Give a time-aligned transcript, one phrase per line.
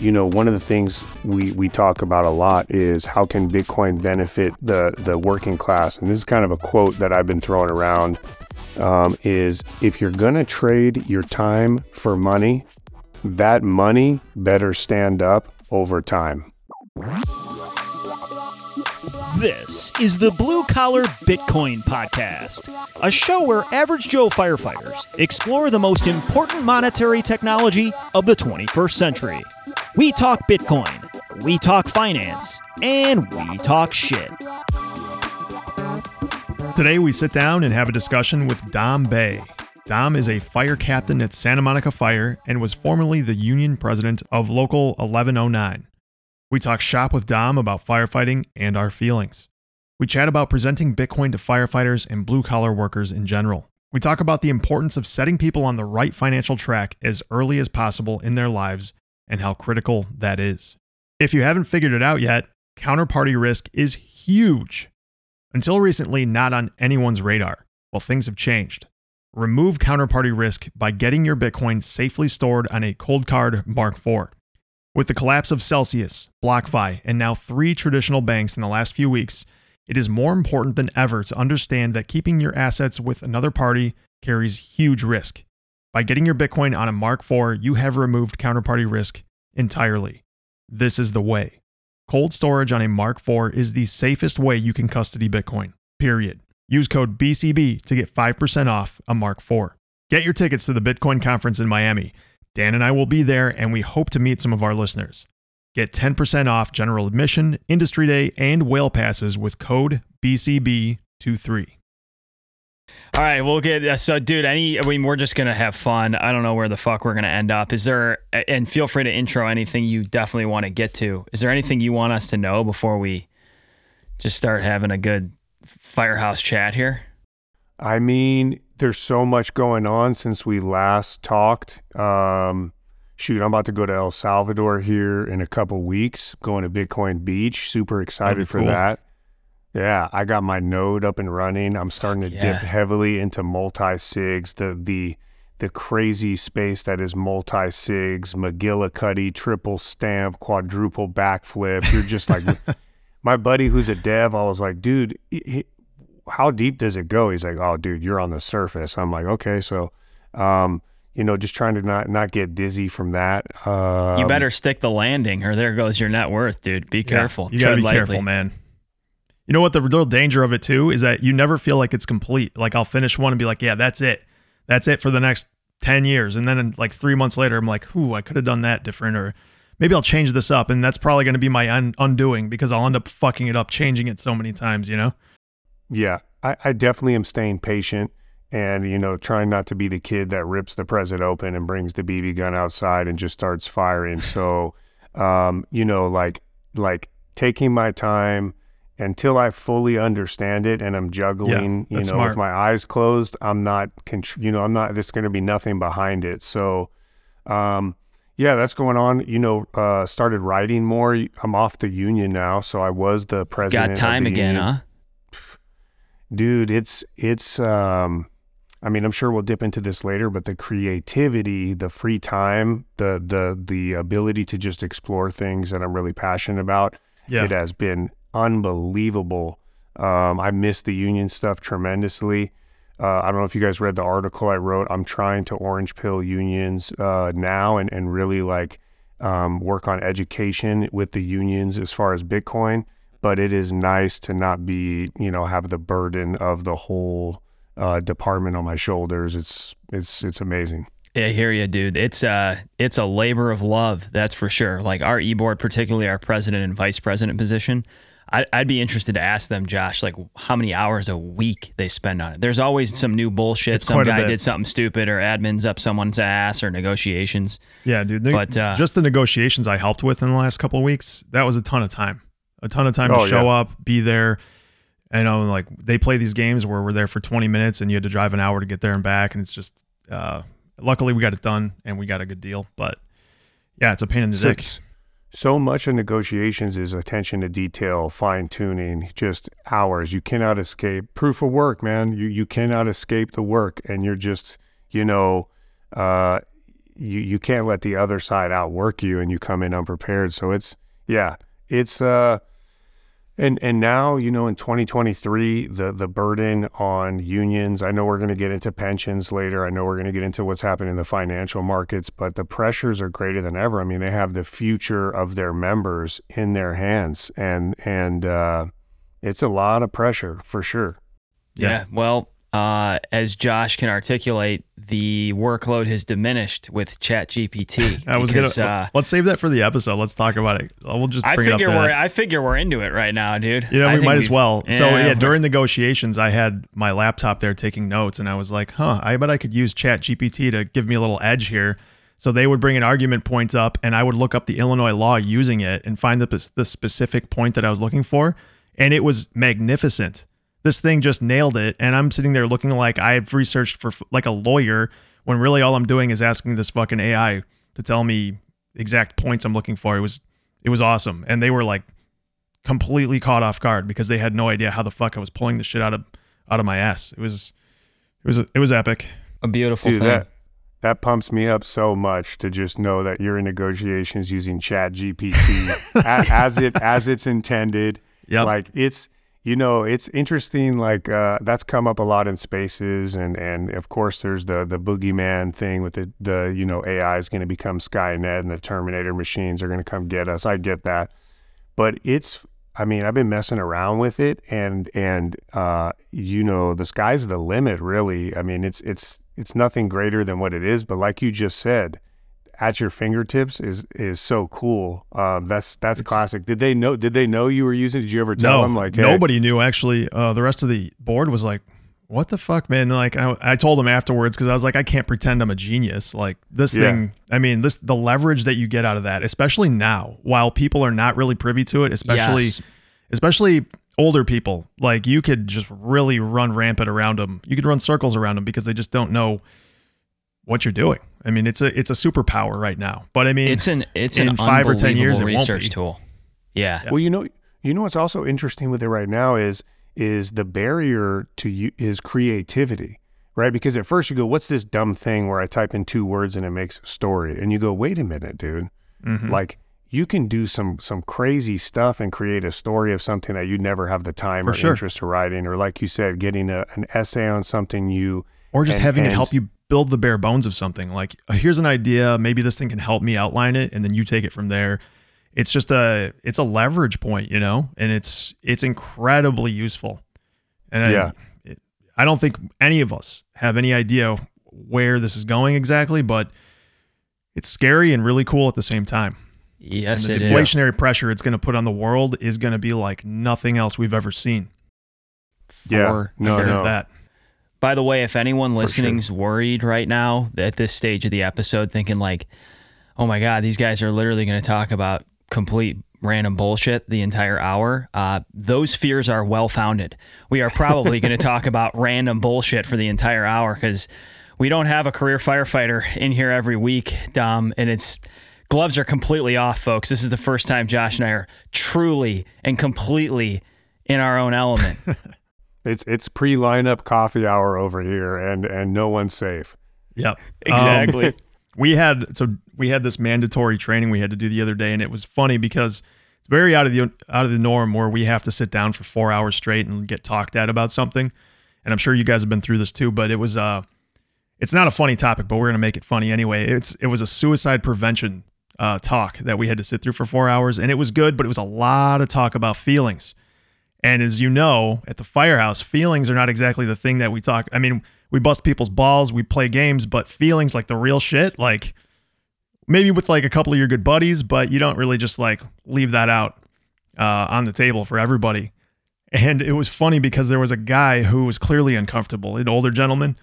[0.00, 3.50] you know, one of the things we, we talk about a lot is how can
[3.50, 5.98] Bitcoin benefit the, the working class?
[5.98, 8.18] And this is kind of a quote that I've been throwing around
[8.78, 12.64] um, is if you're going to trade your time for money,
[13.22, 16.50] that money better stand up over time.
[19.38, 22.68] This is the Blue Collar Bitcoin Podcast,
[23.02, 28.92] a show where average Joe firefighters explore the most important monetary technology of the 21st
[28.92, 29.42] century.
[29.96, 34.30] We talk Bitcoin, we talk finance, and we talk shit.
[36.76, 39.42] Today, we sit down and have a discussion with Dom Bei.
[39.86, 44.22] Dom is a fire captain at Santa Monica Fire and was formerly the union president
[44.30, 45.88] of Local 1109.
[46.52, 49.48] We talk shop with Dom about firefighting and our feelings.
[49.98, 53.68] We chat about presenting Bitcoin to firefighters and blue collar workers in general.
[53.92, 57.58] We talk about the importance of setting people on the right financial track as early
[57.58, 58.92] as possible in their lives
[59.30, 60.76] and how critical that is.
[61.18, 62.46] If you haven't figured it out yet,
[62.76, 64.90] counterparty risk is huge.
[65.54, 67.64] Until recently, not on anyone's radar.
[67.92, 68.86] Well, things have changed.
[69.34, 74.28] Remove counterparty risk by getting your Bitcoin safely stored on a ColdCard Mark IV.
[74.94, 79.08] With the collapse of Celsius, BlockFi, and now three traditional banks in the last few
[79.08, 79.46] weeks,
[79.86, 83.94] it is more important than ever to understand that keeping your assets with another party
[84.20, 85.44] carries huge risk.
[85.92, 89.24] By getting your Bitcoin on a Mark IV, you have removed counterparty risk
[89.54, 90.22] entirely.
[90.68, 91.60] This is the way.
[92.08, 96.40] Cold storage on a Mark IV is the safest way you can custody Bitcoin, period.
[96.68, 99.70] Use code BCB to get 5% off a Mark IV.
[100.10, 102.12] Get your tickets to the Bitcoin conference in Miami.
[102.54, 105.26] Dan and I will be there, and we hope to meet some of our listeners.
[105.74, 111.79] Get 10% off general admission, industry day, and whale passes with code BCB23.
[113.16, 114.44] All right, we'll get uh, so, dude.
[114.44, 116.14] Any, I mean, we're just gonna have fun.
[116.14, 117.72] I don't know where the fuck we're gonna end up.
[117.72, 118.18] Is there?
[118.32, 121.26] And feel free to intro anything you definitely want to get to.
[121.32, 123.28] Is there anything you want us to know before we
[124.18, 125.32] just start having a good
[125.64, 127.02] firehouse chat here?
[127.78, 131.82] I mean, there's so much going on since we last talked.
[131.96, 132.72] Um,
[133.16, 136.70] shoot, I'm about to go to El Salvador here in a couple weeks, going to
[136.70, 137.70] Bitcoin Beach.
[137.70, 138.68] Super excited for cool.
[138.68, 139.00] that.
[139.74, 141.76] Yeah, I got my node up and running.
[141.76, 142.40] I'm starting to yeah.
[142.40, 145.16] dip heavily into multi sigs, the the
[145.58, 151.92] the crazy space that is multi sigs, McGillicuddy, triple stamp, quadruple backflip.
[151.92, 152.44] You're just like
[153.22, 154.34] my buddy who's a dev.
[154.34, 155.66] I was like, dude, he- he-
[156.28, 157.30] how deep does it go?
[157.30, 158.96] He's like, oh, dude, you're on the surface.
[158.96, 159.90] I'm like, okay, so,
[160.32, 160.80] um,
[161.14, 163.46] you know, just trying to not not get dizzy from that.
[163.66, 166.88] Um, you better stick the landing, or there goes your net worth, dude.
[166.88, 167.50] Be careful.
[167.52, 167.98] You gotta be lightly.
[167.98, 168.52] careful, man.
[169.50, 169.72] You know what?
[169.72, 172.56] The real danger of it too is that you never feel like it's complete.
[172.56, 174.22] Like I'll finish one and be like, yeah, that's it.
[174.68, 175.48] That's it for the next
[175.80, 176.36] 10 years.
[176.36, 179.16] And then like three months later, I'm like, ooh, I could have done that different.
[179.16, 179.34] Or
[179.80, 180.70] maybe I'll change this up.
[180.70, 183.56] And that's probably going to be my un- undoing because I'll end up fucking it
[183.56, 185.14] up, changing it so many times, you know?
[185.88, 188.12] Yeah, I, I definitely am staying patient
[188.52, 191.66] and, you know, trying not to be the kid that rips the present open and
[191.66, 194.20] brings the BB gun outside and just starts firing.
[194.20, 194.74] So,
[195.16, 196.40] um, you know, like,
[196.76, 198.54] like taking my time
[199.00, 203.36] until I fully understand it and I'm juggling, you know, that's with my eyes closed,
[203.40, 203.90] I'm not,
[204.38, 206.42] you know, I'm not, there's going to be nothing behind it.
[206.42, 206.90] So,
[207.46, 207.96] um,
[208.36, 209.20] yeah, that's going on.
[209.26, 211.14] You know, uh, started writing more.
[211.42, 213.96] I'm off the union now, so I was the president.
[213.96, 214.80] Got time again, union huh?
[216.32, 218.26] dude it's it's um
[218.84, 222.84] i mean i'm sure we'll dip into this later but the creativity the free time
[222.98, 226.96] the the the ability to just explore things that i'm really passionate about
[227.26, 227.44] Yeah.
[227.44, 229.58] it has been unbelievable
[229.96, 232.52] um i miss the union stuff tremendously
[233.00, 234.86] uh, I don't know if you guys read the article I wrote.
[234.90, 238.78] I'm trying to orange pill unions uh, now and, and really like
[239.20, 242.84] um, work on education with the unions as far as Bitcoin.
[243.22, 247.42] But it is nice to not be, you know, have the burden of the whole
[247.76, 249.34] uh, department on my shoulders.
[249.34, 250.86] It's it's it's amazing.
[251.16, 251.96] I hear you, dude.
[251.96, 254.80] It's uh it's a labor of love, that's for sure.
[254.80, 257.84] Like our e board, particularly our president and vice president position.
[258.32, 261.88] I, I'd be interested to ask them, Josh, like how many hours a week they
[261.88, 262.40] spend on it.
[262.40, 263.74] There's always some new bullshit.
[263.76, 267.58] It's some guy did something stupid, or admins up someone's ass, or negotiations.
[267.84, 268.22] Yeah, dude.
[268.22, 271.24] The- But, uh, just the negotiations I helped with in the last couple of weeks,
[271.30, 272.22] that was a ton of time.
[272.62, 273.50] A ton of time Oh, to show yeah.
[273.60, 274.38] up, be there.
[275.10, 277.96] And know, like they play these games where we're there for 20 minutes and you
[277.96, 279.34] had to drive an hour to get there and back.
[279.34, 279.76] And it's just,
[280.08, 280.42] uh,
[280.80, 282.66] luckily we got it done and we got a good deal.
[282.76, 282.98] But
[283.80, 284.64] yeah, it's a pain in the So, dick.
[285.32, 290.12] So much of negotiations is attention to detail, fine tuning, just hours.
[290.12, 292.12] You cannot escape proof of work, man.
[292.12, 294.58] You you cannot escape the work, and you're just
[294.90, 295.48] you know,
[295.92, 296.40] uh,
[296.96, 300.34] you you can't let the other side outwork you and you come in unprepared.
[300.34, 301.36] So it's yeah,
[301.68, 302.40] it's uh
[303.40, 308.18] and and now, you know, in 2023, the the burden on unions, I know we're
[308.18, 309.64] going to get into pensions later.
[309.64, 312.44] I know we're going to get into what's happening in the financial markets, but the
[312.44, 313.80] pressures are greater than ever.
[313.80, 318.66] I mean, they have the future of their members in their hands and and uh
[319.22, 320.98] it's a lot of pressure for sure.
[321.54, 321.68] Yeah.
[321.68, 321.84] yeah.
[321.92, 328.02] Well, uh, as Josh can articulate, the workload has diminished with ChatGPT.
[328.08, 329.96] I was because, gonna uh, let's save that for the episode.
[329.96, 330.72] Let's talk about it.
[330.84, 331.92] We'll just I figure we're that.
[331.92, 333.68] I figure we're into it right now, dude.
[333.70, 334.64] You know, I we might as well.
[334.66, 338.50] Yeah, so yeah, during negotiations, I had my laptop there taking notes, and I was
[338.50, 341.78] like, huh, I bet I could use ChatGPT to give me a little edge here.
[342.18, 344.92] So they would bring an argument point up, and I would look up the Illinois
[344.92, 348.34] law using it and find the the specific point that I was looking for,
[348.74, 350.26] and it was magnificent
[350.62, 351.76] this thing just nailed it.
[351.78, 354.90] And i'm sitting there looking like i've researched for like a lawyer
[355.24, 357.42] when really all i'm doing is asking this fucking ai
[357.74, 358.38] to tell me
[358.74, 359.96] exact points i'm looking for.
[359.96, 360.20] It was
[360.62, 361.24] it was awesome.
[361.28, 361.82] And they were like
[362.64, 365.56] completely caught off guard because they had no idea how the fuck i was pulling
[365.56, 366.04] the shit out of
[366.50, 367.12] out of my ass.
[367.12, 367.52] It was
[368.24, 369.06] it was it was epic.
[369.42, 370.08] A beautiful Dude, thing.
[370.08, 370.28] that,
[370.82, 374.92] that pumps me up so much to just know that you're in negotiations using chat
[374.92, 378.00] gpt as, as it as it's intended.
[378.28, 379.08] Yeah like it's
[379.42, 380.76] you know, it's interesting.
[380.76, 384.66] Like uh, that's come up a lot in spaces, and and of course there's the
[384.66, 388.50] the boogeyman thing with the the you know AI is going to become Skynet and
[388.50, 390.44] the Terminator machines are going to come get us.
[390.44, 391.10] I get that,
[391.74, 392.44] but it's
[392.76, 397.26] I mean I've been messing around with it, and and uh, you know the sky's
[397.26, 397.80] the limit.
[397.80, 400.84] Really, I mean it's it's it's nothing greater than what it is.
[400.84, 401.98] But like you just said,
[402.60, 405.06] at your fingertips is is so cool.
[405.12, 406.44] Um, that's that's it's, classic.
[406.44, 406.94] Did they know?
[406.94, 408.02] Did they know you were using?
[408.02, 408.76] Did you ever tell no, them?
[408.76, 409.02] Like hey.
[409.02, 410.08] nobody knew actually.
[410.12, 411.62] Uh, the rest of the board was like,
[412.08, 414.82] "What the fuck, man?" like I, I told them afterwards because I was like, I
[414.82, 416.14] can't pretend I'm a genius.
[416.14, 416.90] Like this yeah.
[416.90, 417.12] thing.
[417.30, 420.84] I mean, this the leverage that you get out of that, especially now, while people
[420.84, 422.60] are not really privy to it, especially yes.
[423.10, 423.64] especially
[423.96, 424.68] older people.
[424.78, 427.40] Like you could just really run rampant around them.
[427.46, 429.40] You could run circles around them because they just don't know
[430.50, 430.98] what you're doing.
[431.24, 433.04] I mean, it's a it's a superpower right now.
[433.12, 436.00] But I mean, it's an it's in an five or ten years, research tool.
[436.54, 436.82] Yeah.
[436.90, 437.26] Well, you know,
[437.62, 439.62] you know what's also interesting with it right now is
[439.94, 442.98] is the barrier to you is creativity,
[443.36, 443.52] right?
[443.52, 446.34] Because at first you go, "What's this dumb thing where I type in two words
[446.34, 448.68] and it makes a story?" And you go, "Wait a minute, dude!
[449.04, 449.30] Mm-hmm.
[449.30, 449.58] Like."
[449.92, 453.60] You can do some some crazy stuff and create a story of something that you'd
[453.60, 454.70] never have the time For or sure.
[454.70, 458.24] interest to write in, or like you said, getting a, an essay on something you
[458.52, 460.90] or just and, having and, it help you build the bare bones of something.
[460.90, 463.94] Like, uh, here's an idea, maybe this thing can help me outline it, and then
[463.94, 464.80] you take it from there.
[465.32, 470.02] It's just a it's a leverage point, you know, and it's it's incredibly useful.
[470.72, 471.12] And yeah.
[471.46, 471.62] I, it,
[471.96, 476.30] I don't think any of us have any idea where this is going exactly, but
[477.36, 479.16] it's scary and really cool at the same time.
[479.60, 480.78] Yes, and the deflationary is.
[480.78, 483.78] pressure it's going to put on the world is going to be like nothing else
[483.78, 484.48] we've ever seen.
[485.68, 486.64] yeah, no, sure no.
[486.64, 486.88] that.
[487.60, 489.16] By the way, if anyone listening's sure.
[489.16, 492.26] worried right now at this stage of the episode, thinking like,
[492.96, 497.02] "Oh my God, these guys are literally going to talk about complete random bullshit the
[497.02, 499.96] entire hour," uh, those fears are well founded.
[500.30, 503.88] We are probably going to talk about random bullshit for the entire hour because
[504.38, 507.98] we don't have a career firefighter in here every week, Dom, and it's
[508.48, 509.90] gloves are completely off, folks.
[509.90, 513.42] This is the first time Josh and I are truly and completely
[513.84, 514.78] in our own element.
[515.64, 519.56] It's it's pre lineup coffee hour over here, and and no one's safe.
[519.94, 521.06] Yep, exactly.
[521.06, 521.14] Um,
[521.56, 524.72] we had so we had this mandatory training we had to do the other day,
[524.72, 525.82] and it was funny because
[526.20, 528.72] it's very out of the out of the norm where we have to sit down
[528.72, 531.12] for four hours straight and get talked at about something.
[531.64, 533.62] And I'm sure you guys have been through this too, but it was uh
[534.38, 536.46] it's not a funny topic, but we're gonna make it funny anyway.
[536.46, 538.24] It's it was a suicide prevention
[538.58, 541.16] uh, talk that we had to sit through for four hours, and it was good,
[541.16, 543.14] but it was a lot of talk about feelings.
[543.82, 547.20] And as you know, at the firehouse, feelings are not exactly the thing that we
[547.20, 547.48] talk.
[547.52, 551.38] I mean, we bust people's balls, we play games, but feelings like the real shit,
[551.38, 551.74] like
[552.66, 555.40] maybe with like a couple of your good buddies, but you don't really just like
[555.64, 556.42] leave that out
[556.98, 558.52] uh, on the table for everybody.
[559.12, 562.70] And it was funny because there was a guy who was clearly uncomfortable, an older
[562.70, 563.16] gentleman,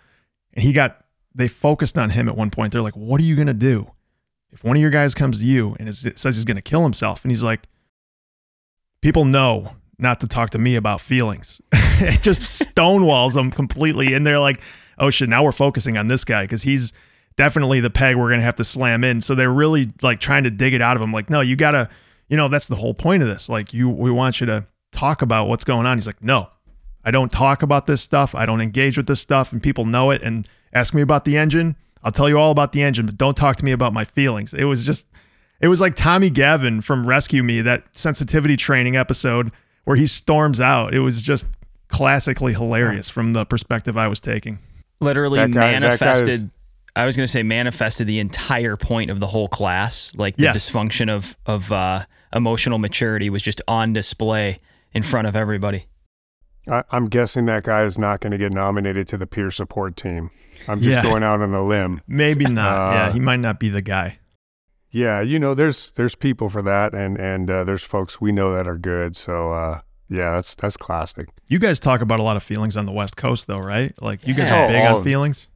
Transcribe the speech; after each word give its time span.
and 0.53 0.63
he 0.63 0.73
got 0.73 1.05
they 1.33 1.47
focused 1.47 1.97
on 1.97 2.09
him 2.09 2.27
at 2.27 2.35
one 2.35 2.49
point. 2.49 2.73
They're 2.73 2.81
like, 2.81 2.97
"What 2.97 3.21
are 3.21 3.23
you 3.23 3.35
gonna 3.35 3.53
do 3.53 3.91
if 4.51 4.63
one 4.63 4.75
of 4.75 4.81
your 4.81 4.89
guys 4.89 5.13
comes 5.13 5.39
to 5.39 5.45
you 5.45 5.75
and 5.79 5.93
says 5.95 6.35
he's 6.35 6.45
gonna 6.45 6.61
kill 6.61 6.83
himself?" 6.83 7.23
And 7.23 7.31
he's 7.31 7.43
like, 7.43 7.67
"People 9.01 9.23
know 9.23 9.75
not 9.99 10.19
to 10.21 10.27
talk 10.27 10.51
to 10.51 10.57
me 10.57 10.75
about 10.75 11.01
feelings. 11.01 11.61
it 11.73 12.21
just 12.21 12.41
stonewalls 12.41 13.33
them 13.33 13.51
completely. 13.51 14.13
And 14.13 14.25
they're 14.25 14.39
like, 14.39 14.61
oh 14.97 15.09
shit, 15.09 15.29
now 15.29 15.43
we're 15.43 15.51
focusing 15.51 15.97
on 15.97 16.07
this 16.07 16.23
guy 16.23 16.43
because 16.43 16.63
he's 16.63 16.93
definitely 17.35 17.79
the 17.79 17.89
peg 17.89 18.15
we're 18.15 18.29
going 18.29 18.39
to 18.39 18.45
have 18.45 18.55
to 18.57 18.63
slam 18.63 19.03
in. 19.03 19.21
So 19.21 19.35
they're 19.35 19.51
really 19.51 19.93
like 20.01 20.19
trying 20.19 20.43
to 20.43 20.51
dig 20.51 20.73
it 20.73 20.81
out 20.81 20.95
of 20.95 21.01
him. 21.01 21.11
Like, 21.11 21.29
no, 21.29 21.41
you 21.41 21.55
got 21.55 21.71
to, 21.71 21.89
you 22.29 22.37
know, 22.37 22.47
that's 22.47 22.67
the 22.67 22.75
whole 22.75 22.93
point 22.93 23.23
of 23.23 23.29
this. 23.29 23.49
Like, 23.49 23.73
you, 23.73 23.89
we 23.89 24.11
want 24.11 24.39
you 24.39 24.47
to 24.47 24.65
talk 24.91 25.21
about 25.21 25.47
what's 25.47 25.63
going 25.63 25.85
on. 25.85 25.97
He's 25.97 26.07
like, 26.07 26.23
no, 26.23 26.49
I 27.03 27.11
don't 27.11 27.31
talk 27.31 27.61
about 27.61 27.85
this 27.85 28.01
stuff. 28.01 28.35
I 28.35 28.45
don't 28.45 28.61
engage 28.61 28.97
with 28.97 29.07
this 29.07 29.21
stuff. 29.21 29.51
And 29.51 29.61
people 29.61 29.85
know 29.85 30.11
it 30.11 30.21
and 30.21 30.47
ask 30.73 30.93
me 30.93 31.01
about 31.01 31.25
the 31.25 31.37
engine. 31.37 31.75
I'll 32.03 32.11
tell 32.11 32.29
you 32.29 32.37
all 32.37 32.51
about 32.51 32.71
the 32.71 32.83
engine, 32.83 33.05
but 33.05 33.17
don't 33.17 33.35
talk 33.35 33.57
to 33.57 33.65
me 33.65 33.71
about 33.71 33.93
my 33.93 34.03
feelings. 34.03 34.53
It 34.53 34.65
was 34.65 34.85
just, 34.85 35.07
it 35.59 35.67
was 35.67 35.81
like 35.81 35.95
Tommy 35.95 36.29
Gavin 36.29 36.81
from 36.81 37.07
Rescue 37.07 37.43
Me, 37.43 37.61
that 37.61 37.83
sensitivity 37.97 38.55
training 38.55 38.95
episode 38.95 39.51
where 39.88 39.96
he 39.96 40.06
storms 40.06 40.60
out. 40.60 40.94
It 40.94 41.00
was 41.00 41.24
just 41.24 41.48
classically 41.88 42.51
hilarious 42.51 43.08
from 43.08 43.32
the 43.32 43.46
perspective 43.46 43.96
I 43.98 44.10
was 44.10 44.20
taking. 44.20 44.60
Literally 45.00 45.39
guy- 45.39 45.48
that 45.48 45.53
guy 45.53 45.67
is- 45.70 45.79
manifested. 45.82 46.50
I 46.94 47.06
was 47.06 47.15
going 47.15 47.25
to 47.25 47.32
say 47.32 47.41
manifested 47.41 48.06
the 48.06 48.20
entire 48.20 48.75
point 48.75 49.10
of 49.10 49.22
the 49.22 49.27
whole 49.27 49.48
class. 49.48 50.12
Like 50.17 50.36
the 50.36 50.44
Yes. 50.44 50.58
dysfunction 50.70 51.10
of 51.10 51.38
of 51.46 51.72
uh, 51.72 52.03
emotional 52.34 52.79
maturity 52.79 53.29
was 53.29 53.41
just 53.41 53.62
on 53.67 53.94
display 53.94 54.58
in 54.94 55.03
front 55.03 55.25
of 55.27 55.36
everybody. 55.38 55.86
I, 56.70 56.84
I'm 56.91 57.08
guessing 57.08 57.46
that 57.46 57.63
guy 57.63 57.84
is 57.86 57.98
not 57.98 58.20
going 58.20 58.32
to 58.32 58.38
get 58.38 58.51
nominated 58.51 59.08
to 59.10 59.17
the 59.17 59.25
peer 59.25 59.51
support 59.51 59.96
team. 59.96 60.32
I'm 60.67 60.82
just 60.82 60.98
Yeah. 60.98 61.03
going 61.03 61.24
out 61.24 61.39
on 61.41 61.53
a 61.53 61.63
limb. 61.63 62.01
Maybe 62.08 62.44
not. 62.46 62.74
Uh, 62.74 62.91
yeah, 62.94 63.12
he 63.13 63.22
might 63.22 63.39
not 63.39 63.58
be 63.60 63.70
the 63.70 63.82
guy. 63.82 64.17
Yeah, 64.89 65.22
you 65.22 65.38
know, 65.39 65.53
there's 65.53 65.91
there's 65.91 66.15
people 66.15 66.50
for 66.50 66.62
that, 66.62 66.94
and 66.94 67.17
and 67.20 67.50
uh, 67.51 67.63
there's 67.63 67.84
folks 67.84 68.22
we 68.22 68.32
know 68.32 68.53
that 68.56 68.67
are 68.67 68.77
good. 68.77 69.15
So 69.15 69.51
uh, 69.51 69.82
yeah, 70.10 70.32
that's 70.36 70.56
that's 70.56 70.77
classic. 70.77 71.27
You 71.48 71.60
guys 71.60 71.79
talk 71.79 72.01
about 72.01 72.20
a 72.20 72.24
lot 72.24 72.38
of 72.38 72.44
feelings 72.44 72.77
on 72.77 72.86
the 72.86 72.91
West 72.94 73.17
Coast, 73.17 73.48
though, 73.48 73.60
right? 73.60 73.94
Like 74.01 74.25
you 74.25 74.34
guys 74.34 74.50
Yeah. 74.50 74.63
are 74.65 74.67
big 74.67 74.86
Oh, 74.86 74.98
on 74.98 75.03
feelings. 75.03 75.50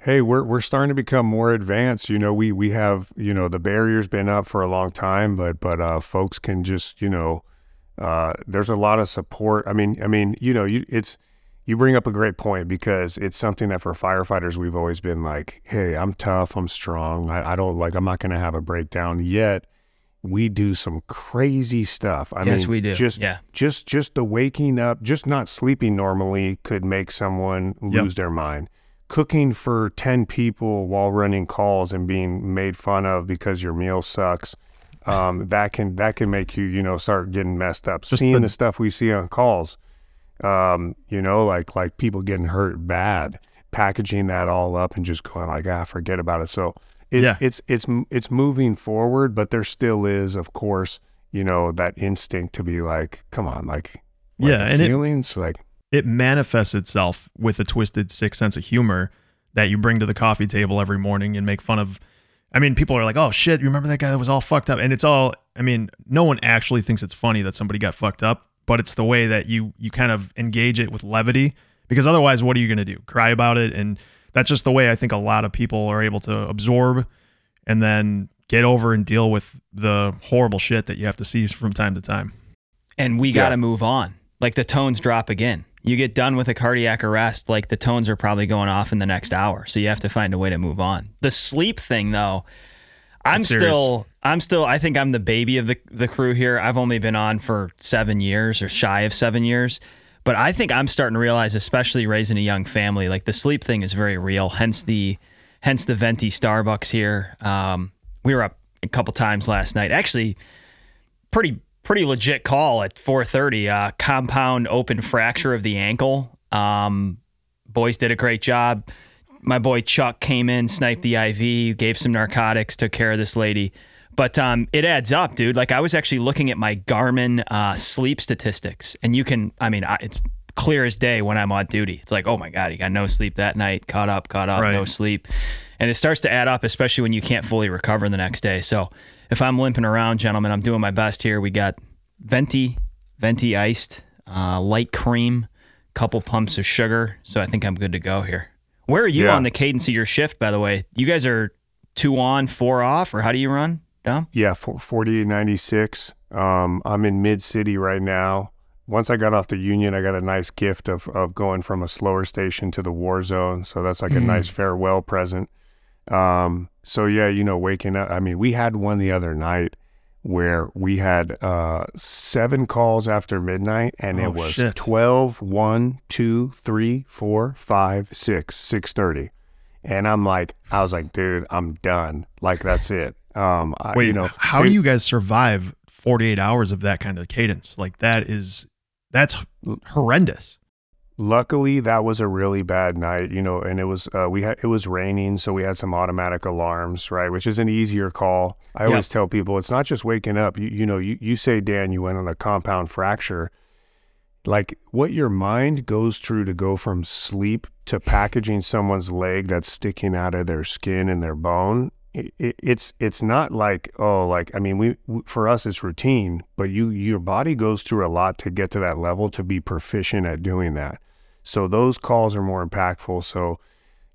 Hey, 0.00 0.20
we're 0.20 0.42
we're 0.44 0.60
starting 0.60 0.90
to 0.90 0.94
become 0.94 1.26
more 1.26 1.52
advanced. 1.52 2.08
You 2.08 2.18
know, 2.18 2.32
we 2.34 2.52
we 2.52 2.70
have 2.70 3.08
you 3.16 3.32
know 3.34 3.48
the 3.48 3.58
barrier's 3.58 4.06
been 4.06 4.28
up 4.28 4.46
for 4.46 4.62
a 4.62 4.68
long 4.68 4.90
time, 4.90 5.34
but 5.34 5.60
but 5.60 5.80
uh, 5.80 6.00
folks 6.00 6.38
can 6.38 6.62
just 6.62 7.00
you 7.02 7.08
know, 7.08 7.42
uh, 7.96 8.34
there's 8.46 8.68
a 8.68 8.76
lot 8.76 9.00
of 9.00 9.08
support. 9.08 9.64
I 9.66 9.72
mean, 9.72 9.96
I 10.02 10.06
mean, 10.06 10.36
you 10.40 10.52
know, 10.54 10.64
you 10.66 10.84
it's 10.88 11.16
you 11.68 11.76
bring 11.76 11.94
up 11.94 12.06
a 12.06 12.10
great 12.10 12.38
point 12.38 12.66
because 12.66 13.18
it's 13.18 13.36
something 13.36 13.68
that 13.68 13.82
for 13.82 13.92
firefighters 13.92 14.56
we've 14.56 14.74
always 14.74 15.00
been 15.00 15.22
like, 15.22 15.60
hey, 15.64 15.94
I'm 15.94 16.14
tough, 16.14 16.56
I'm 16.56 16.66
strong, 16.66 17.28
I, 17.28 17.52
I 17.52 17.56
don't 17.56 17.76
like, 17.76 17.94
I'm 17.94 18.04
not 18.04 18.20
going 18.20 18.32
to 18.32 18.38
have 18.38 18.54
a 18.54 18.62
breakdown. 18.62 19.20
Yet 19.22 19.66
we 20.22 20.48
do 20.48 20.74
some 20.74 21.02
crazy 21.08 21.84
stuff. 21.84 22.32
I 22.34 22.44
Yes, 22.44 22.62
mean, 22.62 22.70
we 22.70 22.80
do. 22.80 22.94
Just 22.94 23.18
Yeah. 23.18 23.38
just 23.52 23.86
just 23.86 24.14
the 24.14 24.24
waking 24.24 24.78
up, 24.78 25.02
just 25.02 25.26
not 25.26 25.46
sleeping 25.48 25.94
normally 25.94 26.58
could 26.62 26.84
make 26.86 27.10
someone 27.10 27.74
Yep. 27.82 28.02
lose 28.02 28.14
their 28.14 28.30
mind. 28.30 28.70
Cooking 29.08 29.52
for 29.52 29.90
10 29.90 30.24
people 30.26 30.86
while 30.88 31.12
running 31.12 31.46
calls 31.46 31.92
and 31.92 32.06
being 32.06 32.52
made 32.54 32.76
fun 32.78 33.04
of 33.06 33.26
because 33.26 33.62
your 33.62 33.72
meal 33.74 34.00
sucks. 34.02 34.56
Um, 35.06 35.46
that 35.48 35.72
can 35.74 35.96
that 35.96 36.16
can 36.16 36.30
make 36.30 36.56
you, 36.56 36.64
you 36.64 36.82
know, 36.82 36.96
start 36.96 37.30
getting 37.30 37.58
messed 37.58 37.86
up. 37.88 38.02
Just 38.02 38.20
Seeing 38.20 38.32
the- 38.34 38.40
the 38.40 38.48
stuff 38.48 38.78
we 38.78 38.88
see 38.90 39.12
on 39.12 39.28
calls, 39.28 39.76
um, 40.44 40.94
you 41.08 41.20
know, 41.22 41.44
like 41.44 41.74
like 41.76 41.96
people 41.96 42.22
getting 42.22 42.46
hurt 42.46 42.86
bad, 42.86 43.38
packaging 43.70 44.26
that 44.28 44.48
all 44.48 44.76
up 44.76 44.96
and 44.96 45.04
just 45.04 45.22
going 45.22 45.48
like, 45.48 45.66
ah, 45.66 45.84
forget 45.84 46.18
about 46.18 46.40
it. 46.42 46.48
So 46.48 46.74
it's 47.10 47.24
Yeah. 47.24 47.36
it's 47.40 47.60
it's 47.68 47.86
it's 48.10 48.30
moving 48.30 48.76
forward, 48.76 49.34
but 49.34 49.50
there 49.50 49.64
still 49.64 50.06
is, 50.06 50.36
of 50.36 50.52
course, 50.52 51.00
you 51.32 51.44
know, 51.44 51.72
that 51.72 51.94
instinct 51.96 52.54
to 52.56 52.62
be 52.62 52.80
like, 52.80 53.24
come 53.30 53.46
on, 53.46 53.66
like, 53.66 54.02
like 54.38 54.50
Yeah, 54.50 54.64
and 54.64 54.80
it- 54.82 54.86
feelings, 54.86 55.36
like, 55.36 55.56
It 55.90 56.04
manifests 56.06 56.74
itself 56.74 57.28
with 57.38 57.58
a 57.60 57.64
twisted, 57.64 58.10
sick 58.10 58.34
sense 58.34 58.56
of 58.58 58.64
humor 58.64 59.10
that 59.54 59.64
you 59.70 59.78
bring 59.78 59.98
to 60.00 60.06
the 60.06 60.12
coffee 60.14 60.46
table 60.46 60.80
every 60.80 60.98
morning 60.98 61.36
and 61.36 61.44
make 61.46 61.62
fun 61.62 61.78
of. 61.78 61.98
I 62.54 62.58
mean, 62.60 62.74
people 62.74 62.96
are 62.96 63.04
like, 63.04 63.16
"Oh 63.16 63.30
shit, 63.30 63.60
you 63.60 63.66
remember 63.66 63.88
that 63.88 63.98
guy 63.98 64.10
that 64.10 64.18
was 64.18 64.28
all 64.28 64.40
fucked 64.42 64.68
up?" 64.70 64.78
And 64.78 64.92
it's 64.92 65.04
all. 65.04 65.34
I 65.56 65.62
mean, 65.62 65.88
no 66.06 66.24
one 66.24 66.38
actually 66.42 66.82
thinks 66.82 67.02
it's 67.02 67.14
funny 67.14 67.40
that 67.42 67.54
somebody 67.54 67.78
got 67.78 67.94
fucked 67.94 68.22
up, 68.22 68.47
but 68.68 68.78
it's 68.78 68.94
the 68.94 69.04
way 69.04 69.26
that 69.26 69.46
you 69.46 69.72
you 69.78 69.90
kind 69.90 70.12
of 70.12 70.32
engage 70.36 70.78
it 70.78 70.92
with 70.92 71.02
levity. 71.02 71.54
Because 71.88 72.06
otherwise, 72.06 72.42
what 72.42 72.56
are 72.56 72.60
you 72.60 72.68
going 72.68 72.78
to 72.78 72.84
do? 72.84 72.98
Cry 73.06 73.30
about 73.30 73.56
it? 73.58 73.72
And 73.72 73.98
that's 74.34 74.48
just 74.50 74.62
the 74.64 74.70
way 74.72 74.90
I 74.90 74.94
think 74.94 75.10
a 75.10 75.16
lot 75.16 75.44
of 75.46 75.52
people 75.52 75.86
are 75.88 76.02
able 76.02 76.20
to 76.20 76.46
absorb 76.46 77.06
and 77.66 77.82
then 77.82 78.28
get 78.48 78.62
over 78.64 78.92
and 78.94 79.04
deal 79.06 79.30
with 79.30 79.58
the 79.72 80.14
horrible 80.24 80.58
shit 80.58 80.84
that 80.86 80.98
you 80.98 81.06
have 81.06 81.16
to 81.16 81.24
see 81.24 81.46
from 81.46 81.72
time 81.72 81.94
to 81.94 82.00
time. 82.00 82.32
and 82.98 83.18
we 83.20 83.28
Yeah. 83.28 83.34
got 83.34 83.48
to 83.50 83.56
move 83.56 83.82
on. 83.82 84.14
Like 84.40 84.54
the 84.54 84.64
tones 84.64 84.98
drop 85.00 85.30
again. 85.30 85.64
You 85.84 85.94
get 85.96 86.14
done 86.14 86.34
with 86.36 86.48
a 86.48 86.54
cardiac 86.54 87.04
arrest, 87.04 87.48
like 87.48 87.68
the 87.68 87.76
tones 87.76 88.08
are 88.08 88.16
probably 88.16 88.46
going 88.46 88.68
off 88.68 88.90
in 88.92 88.98
the 88.98 89.06
next 89.06 89.32
hour. 89.32 89.64
So 89.66 89.78
you 89.80 89.86
have 89.88 90.00
to 90.00 90.08
find 90.08 90.34
a 90.34 90.38
way 90.38 90.50
to 90.50 90.58
move 90.58 90.78
on. 90.80 91.10
The 91.20 91.30
sleep 91.30 91.78
thing, 91.80 92.10
though, 92.10 92.44
I'm 93.24 93.40
That's 93.40 93.48
serious. 93.48 93.76
still, 93.76 94.06
I'm 94.22 94.40
still, 94.40 94.64
I 94.64 94.78
think 94.78 94.96
I'm 94.96 95.12
the 95.12 95.20
baby 95.20 95.58
of 95.58 95.66
the 95.66 95.76
the 95.90 96.08
crew 96.08 96.34
here. 96.34 96.58
I've 96.58 96.76
only 96.76 96.98
been 96.98 97.16
on 97.16 97.38
for 97.38 97.70
seven 97.76 98.20
years 98.20 98.62
or 98.62 98.68
shy 98.68 99.02
of 99.02 99.12
seven 99.12 99.44
years, 99.44 99.80
but 100.24 100.36
I 100.36 100.52
think 100.52 100.72
I'm 100.72 100.88
starting 100.88 101.14
to 101.14 101.20
realize, 101.20 101.54
especially 101.54 102.06
raising 102.06 102.36
a 102.36 102.42
young 102.42 102.64
family, 102.64 103.08
like 103.08 103.24
the 103.24 103.32
sleep 103.32 103.64
thing 103.64 103.82
is 103.82 103.92
very 103.92 104.18
real. 104.18 104.50
Hence 104.50 104.82
the, 104.82 105.18
hence 105.60 105.84
the 105.84 105.94
venti 105.94 106.30
Starbucks 106.30 106.90
here. 106.90 107.36
Um, 107.40 107.92
we 108.24 108.34
were 108.34 108.42
up 108.42 108.58
a 108.82 108.88
couple 108.88 109.12
times 109.12 109.48
last 109.48 109.74
night. 109.74 109.90
Actually, 109.90 110.36
pretty 111.30 111.60
pretty 111.82 112.04
legit 112.04 112.44
call 112.44 112.82
at 112.82 112.94
4:30. 112.94 113.68
Uh, 113.68 113.90
compound 113.98 114.68
open 114.68 115.00
fracture 115.00 115.54
of 115.54 115.62
the 115.62 115.78
ankle. 115.78 116.38
Um, 116.52 117.18
boys 117.66 117.96
did 117.96 118.10
a 118.10 118.16
great 118.16 118.42
job. 118.42 118.88
My 119.42 119.58
boy 119.58 119.80
Chuck 119.82 120.20
came 120.20 120.48
in, 120.48 120.68
sniped 120.68 121.02
the 121.02 121.14
IV, 121.16 121.76
gave 121.76 121.96
some 121.98 122.12
narcotics, 122.12 122.76
took 122.76 122.92
care 122.92 123.12
of 123.12 123.18
this 123.18 123.36
lady. 123.36 123.72
But 124.16 124.38
um, 124.38 124.66
it 124.72 124.84
adds 124.84 125.12
up, 125.12 125.36
dude. 125.36 125.54
Like 125.56 125.70
I 125.70 125.80
was 125.80 125.94
actually 125.94 126.18
looking 126.18 126.50
at 126.50 126.58
my 126.58 126.76
Garmin 126.76 127.44
uh, 127.50 127.76
sleep 127.76 128.20
statistics, 128.20 128.96
and 129.02 129.14
you 129.14 129.22
can, 129.24 129.52
I 129.60 129.70
mean, 129.70 129.84
I, 129.84 129.96
it's 130.00 130.20
clear 130.56 130.84
as 130.84 130.96
day 130.96 131.22
when 131.22 131.38
I'm 131.38 131.52
on 131.52 131.66
duty. 131.66 132.00
It's 132.02 132.10
like, 132.10 132.26
oh 132.26 132.36
my 132.36 132.50
god, 132.50 132.72
he 132.72 132.76
got 132.76 132.90
no 132.90 133.06
sleep 133.06 133.36
that 133.36 133.54
night, 133.54 133.86
caught 133.86 134.08
up, 134.08 134.28
caught 134.28 134.48
up, 134.48 134.60
Right. 134.60 134.72
no 134.72 134.84
sleep, 134.84 135.28
and 135.78 135.88
it 135.88 135.94
starts 135.94 136.20
to 136.22 136.32
add 136.32 136.48
up, 136.48 136.64
especially 136.64 137.02
when 137.02 137.12
you 137.12 137.20
can't 137.22 137.44
fully 137.46 137.68
recover 137.68 138.08
the 138.08 138.16
next 138.16 138.40
day. 138.40 138.60
So 138.60 138.90
if 139.30 139.40
I'm 139.40 139.56
limping 139.56 139.84
around, 139.84 140.18
gentlemen, 140.18 140.50
I'm 140.50 140.60
doing 140.60 140.80
my 140.80 140.90
best 140.90 141.22
here. 141.22 141.40
We 141.40 141.50
got 141.50 141.76
venti, 142.18 142.76
venti 143.20 143.54
iced, 143.56 144.02
uh, 144.26 144.60
light 144.60 144.90
cream, 144.90 145.46
couple 145.94 146.20
pumps 146.20 146.58
of 146.58 146.66
sugar. 146.66 147.18
So 147.22 147.40
I 147.40 147.46
think 147.46 147.64
I'm 147.64 147.76
good 147.76 147.92
to 147.92 148.00
go 148.00 148.22
here. 148.22 148.48
Where 148.88 149.02
are 149.04 149.08
you 149.08 149.24
Yeah. 149.24 149.36
on 149.36 149.42
the 149.42 149.50
cadence 149.50 149.86
of 149.86 149.92
your 149.94 150.06
shift, 150.06 150.38
by 150.38 150.50
the 150.50 150.58
way? 150.58 150.84
You 150.96 151.04
guys 151.06 151.26
are 151.26 151.52
two 151.94 152.18
on, 152.18 152.46
four 152.46 152.82
off, 152.82 153.12
or 153.12 153.20
how 153.20 153.32
do 153.32 153.38
you 153.38 153.50
run, 153.50 153.80
Dom? 154.02 154.28
yeah, 154.32 154.54
for 154.54 154.78
4896. 154.78 156.14
Um, 156.30 156.80
I'm 156.86 157.04
in 157.04 157.20
mid 157.20 157.42
city 157.42 157.76
right 157.76 158.00
now. 158.00 158.50
Once 158.86 159.10
I 159.10 159.16
got 159.18 159.34
off 159.34 159.48
the 159.48 159.58
Union, 159.58 159.92
I 159.92 160.00
got 160.00 160.14
a 160.14 160.22
nice 160.22 160.48
gift 160.48 160.88
of, 160.88 161.06
of 161.08 161.34
going 161.34 161.60
from 161.60 161.82
a 161.82 161.88
slower 161.88 162.24
station 162.24 162.70
to 162.70 162.82
the 162.82 162.90
war 162.90 163.22
zone. 163.22 163.62
So 163.64 163.82
that's 163.82 164.00
like 164.00 164.12
a 164.12 164.20
nice 164.20 164.48
farewell 164.48 165.02
present. 165.02 165.50
Um, 166.10 166.70
so 166.82 167.04
yeah, 167.04 167.28
you 167.28 167.44
know, 167.44 167.58
waking 167.58 167.94
up. 167.96 168.10
I 168.10 168.20
mean, 168.20 168.38
we 168.38 168.52
had 168.52 168.76
one 168.76 168.96
the 168.96 169.12
other 169.12 169.34
night 169.34 169.76
where 170.22 170.68
we 170.74 170.98
had 170.98 171.36
uh, 171.42 171.84
seven 171.96 172.66
calls 172.66 173.08
after 173.08 173.40
midnight 173.40 173.94
and 173.98 174.20
Oh, 174.20 174.24
it 174.24 174.34
was 174.34 174.52
shit. 174.52 174.74
12, 174.74 175.40
1, 175.40 176.00
2, 176.08 176.52
3, 176.62 177.04
4, 177.08 177.54
5, 177.56 178.08
6, 178.12 178.56
6.30. 178.72 179.30
And 179.84 180.08
I'm 180.08 180.24
like, 180.24 180.54
I 180.70 180.82
was 180.82 180.92
like, 180.92 181.12
dude, 181.12 181.46
I'm 181.50 181.74
done. 181.74 182.26
Like, 182.40 182.62
that's 182.62 182.90
it. 182.90 183.14
Um, 183.34 183.74
I, 183.80 183.94
Wait, 183.96 184.06
you 184.08 184.12
know, 184.12 184.28
how 184.36 184.62
do 184.62 184.70
you 184.70 184.82
guys 184.82 185.04
survive 185.04 185.74
48 185.88 186.38
hours 186.38 186.72
of 186.72 186.80
that 186.80 186.98
kind 187.00 187.18
of 187.18 187.28
cadence? 187.28 187.78
Like 187.78 187.98
that 187.98 188.24
is 188.28 188.66
that's 189.12 189.36
horrendous. 189.86 190.58
Luckily 191.20 191.80
that 191.80 192.04
was 192.04 192.20
a 192.20 192.28
really 192.28 192.62
bad 192.62 192.96
night 192.96 193.32
you 193.32 193.42
know 193.42 193.60
and 193.60 193.80
it 193.80 193.84
was 193.84 194.08
uh, 194.14 194.30
we 194.30 194.40
had 194.40 194.56
it 194.62 194.68
was 194.68 194.86
raining 194.86 195.36
so 195.36 195.52
we 195.52 195.64
had 195.64 195.76
some 195.76 195.92
automatic 195.92 196.44
alarms 196.44 197.10
right 197.10 197.30
which 197.30 197.46
is 197.46 197.58
an 197.58 197.68
easier 197.68 198.08
call. 198.08 198.56
I 198.76 198.86
always 198.86 199.08
tell 199.08 199.26
people 199.26 199.58
it's 199.58 199.70
not 199.70 199.84
just 199.84 200.04
waking 200.04 200.38
up. 200.38 200.56
You, 200.56 200.68
you 200.68 200.86
know 200.86 200.98
you, 200.98 201.18
you 201.20 201.34
say 201.34 201.60
dan 201.60 201.92
you 201.92 202.02
went 202.02 202.18
on 202.18 202.28
a 202.28 202.36
compound 202.36 202.90
fracture. 202.90 203.50
Like 204.46 204.78
what 204.92 205.12
your 205.12 205.28
mind 205.28 205.84
goes 205.84 206.18
through 206.18 206.44
to 206.44 206.54
go 206.54 206.76
from 206.76 207.02
sleep 207.02 207.66
to 207.86 207.98
packaging 207.98 208.60
someone's 208.60 209.10
leg 209.10 209.48
that's 209.48 209.70
sticking 209.70 210.14
out 210.14 210.36
of 210.36 210.46
their 210.46 210.62
skin 210.62 211.08
and 211.08 211.22
their 211.22 211.34
bone 211.34 211.90
it, 212.14 212.32
it, 212.38 212.56
it's 212.62 212.92
it's 212.98 213.22
not 213.22 213.52
like 213.52 213.90
oh 213.98 214.26
like 214.26 214.50
i 214.54 214.58
mean 214.58 214.78
we, 214.78 214.96
we 215.06 215.20
for 215.26 215.46
us 215.46 215.66
it's 215.66 215.82
routine 215.82 216.42
but 216.56 216.64
you 216.64 216.88
your 216.88 217.18
body 217.18 217.54
goes 217.54 217.82
through 217.82 218.06
a 218.06 218.08
lot 218.08 218.38
to 218.38 218.50
get 218.50 218.70
to 218.70 218.78
that 218.78 218.98
level 218.98 219.28
to 219.28 219.42
be 219.42 219.60
proficient 219.60 220.26
at 220.26 220.42
doing 220.42 220.74
that 220.74 221.00
so 221.48 221.66
those 221.66 221.96
calls 221.96 222.36
are 222.36 222.42
more 222.42 222.64
impactful. 222.66 223.24
So 223.24 223.58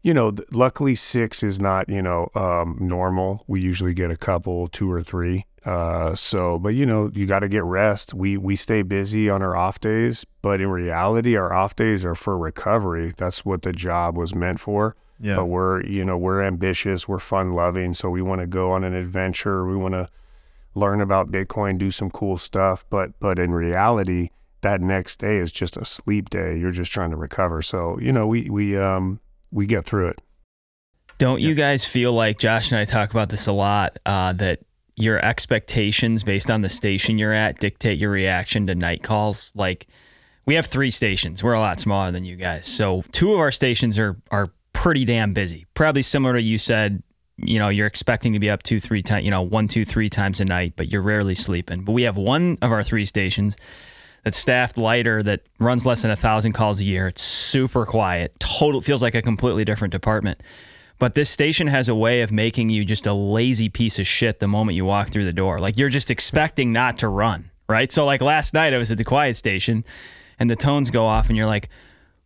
you 0.03 0.13
know 0.13 0.29
th- 0.29 0.47
luckily 0.51 0.93
six 0.93 1.41
is 1.41 1.59
not 1.59 1.89
you 1.89 2.01
know 2.01 2.29
um, 2.35 2.77
normal. 2.79 3.43
We 3.47 3.59
usually 3.59 3.95
get 3.95 4.11
a 4.11 4.15
couple 4.15 4.67
two 4.67 4.91
or 4.91 5.01
three. 5.01 5.47
Uh, 5.65 6.13
so 6.13 6.59
but 6.59 6.75
you 6.75 6.85
know 6.85 7.09
you 7.11 7.25
got 7.25 7.39
to 7.39 7.49
get 7.49 7.63
rest. 7.63 8.13
We 8.13 8.37
we 8.37 8.55
stay 8.55 8.83
busy 8.83 9.31
on 9.31 9.41
our 9.41 9.55
off 9.55 9.79
days 9.79 10.25
but 10.43 10.61
in 10.61 10.67
reality 10.67 11.35
our 11.35 11.51
off 11.51 11.75
days 11.75 12.05
are 12.05 12.13
for 12.13 12.37
recovery. 12.37 13.13
That's 13.17 13.43
what 13.43 13.63
the 13.63 13.71
job 13.71 14.15
was 14.15 14.35
meant 14.35 14.59
for. 14.59 14.95
Yeah. 15.19 15.37
but 15.37 15.45
we're 15.45 15.83
you 15.85 16.05
know 16.05 16.17
we're 16.17 16.43
ambitious. 16.43 17.07
We're 17.07 17.17
fun 17.17 17.53
loving 17.53 17.95
so 17.95 18.11
we 18.11 18.21
want 18.21 18.41
to 18.41 18.47
go 18.47 18.71
on 18.73 18.83
an 18.83 18.93
adventure. 18.93 19.65
We 19.65 19.75
want 19.75 19.95
to 19.95 20.07
learn 20.75 21.01
about 21.01 21.31
bitcoin 21.31 21.79
do 21.79 21.89
some 21.89 22.11
cool 22.11 22.37
stuff. 22.37 22.85
But 22.91 23.19
but 23.19 23.39
in 23.39 23.51
reality 23.51 24.29
that 24.63 24.81
next 24.81 25.19
day 25.19 25.37
is 25.37 25.51
just 25.51 25.77
a 25.77 25.85
sleep 25.85 26.29
day 26.29 26.57
you're 26.57 26.71
just 26.71 26.91
trying 26.91 27.11
to 27.11 27.15
recover 27.15 27.61
so 27.61 27.97
you 28.01 28.11
know 28.11 28.25
we 28.27 28.49
we 28.49 28.75
um 28.77 29.19
we 29.51 29.65
get 29.65 29.85
through 29.85 30.07
it 30.07 30.19
Don't 31.19 31.39
you 31.41 31.53
guys 31.55 31.85
feel 31.85 32.11
like 32.11 32.39
Josh 32.39 32.71
and 32.71 32.79
I 32.81 32.85
talk 32.85 33.11
about 33.11 33.29
this 33.29 33.47
a 33.47 33.51
lot? 33.53 33.97
Uh, 34.05 34.33
that 34.33 34.59
your 34.97 35.23
expectations 35.23 36.23
based 36.23 36.49
on 36.51 36.61
the 36.61 36.69
station 36.69 37.17
you're 37.17 37.31
at 37.33 37.59
dictate 37.59 37.97
your 37.99 38.11
reaction 38.11 38.67
to 38.67 38.75
night 38.75 39.03
calls. 39.03 39.51
Like 39.55 39.87
we 40.45 40.55
have 40.55 40.65
three 40.65 40.91
stations. 40.91 41.43
We're 41.43 41.53
a 41.53 41.59
lot 41.59 41.79
smaller 41.79 42.11
than 42.11 42.25
you 42.25 42.35
guys. 42.35 42.67
So 42.67 43.03
two 43.11 43.33
of 43.33 43.39
our 43.39 43.51
stations 43.51 43.97
are 43.99 44.17
are 44.31 44.49
pretty 44.73 45.05
damn 45.05 45.33
busy. 45.33 45.65
Probably 45.75 46.01
similar 46.01 46.33
to 46.33 46.41
you 46.41 46.57
said, 46.57 47.01
you 47.37 47.57
know, 47.59 47.69
you're 47.69 47.87
expecting 47.87 48.33
to 48.33 48.39
be 48.39 48.49
up 48.49 48.63
two, 48.63 48.79
three 48.79 49.01
times, 49.03 49.23
you 49.23 49.31
know, 49.31 49.41
one, 49.41 49.67
two, 49.67 49.85
three 49.85 50.09
times 50.09 50.39
a 50.39 50.45
night, 50.45 50.73
but 50.75 50.91
you're 50.91 51.01
rarely 51.01 51.35
sleeping. 51.35 51.83
But 51.83 51.93
we 51.93 52.03
have 52.03 52.17
one 52.17 52.57
of 52.61 52.71
our 52.71 52.83
three 52.83 53.05
stations 53.05 53.55
that's 54.23 54.37
staffed 54.37 54.77
lighter 54.77 55.21
that 55.23 55.41
runs 55.59 55.85
less 55.85 56.01
than 56.01 56.11
a 56.11 56.15
thousand 56.15 56.53
calls 56.53 56.79
a 56.79 56.83
year. 56.83 57.07
It's 57.07 57.21
super 57.21 57.85
quiet. 57.85 58.33
Total 58.39 58.81
feels 58.81 59.01
like 59.01 59.15
a 59.15 59.21
completely 59.21 59.65
different 59.65 59.91
department. 59.91 60.41
But 60.99 61.15
this 61.15 61.29
station 61.29 61.67
has 61.67 61.89
a 61.89 61.95
way 61.95 62.21
of 62.21 62.31
making 62.31 62.69
you 62.69 62.85
just 62.85 63.05
a 63.05 63.13
lazy 63.13 63.67
piece 63.67 63.99
of 63.99 64.07
shit 64.07 64.39
the 64.39 64.47
moment 64.47 64.75
you 64.75 64.85
walk 64.85 65.09
through 65.09 65.25
the 65.25 65.33
door. 65.33 65.59
Like 65.59 65.77
you're 65.77 65.89
just 65.89 66.09
expecting 66.09 66.71
not 66.71 66.97
to 66.99 67.09
run, 67.09 67.51
right? 67.67 67.91
So 67.91 68.05
like 68.05 68.21
last 68.21 68.53
night 68.53 68.73
I 68.73 68.77
was 68.77 68.91
at 68.91 68.97
the 68.97 69.03
quiet 69.03 69.35
station 69.35 69.83
and 70.39 70.49
the 70.49 70.55
tones 70.55 70.89
go 70.89 71.03
off 71.03 71.27
and 71.27 71.35
you're 71.35 71.47
like, 71.47 71.67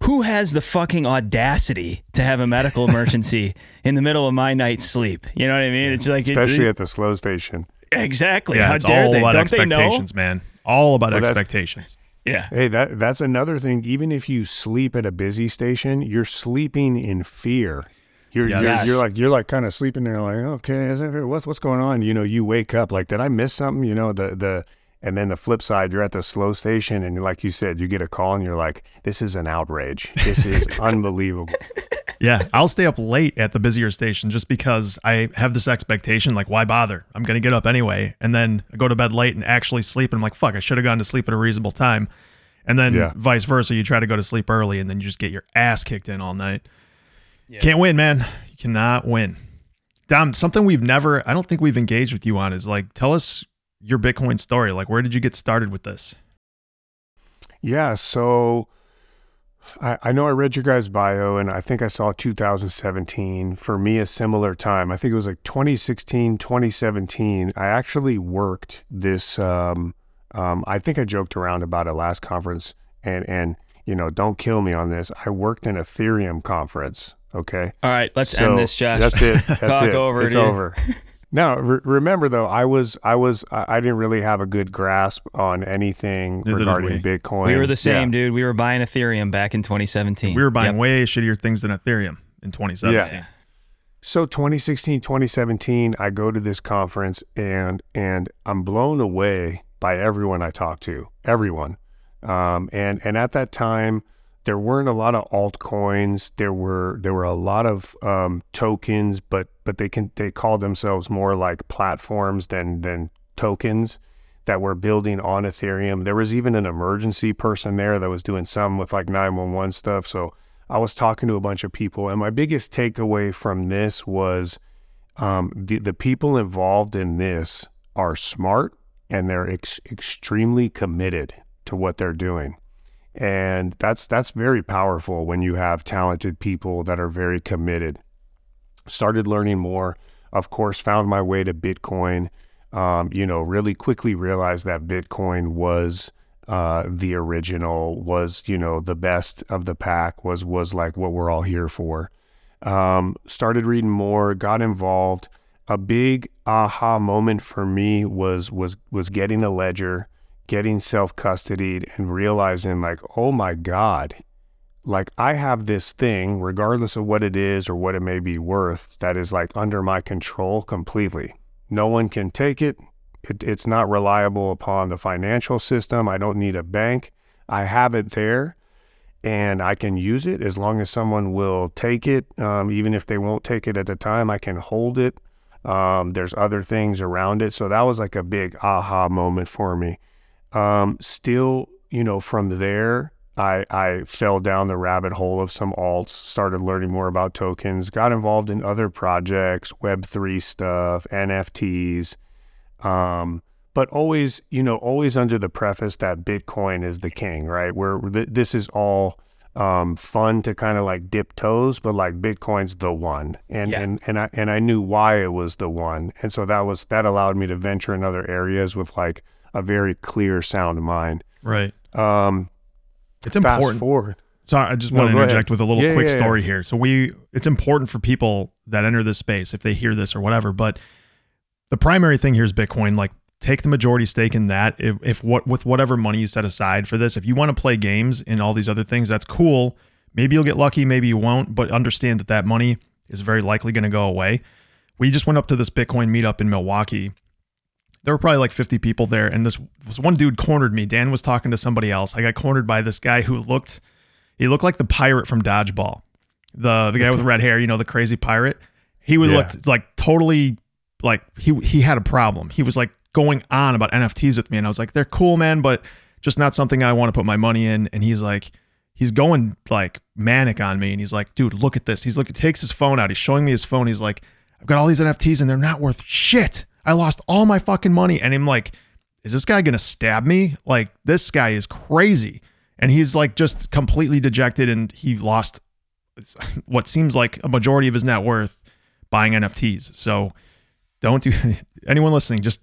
who 0.04 0.22
has 0.22 0.54
the 0.54 0.62
fucking 0.62 1.08
audacity 1.08 2.04
to 2.13 2.22
have 2.22 2.39
a 2.39 2.46
medical 2.46 2.86
emergency 2.89 3.56
in 3.84 3.96
the 3.96 4.01
middle 4.04 4.27
of 4.27 4.34
my 4.36 4.54
night's 4.54 4.86
sleep? 4.86 5.25
You 5.34 5.48
know 5.48 5.54
what 5.54 5.63
I 5.63 5.72
mean? 5.72 5.94
It's 5.94 6.08
like 6.08 6.27
especially 6.27 6.66
it, 6.66 6.70
at 6.70 6.75
the 6.75 6.86
slow 6.86 7.16
station. 7.16 7.66
Exactly. 7.92 8.58
Yeah, 8.58 8.68
How 8.68 8.75
it's 8.75 8.84
dare 8.86 9.06
all 9.06 9.12
they? 9.12 9.20
about 9.20 9.34
Don't 9.34 9.50
they 9.50 9.66
know? 9.66 9.77
expectations, 9.80 10.13
man. 10.13 10.42
All 10.68 10.96
about 10.96 11.14
Well, 11.14 11.24
expectations. 11.24 11.98
Yeah. 12.26 12.50
Hey, 12.50 12.68
that 12.68 13.00
that's 13.00 13.22
another 13.22 13.58
thing. 13.58 13.86
Even 13.86 14.12
if 14.12 14.28
you 14.28 14.44
sleep 14.46 14.96
at 14.96 15.06
a 15.06 15.12
busy 15.12 15.48
station, 15.48 16.02
you're 16.02 16.26
sleeping 16.26 17.00
in 17.00 17.24
fear. 17.24 17.86
You're 18.34 18.50
Yes. 18.50 18.86
you're, 18.86 18.96
you're 18.96 19.04
like 19.04 19.18
you're 19.18 19.30
like 19.30 19.48
kind 19.48 19.66
of 19.66 19.74
sleeping 19.74 20.04
there, 20.04 20.20
like 20.20 20.36
okay, 20.36 20.94
what's 21.22 21.48
what's 21.48 21.60
going 21.60 21.80
on? 21.80 22.02
You 22.02 22.14
know, 22.14 22.24
you 22.24 22.44
wake 22.44 22.74
up 22.74 22.92
like, 22.92 23.08
did 23.08 23.22
I 23.22 23.30
miss 23.30 23.54
something? 23.54 23.86
You 23.86 23.96
know, 23.96 24.12
the 24.12 24.36
the 24.36 24.66
and 25.01 25.18
then 25.18 25.30
the 25.30 25.36
flip 25.38 25.62
side, 25.62 25.94
you're 25.94 26.04
at 26.04 26.12
the 26.12 26.24
slow 26.24 26.54
station, 26.54 27.04
and 27.04 27.22
like 27.24 27.44
you 27.44 27.51
said, 27.51 27.80
you 27.80 27.88
get 27.88 28.01
a 28.01 28.08
call, 28.08 28.36
and 28.36 28.44
you're 28.44 28.56
like, 28.58 28.84
this 29.04 29.22
is 29.22 29.36
an 29.36 29.48
outrage. 29.48 30.12
This 30.25 30.46
is 30.46 30.80
unbelievable. 30.80 31.54
Yeah, 32.20 32.48
I'll 32.51 32.68
stay 32.68 32.88
up 32.88 32.96
late 32.98 33.38
at 33.38 33.51
the 33.51 33.60
busier 33.60 33.92
station 33.92 34.32
just 34.32 34.48
because 34.48 34.98
I 35.04 35.30
have 35.36 35.54
this 35.54 35.68
expectation 35.68 36.34
like, 36.34 36.50
why 36.50 36.66
bother? 36.66 37.06
I'm 37.13 37.22
going 37.22 37.36
to 37.36 37.39
get 37.46 37.54
up 37.54 37.68
anyway. 37.68 38.16
And 38.20 38.34
then 38.34 38.63
I 38.74 38.77
go 38.77 38.88
to 38.88 38.96
bed 38.96 39.13
late 39.13 39.36
and 39.36 39.46
actually 39.46 39.84
sleep. 39.84 40.12
And 40.13 40.18
I'm 40.18 40.24
like, 40.24 40.34
fuck, 40.34 40.56
I 40.56 40.60
should 40.60 40.80
have 40.80 40.84
gone 40.84 40.98
to 40.98 41.04
sleep 41.04 41.27
at 41.27 41.34
a 41.36 41.38
reasonable 41.38 41.70
time. 41.72 42.10
And 42.66 42.80
then 42.80 42.96
Yeah. 42.96 43.13
vice 43.16 43.44
versa. 43.46 43.75
You 43.75 43.84
try 43.84 44.00
to 44.00 44.08
go 44.08 44.16
to 44.16 44.24
sleep 44.24 44.50
early 44.50 44.80
and 44.80 44.89
then 44.89 45.00
you 45.00 45.06
just 45.06 45.20
get 45.20 45.32
your 45.32 45.44
ass 45.56 45.84
kicked 45.84 46.10
in 46.10 46.20
all 46.20 46.34
night. 46.34 46.68
Can't 47.62 47.77
win, 47.77 47.96
man. 47.96 48.25
You 48.50 48.58
cannot 48.58 49.08
win. 49.08 49.38
Dom, 50.08 50.34
something 50.34 50.66
we've 50.66 50.82
never, 50.82 51.22
I 51.30 51.34
don't 51.34 51.46
think 51.46 51.62
we've 51.62 51.77
engaged 51.77 52.13
with 52.13 52.25
you 52.25 52.39
on 52.39 52.51
is 52.51 52.66
like, 52.66 52.94
tell 52.94 53.13
us 53.13 53.46
your 53.80 54.00
Bitcoin 54.00 54.40
story. 54.40 54.72
Like, 54.72 54.90
where 54.90 55.02
did 55.02 55.14
you 55.14 55.20
get 55.20 55.36
started 55.36 55.72
with 55.72 55.84
this? 55.84 56.16
Yeah, 57.62 57.96
so 57.96 58.68
I, 59.82 59.98
I 60.04 60.12
know 60.12 60.28
I 60.28 60.32
read 60.32 60.56
your 60.56 60.64
guys' 60.64 60.88
bio 60.90 61.38
and 61.38 61.50
I 61.50 61.60
think 61.62 61.82
I 61.82 61.88
saw 61.88 62.12
2017. 62.12 63.56
For 63.56 63.78
me, 63.78 64.00
a 64.00 64.06
similar 64.06 64.54
time. 64.56 64.92
I 64.92 64.98
think 64.98 65.12
it 65.12 65.16
was 65.16 65.28
like 65.28 65.42
2016, 65.44 66.38
2017. 66.38 67.52
I 67.56 67.66
actually 67.66 68.18
worked 68.18 68.84
this. 68.90 69.40
Um, 69.40 69.96
um, 70.34 70.64
I 70.68 70.80
think 70.80 70.98
I 71.00 71.06
joked 71.06 71.36
around 71.36 71.64
about 71.64 71.88
it 71.88 71.94
last 71.94 72.22
conference, 72.22 72.74
and 73.04 73.28
and 73.28 73.56
you 73.86 73.96
know, 73.96 74.10
don't 74.10 74.38
kill 74.38 74.62
me 74.62 74.74
on 74.74 74.90
this. 74.90 75.12
I 75.26 75.30
worked 75.30 75.66
an 75.66 75.76
Ethereum 75.78 76.44
conference. 76.44 77.16
Okay, 77.36 77.72
All 77.84 77.90
right, 77.92 78.12
let's 78.16 78.32
So, 78.32 78.50
end 78.50 78.58
this, 78.60 78.74
Josh. 78.76 79.00
That's 79.00 79.22
it. 79.22 79.44
That's 79.48 79.60
Talk 79.62 79.84
it. 79.90 79.96
over, 79.96 80.22
It's 80.24 80.34
dude. 80.34 80.44
over. 80.44 80.76
Now, 81.32 81.58
re- 81.58 81.80
remember 81.84 82.30
though, 82.30 82.48
I 82.48 82.66
was, 82.66 82.98
I 83.04 83.16
was, 83.16 83.44
I, 83.52 83.66
I 83.78 83.80
didn't 83.80 83.98
really 83.98 84.22
have 84.22 84.40
a 84.40 84.46
good 84.46 84.72
grasp 84.72 85.28
on 85.34 85.63
anything 85.63 86.42
Neither 86.46 86.60
regarding 86.60 86.92
we. 86.94 87.00
Bitcoin. 87.00 87.48
We 87.48 87.56
were 87.58 87.68
the 87.68 87.72
Yeah. 87.72 87.76
same, 87.76 88.12
dude. 88.12 88.32
We 88.34 88.44
were 88.44 88.54
buying 88.54 88.82
Ethereum 88.82 89.30
back 89.32 89.54
in 89.54 89.62
2017. 89.62 90.36
We 90.36 90.42
were 90.42 90.50
buying 90.50 90.74
Yep. 90.76 90.80
way 90.80 91.04
shittier 91.04 91.38
things 91.38 91.62
than 91.62 91.72
Ethereum 91.72 92.18
in 92.42 92.52
2017. 92.52 93.13
Yeah. 93.20 93.26
So 94.02 94.26
2016, 94.26 95.02
2017, 95.02 95.96
I 96.00 96.12
go 96.12 96.32
to 96.32 96.40
this 96.40 96.60
conference 96.62 97.24
and 97.36 97.84
and 97.94 98.30
I'm 98.46 98.63
blown 98.63 99.02
away 99.02 99.63
by 99.82 99.98
everyone 99.98 100.42
I 100.42 100.50
talk 100.52 100.80
to, 100.82 101.08
everyone. 101.26 101.76
Um, 102.24 102.70
and 102.72 103.02
and 103.04 103.18
at 103.18 103.34
that 103.34 103.52
time, 103.52 104.02
there 104.48 104.58
weren't 104.58 104.88
a 104.88 104.94
lot 104.94 105.14
of 105.14 105.30
altcoins. 105.30 106.32
There 106.38 106.54
were 106.54 107.00
there 107.02 107.14
were 107.14 107.26
a 107.26 107.34
lot 107.34 107.66
of 107.66 107.98
um, 108.02 108.42
tokens, 108.54 109.20
but 109.20 109.50
but 109.66 109.78
they 109.78 109.90
can 109.90 110.10
they 110.16 110.32
called 110.32 110.62
themselves 110.62 111.10
more 111.10 111.36
like 111.36 111.68
platforms 111.68 112.48
than 112.48 112.80
than 112.80 113.10
tokens 113.36 114.00
that 114.46 114.62
were 114.62 114.74
building 114.74 115.20
on 115.20 115.44
Ethereum. 115.44 116.06
There 116.06 116.16
was 116.16 116.34
even 116.34 116.56
an 116.56 116.66
emergency 116.66 117.34
person 117.34 117.76
there 117.76 118.00
that 118.00 118.08
was 118.08 118.24
doing 118.24 118.46
some 118.46 118.78
with 118.78 118.94
like 118.94 119.10
911 119.10 119.74
stuff. 119.74 120.08
So 120.08 120.34
I 120.70 120.78
was 120.78 120.94
talking 120.94 121.28
to 121.28 121.36
a 121.36 121.42
bunch 121.42 121.66
of 121.66 121.74
people, 121.74 122.08
and 122.08 122.18
my 122.18 122.30
biggest 122.30 122.72
takeaway 122.72 123.36
from 123.36 123.68
this 123.68 124.08
was 124.08 124.58
um, 125.18 125.52
the 125.58 125.80
the 125.80 125.94
people 125.94 126.38
involved 126.38 126.96
in 126.96 127.18
this 127.18 127.66
are 127.98 128.16
smart 128.16 128.74
and 129.10 129.30
they're 129.30 129.50
ex- 129.50 129.82
extremely 129.92 130.70
committed 130.70 131.34
to 131.66 131.76
what 131.76 131.98
they're 131.98 132.14
doing, 132.14 132.56
and 133.17 133.75
that's 133.80 134.08
that's 134.08 134.32
very 134.32 134.63
powerful 134.63 135.25
when 135.25 135.41
you 135.41 135.56
have 135.56 135.84
talented 135.84 136.39
people 136.39 136.84
that 136.84 136.99
are 136.99 137.10
very 137.10 137.39
committed. 137.39 137.99
Started 138.86 139.27
learning 139.27 139.60
more, 139.60 139.97
of 140.32 140.49
course, 140.49 140.80
found 140.80 141.10
my 141.10 141.21
way 141.21 141.43
to 141.43 141.53
Bitcoin. 141.53 142.30
Um, 142.71 143.10
you 143.12 143.25
know, 143.25 143.41
really 143.41 143.73
quickly 143.73 144.13
realized 144.13 144.65
that 144.65 144.88
Bitcoin 144.88 145.49
was 145.49 146.12
uh, 146.47 146.84
the 146.88 147.13
original 147.13 148.01
was 148.01 148.43
you 148.45 148.58
know 148.58 148.80
the 148.80 148.95
best 148.95 149.43
of 149.49 149.65
the 149.65 149.75
pack 149.75 150.23
was 150.23 150.45
was 150.45 150.73
like 150.73 150.95
what 150.95 151.12
we're 151.12 151.30
all 151.30 151.41
here 151.41 151.67
for 151.67 152.10
um, 152.62 153.15
started 153.25 153.65
reading 153.65 153.89
more 153.89 154.34
got 154.34 154.62
involved 154.62 155.27
a 155.67 155.77
big 155.77 156.30
aha 156.45 156.97
moment 156.99 157.41
for 157.41 157.65
me 157.65 158.06
was 158.06 158.49
was 158.49 158.77
was 158.91 159.10
getting 159.10 159.43
a 159.43 159.49
ledger 159.49 160.08
getting 160.48 160.80
self 160.80 161.16
custodied 161.16 161.86
and 161.98 162.14
realizing 162.14 162.82
like 162.82 163.00
oh 163.16 163.32
my 163.32 163.54
god 163.54 164.16
like 164.84 165.12
i 165.18 165.34
have 165.34 165.66
this 165.66 165.94
thing 165.94 166.42
regardless 166.42 166.96
of 166.96 167.06
what 167.06 167.24
it 167.24 167.36
is 167.36 167.70
or 167.70 167.76
what 167.76 167.96
it 167.96 168.02
may 168.02 168.20
be 168.20 168.38
worth 168.38 168.98
that 169.00 169.18
is 169.18 169.32
like 169.32 169.56
under 169.56 169.84
my 169.84 170.02
control 170.02 170.62
completely 170.62 171.34
no 171.70 171.88
one 171.88 172.10
can 172.10 172.32
take 172.32 172.62
it 172.62 172.78
it, 173.30 173.44
it's 173.44 173.68
not 173.68 173.90
reliable 173.90 174.52
upon 174.52 174.90
the 174.90 174.98
financial 174.98 175.60
system. 175.60 176.08
I 176.08 176.18
don't 176.18 176.38
need 176.38 176.56
a 176.56 176.64
bank. 176.64 177.12
I 177.50 177.66
have 177.66 177.96
it 177.96 178.12
there 178.12 178.56
and 179.24 179.62
I 179.62 179.76
can 179.76 179.98
use 179.98 180.26
it 180.26 180.42
as 180.42 180.58
long 180.58 180.80
as 180.80 180.90
someone 180.90 181.34
will 181.34 181.70
take 181.76 182.08
it. 182.08 182.26
Um, 182.38 182.72
even 182.72 182.94
if 182.94 183.06
they 183.06 183.18
won't 183.18 183.44
take 183.44 183.68
it 183.68 183.78
at 183.78 183.88
the 183.88 183.96
time, 183.96 184.30
I 184.30 184.38
can 184.38 184.58
hold 184.58 184.98
it. 184.98 185.16
Um, 185.66 186.14
there's 186.14 186.34
other 186.36 186.62
things 186.62 187.02
around 187.02 187.42
it. 187.42 187.54
So 187.54 187.68
that 187.68 187.82
was 187.82 188.00
like 188.00 188.16
a 188.16 188.24
big 188.24 188.56
aha 188.62 189.10
moment 189.10 189.50
for 189.50 189.76
me. 189.76 190.00
Um, 190.54 190.98
still, 191.02 191.70
you 191.90 192.04
know, 192.04 192.20
from 192.20 192.58
there, 192.60 193.12
I, 193.38 193.66
I 193.70 194.02
fell 194.06 194.40
down 194.40 194.68
the 194.68 194.78
rabbit 194.78 195.14
hole 195.14 195.40
of 195.42 195.52
some 195.52 195.74
alts, 195.78 196.10
started 196.10 196.62
learning 196.62 196.92
more 196.92 197.08
about 197.08 197.34
tokens, 197.34 197.90
got 197.90 198.12
involved 198.12 198.50
in 198.50 198.64
other 198.64 198.90
projects, 198.90 199.72
Web3 199.84 200.42
stuff, 200.42 201.06
NFTs 201.12 202.16
um, 202.84 203.42
but 203.74 203.90
always, 203.90 204.42
you 204.50 204.64
know, 204.64 204.78
always 204.78 205.16
under 205.18 205.38
the 205.38 205.50
preface 205.50 205.96
that 205.98 206.20
Bitcoin 206.26 206.84
is 206.84 207.00
the 207.00 207.10
king, 207.12 207.46
right? 207.46 207.76
Where 207.76 208.00
th- 208.00 208.30
this 208.32 208.56
is 208.56 208.68
all 208.70 209.20
um, 209.56 209.96
fun 209.96 210.42
to 210.44 210.54
kind 210.56 210.78
of 210.78 210.86
like 210.86 211.10
dip 211.10 211.36
toes, 211.36 211.80
but 211.80 211.94
like 211.96 212.22
Bitcoin's 212.22 212.76
the 212.76 212.92
one, 212.94 213.38
and 213.50 213.72
Yeah. 213.72 213.82
and 213.82 214.00
and 214.08 214.20
I 214.20 214.30
and 214.34 214.52
I 214.52 214.60
knew 214.60 214.82
why 214.82 215.22
it 215.24 215.34
was 215.34 215.56
the 215.58 215.70
one, 215.70 216.14
and 216.22 216.32
so 216.32 216.46
that 216.46 216.62
was 216.62 216.86
that 216.86 217.06
allowed 217.06 217.36
me 217.38 217.48
to 217.48 217.56
venture 217.56 217.94
in 217.94 218.04
other 218.04 218.30
areas 218.30 218.76
with 218.76 218.96
like 218.98 219.24
a 219.58 219.62
very 219.62 219.96
clear, 219.96 220.41
sound 220.41 220.82
mind. 220.82 221.24
Right. 221.41 221.74
Um, 221.93 222.50
It's 223.26 223.36
important. 223.36 223.80
forward, 223.80 224.15
Sorry, 224.43 224.70
I 224.72 224.76
just 224.76 224.93
No, 224.93 225.00
want 225.00 225.12
to 225.12 225.17
ahead. 225.17 225.30
interject 225.30 225.50
with 225.52 225.60
a 225.60 225.65
little 225.65 225.84
Yeah, 225.84 225.93
quick 225.93 226.08
yeah, 226.08 226.13
yeah. 226.13 226.20
story 226.22 226.41
here. 226.41 226.63
So 226.63 226.78
we 226.78 227.12
it's 227.34 227.48
important 227.48 227.89
for 227.89 228.00
people 228.00 228.54
that 228.67 228.86
enter 228.86 229.04
this 229.04 229.17
space 229.17 229.54
if 229.54 229.62
they 229.62 229.74
hear 229.74 229.93
this 229.93 230.15
or 230.15 230.22
whatever, 230.22 230.54
but 230.54 230.80
the 231.70 231.78
primary 231.78 232.17
thing 232.17 232.34
here 232.34 232.46
is 232.46 232.54
Bitcoin. 232.54 232.98
Like 232.98 233.12
take 233.41 233.62
the 233.62 233.67
majority 233.67 234.06
stake 234.06 234.34
in 234.34 234.48
that. 234.48 234.76
If, 234.80 234.96
if 235.04 235.24
what 235.24 235.48
with 235.48 235.65
whatever 235.65 235.98
money 235.98 236.20
you 236.20 236.28
set 236.28 236.46
aside 236.46 236.88
for 236.88 236.98
this, 236.98 237.17
if 237.17 237.26
you 237.26 237.36
want 237.36 237.56
to 237.56 237.60
play 237.62 237.76
games 237.78 238.22
and 238.26 238.41
all 238.41 238.54
these 238.54 238.70
other 238.70 238.84
things, 238.84 239.10
that's 239.10 239.26
cool. 239.26 239.76
Maybe 240.13 240.36
you'll 240.36 240.46
get 240.46 240.58
lucky, 240.58 240.86
maybe 240.86 241.08
you 241.08 241.17
won't, 241.17 241.54
but 241.54 241.70
understand 241.72 242.20
that 242.22 242.28
that 242.28 242.46
money 242.46 242.78
is 243.10 243.22
very 243.22 243.41
likely 243.41 243.72
going 243.72 243.84
to 243.84 243.89
go 243.89 244.06
away. 244.06 244.41
We 244.98 245.12
just 245.12 245.28
went 245.28 245.38
up 245.38 245.48
to 245.48 245.56
this 245.56 245.70
Bitcoin 245.70 246.08
meetup 246.10 246.39
in 246.41 246.50
Milwaukee. 246.50 247.12
There 248.04 248.14
were 248.14 248.18
probably 248.18 248.38
like 248.38 248.52
50 248.52 248.78
people 248.80 249.06
there, 249.06 249.28
and 249.28 249.46
this 249.46 249.58
was 249.86 250.00
one 250.00 250.16
dude 250.16 250.38
cornered 250.38 250.74
me. 250.74 250.86
Dan 250.86 251.12
was 251.12 251.22
talking 251.22 251.52
to 251.52 251.58
somebody 251.58 251.92
else. 251.92 252.16
I 252.16 252.22
got 252.22 252.36
cornered 252.36 252.66
by 252.68 252.82
this 252.82 253.00
guy 253.00 253.22
who 253.22 253.38
looked 253.38 253.82
he 254.38 254.48
looked 254.48 254.64
like 254.64 254.78
the 254.78 254.86
pirate 254.86 255.28
from 255.28 255.42
Dodgeball. 255.42 256.02
The 256.54 256.92
the 256.92 257.00
guy 257.00 257.12
with 257.12 257.22
red 257.22 257.42
hair, 257.42 257.60
you 257.60 257.68
know, 257.68 257.78
the 257.78 257.86
crazy 257.86 258.16
pirate. 258.16 258.58
He 259.00 259.18
would 259.18 259.30
Yeah. 259.32 259.38
look 259.38 259.68
like 259.68 259.96
totally 259.96 260.58
like 261.04 261.22
he 261.38 261.56
he 261.60 261.82
had 261.82 261.98
a 261.98 262.02
problem. 262.02 262.50
He 262.50 262.64
was 262.64 262.78
like 262.78 262.92
going 263.14 263.44
on 263.52 263.76
about 263.76 263.92
NFTs 263.92 264.38
with 264.38 264.50
me, 264.52 264.58
and 264.58 264.66
I 264.68 264.70
was 264.70 264.80
like, 264.80 264.94
they're 264.94 265.06
cool, 265.06 265.38
man, 265.38 265.62
but 265.62 265.82
just 266.22 266.38
not 266.40 266.56
something 266.56 266.84
I 266.84 266.94
want 266.94 267.10
to 267.10 267.14
put 267.18 267.26
my 267.26 267.38
money 267.38 267.66
in. 267.66 267.90
And 267.94 268.04
he's 268.04 268.22
like, 268.22 268.52
he's 268.94 269.12
going 269.12 269.56
like 269.70 270.00
manic 270.16 270.62
on 270.62 270.80
me, 270.80 270.92
and 270.92 271.00
he's 271.00 271.12
like, 271.14 271.34
dude, 271.36 271.54
look 271.54 271.76
at 271.76 271.86
this. 271.88 272.04
He's 272.04 272.18
like, 272.18 272.28
he 272.28 272.34
takes 272.34 272.62
his 272.62 272.72
phone 272.72 273.00
out. 273.00 273.10
He's 273.10 273.18
showing 273.18 273.44
me 273.44 273.52
his 273.52 273.66
phone. 273.66 273.88
He's 273.88 274.02
like, 274.02 274.22
I've 274.62 274.68
got 274.68 274.78
all 274.78 274.88
these 274.88 275.00
NFTs, 275.00 275.42
and 275.42 275.50
they're 275.50 275.58
not 275.58 275.80
worth 275.82 276.04
shit. 276.04 276.66
I 276.88 276.93
lost 276.93 277.21
all 277.28 277.45
my 277.45 277.60
fucking 277.60 277.93
money, 277.93 278.19
and 278.19 278.34
I'm 278.34 278.47
like, 278.47 278.71
is 279.23 279.34
this 279.34 279.45
guy 279.45 279.62
gonna 279.62 279.78
stab 279.78 280.26
me? 280.26 280.56
Like 280.65 280.89
this 281.04 281.30
guy 281.30 281.50
is 281.50 281.67
crazy, 281.67 282.41
and 282.80 282.89
he's 282.89 283.13
like 283.13 283.36
just 283.36 283.69
completely 283.69 284.19
dejected, 284.19 284.69
and 284.69 284.91
he 284.93 285.17
lost 285.17 285.60
what 286.65 286.88
seems 286.88 287.15
like 287.15 287.43
a 287.43 287.50
majority 287.50 287.88
of 287.88 287.93
his 287.93 288.04
net 288.04 288.23
worth 288.23 288.63
buying 289.10 289.34
NFTs. 289.34 289.95
So 289.95 290.32
don't 291.02 291.21
do 291.21 291.32
anyone 291.88 292.13
listening, 292.13 292.41
just 292.41 292.62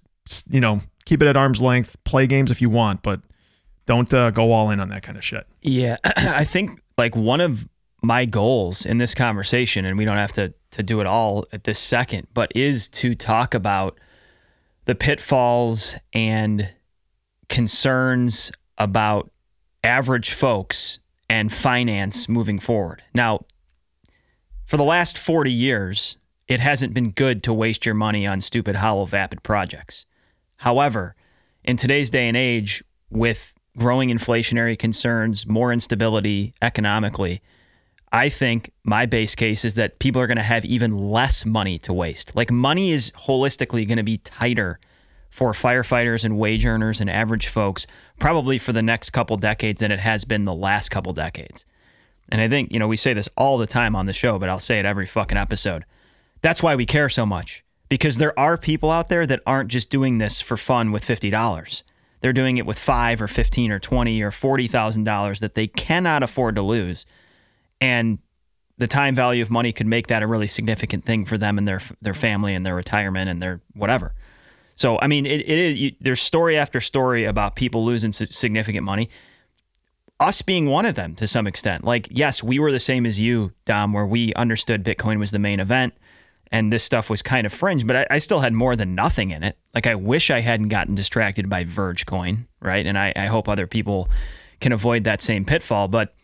you 0.51 0.61
know, 0.61 0.81
keep 1.05 1.23
it 1.23 1.29
at 1.29 1.37
arm's 1.37 1.61
length, 1.61 2.03
play 2.05 2.27
games 2.27 2.51
if 2.51 2.63
you 2.63 2.71
want, 2.71 3.03
but 3.03 3.21
don't 3.87 4.13
uh, 4.15 4.31
go 4.31 4.53
all 4.53 4.71
in 4.71 4.81
on 4.81 4.89
that 4.89 5.03
kind 5.03 5.19
of 5.19 5.25
shit. 5.25 5.47
Yeah, 5.61 5.99
I 6.05 6.45
think 6.45 6.83
like 6.97 7.15
one 7.15 7.43
of 7.43 7.69
my 8.03 8.25
goals 8.25 8.87
in 8.87 8.99
this 8.99 9.15
conversation, 9.15 9.85
and 9.85 9.99
we 9.99 10.05
don't 10.05 10.17
have 10.17 10.33
to 10.33 10.55
to 10.73 10.83
do 10.83 11.01
it 11.01 11.07
all 11.07 11.45
at 11.53 11.65
this 11.65 11.79
second, 11.79 12.27
but 12.33 12.51
is 12.55 12.89
to 12.89 13.15
talk 13.15 13.55
about 13.55 13.99
the 14.85 14.95
pitfalls 14.95 15.97
and 16.13 16.71
concerns 17.49 18.53
about 18.79 19.31
average 19.83 20.33
folks 20.33 20.99
and 21.29 21.53
finance 21.53 22.29
moving 22.29 22.59
forward. 22.59 23.03
Now, 23.15 23.45
for 24.67 24.77
the 24.77 24.85
last 24.85 25.19
40 25.19 25.53
years, 25.53 26.17
it 26.49 26.61
hasn't 26.61 26.95
been 26.95 27.11
good 27.11 27.43
to 27.45 27.53
waste 27.53 27.87
your 27.87 27.95
money 27.95 28.27
on 28.27 28.41
stupid 28.41 28.77
hollow 28.77 29.05
vapid 29.05 29.43
projects. 29.43 30.07
However, 30.59 31.15
in 31.63 31.77
today's 31.77 32.11
day 32.11 32.29
and 32.29 32.37
age, 32.37 32.83
with 33.11 33.55
growing 33.77 34.11
inflationary 34.11 34.79
concerns, 34.79 35.47
more 35.47 35.73
instability 35.73 36.55
economically, 36.61 37.41
I 38.15 38.29
think 38.29 38.71
my 38.85 39.07
base 39.07 39.35
case 39.35 39.65
is 39.65 39.75
that 39.75 39.99
people 39.99 40.23
are 40.23 40.29
going 40.29 40.37
to 40.37 40.45
have 40.45 40.65
even 40.65 40.97
less 40.97 41.45
money 41.45 41.79
to 41.79 41.93
waste. 41.93 42.37
Like 42.37 42.49
money 42.49 42.93
is 42.93 43.11
holistically 43.27 43.89
going 43.89 43.97
to 43.97 44.05
be 44.05 44.19
tighter 44.19 44.79
for 45.31 45.51
firefighters 45.51 46.25
and 46.25 46.39
wage 46.39 46.65
earners 46.65 47.01
and 47.01 47.11
average 47.11 47.49
folks 47.49 47.89
probably 48.21 48.57
for 48.57 48.73
the 48.73 48.85
next 48.85 49.11
couple 49.11 49.37
decades 49.37 49.81
than 49.81 49.91
it 49.91 49.99
has 49.99 50.25
been 50.25 50.45
the 50.45 50.55
last 50.55 50.91
couple 50.91 51.13
decades. 51.13 51.65
And 52.31 52.41
I 52.41 52.49
think, 52.49 52.71
you 52.71 52.79
know, 52.79 52.87
we 52.87 52.97
say 52.97 53.15
this 53.15 53.29
all 53.37 53.59
the 53.59 53.67
time 53.67 53.97
on 53.97 54.07
the 54.07 54.13
show, 54.13 54.39
but 54.39 54.49
I'll 54.49 54.61
say 54.61 54.79
it 54.79 54.85
every 54.85 55.07
fucking 55.07 55.37
episode. 55.37 55.85
That's 56.41 56.63
why 56.63 56.77
we 56.77 56.87
care 56.87 57.09
so 57.09 57.27
much 57.27 57.65
because 57.89 58.19
there 58.19 58.39
are 58.39 58.57
people 58.57 58.93
out 58.93 59.09
there 59.09 59.27
that 59.27 59.43
aren't 59.45 59.73
just 59.73 59.91
doing 59.91 60.19
this 60.19 60.41
for 60.41 60.57
fun 60.57 60.93
with 60.93 61.05
$50. 61.05 61.83
They're 62.21 62.33
doing 62.33 62.59
it 62.59 62.65
with 62.65 62.79
5 62.79 63.23
or 63.23 63.27
15 63.27 63.73
or 63.73 63.81
20 63.81 64.23
or 64.23 64.31
$40,000 64.31 65.41
that 65.41 65.57
they 65.57 65.67
cannot 65.67 66.23
afford 66.23 66.55
to 66.55 66.63
lose. 66.63 67.07
And 67.85 68.19
the 68.79 68.87
time 68.87 69.15
value 69.15 69.43
of 69.43 69.51
money 69.51 69.71
could 69.71 69.87
make 69.87 70.07
that 70.07 70.23
a 70.23 70.27
really 70.27 70.47
significant 70.47 71.05
thing 71.05 71.27
for 71.27 71.37
them 71.37 71.59
and 71.59 71.69
their 71.69 71.83
their 72.01 72.15
family 72.15 72.55
and 72.55 72.65
their 72.65 72.75
retirement 72.75 73.29
and 73.29 73.43
their 73.43 73.61
whatever. 73.75 74.15
So 74.75 74.99
I 75.03 75.07
mean, 75.07 75.27
it, 75.27 75.43
it 75.43 75.59
is 75.59 75.75
you, 75.77 75.93
there's 76.01 76.23
story 76.23 76.57
after 76.57 76.81
story 76.81 77.25
about 77.25 77.57
people 77.57 77.85
losing 77.85 78.13
significant 78.13 78.85
money. 78.85 79.11
Us 80.19 80.41
being 80.41 80.67
one 80.67 80.87
of 80.87 80.95
them 80.95 81.15
to 81.17 81.27
some 81.27 81.47
extent. 81.47 81.85
Like, 81.85 82.09
yes, 82.11 82.43
we 82.43 82.59
were 82.59 82.73
the 82.73 82.81
same 82.81 83.05
as 83.05 83.21
you, 83.21 83.53
Dom, 83.67 83.93
where 83.93 84.07
we 84.07 84.33
understood 84.33 84.83
Bitcoin 84.83 85.19
was 85.19 85.31
the 85.31 85.39
main 85.39 85.61
event 85.61 85.93
and 86.51 86.73
this 86.73 86.85
stuff 86.85 87.11
was 87.11 87.21
kind 87.21 87.45
of 87.45 87.53
fringe, 87.53 87.87
but 87.87 87.97
I, 87.97 88.07
I 88.13 88.19
still 88.19 88.41
had 88.41 88.55
more 88.55 88.77
than 88.77 88.95
nothing 88.95 89.31
in 89.31 89.43
it. 89.43 89.59
Like, 89.75 89.87
I 89.87 89.97
wish 89.97 90.31
I 90.31 90.41
hadn't 90.41 90.69
gotten 90.69 90.95
distracted 90.95 91.51
by 91.51 91.65
Verge 91.65 92.07
Coin, 92.07 92.47
right? 92.63 92.87
And 92.87 92.97
I, 92.97 93.13
I 93.15 93.27
hope 93.27 93.49
other 93.49 93.67
people 93.67 94.09
can 94.61 94.73
avoid 94.73 95.05
that 95.05 95.21
same 95.21 95.45
pitfall. 95.45 95.89
But 95.89 96.15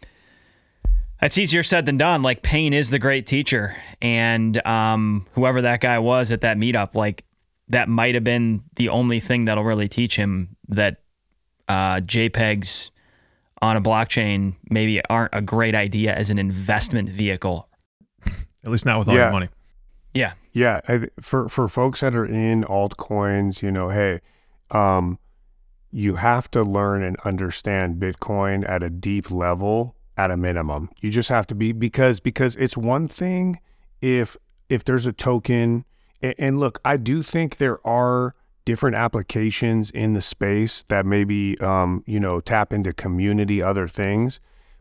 that's 1.20 1.38
easier 1.38 1.62
said 1.62 1.86
than 1.86 1.96
done. 1.98 2.22
Like 2.22 2.42
pain 2.42 2.72
is 2.72 2.90
the 2.90 2.98
great 2.98 3.26
teacher, 3.26 3.76
and 4.00 4.64
um, 4.66 5.26
whoever 5.32 5.62
that 5.62 5.80
guy 5.80 5.98
was 5.98 6.30
at 6.32 6.40
that 6.42 6.56
meetup, 6.56 6.94
like 6.94 7.24
that 7.68 7.88
might 7.88 8.14
have 8.14 8.24
been 8.24 8.62
the 8.76 8.88
only 8.88 9.20
thing 9.20 9.44
that'll 9.44 9.64
really 9.64 9.88
teach 9.88 10.16
him 10.16 10.56
that 10.68 11.02
uh, 11.68 11.96
JPEGs 12.00 12.90
on 13.62 13.76
a 13.76 13.80
blockchain 13.80 14.56
maybe 14.70 15.00
aren't 15.08 15.30
a 15.34 15.42
great 15.42 15.74
idea 15.74 16.14
as 16.14 16.30
an 16.30 16.38
investment 16.38 17.08
vehicle. 17.08 17.68
At 18.26 18.70
least 18.70 18.84
not 18.86 18.98
with 18.98 19.08
all 19.08 19.14
Yeah. 19.14 19.24
your 19.24 19.32
money. 19.32 19.48
Yeah, 20.12 20.32
Yeah, 20.52 20.80
I, 20.88 21.08
for 21.20 21.48
for 21.48 21.68
folks 21.68 22.00
that 22.00 22.14
are 22.14 22.26
in 22.26 22.64
altcoins, 22.64 23.62
you 23.62 23.70
know, 23.70 23.90
hey, 23.90 24.20
um, 24.72 25.18
you 25.92 26.16
have 26.16 26.50
to 26.52 26.62
learn 26.64 27.02
and 27.04 27.16
understand 27.24 28.00
Bitcoin 28.00 28.68
at 28.68 28.82
a 28.82 28.90
deep 28.90 29.30
level 29.30 29.94
at 30.24 30.30
a 30.30 30.36
minimum. 30.36 30.90
You 31.00 31.10
just 31.10 31.28
have 31.28 31.46
to 31.48 31.54
be 31.54 31.72
because 31.72 32.20
because 32.20 32.56
it's 32.56 32.76
one 32.76 33.08
thing 33.08 33.60
if 34.00 34.36
if 34.68 34.84
there's 34.84 35.06
a 35.06 35.12
token 35.12 35.84
and, 36.22 36.34
and 36.38 36.60
look, 36.60 36.80
I 36.84 36.96
do 36.96 37.22
think 37.22 37.56
there 37.56 37.84
are 37.86 38.34
different 38.64 38.96
applications 38.96 39.90
in 39.90 40.12
the 40.12 40.20
space 40.20 40.84
that 40.88 41.06
maybe 41.06 41.58
um, 41.60 42.04
you 42.06 42.20
know 42.20 42.40
tap 42.40 42.72
into 42.72 42.92
community 42.92 43.62
other 43.62 43.88
things 43.88 44.40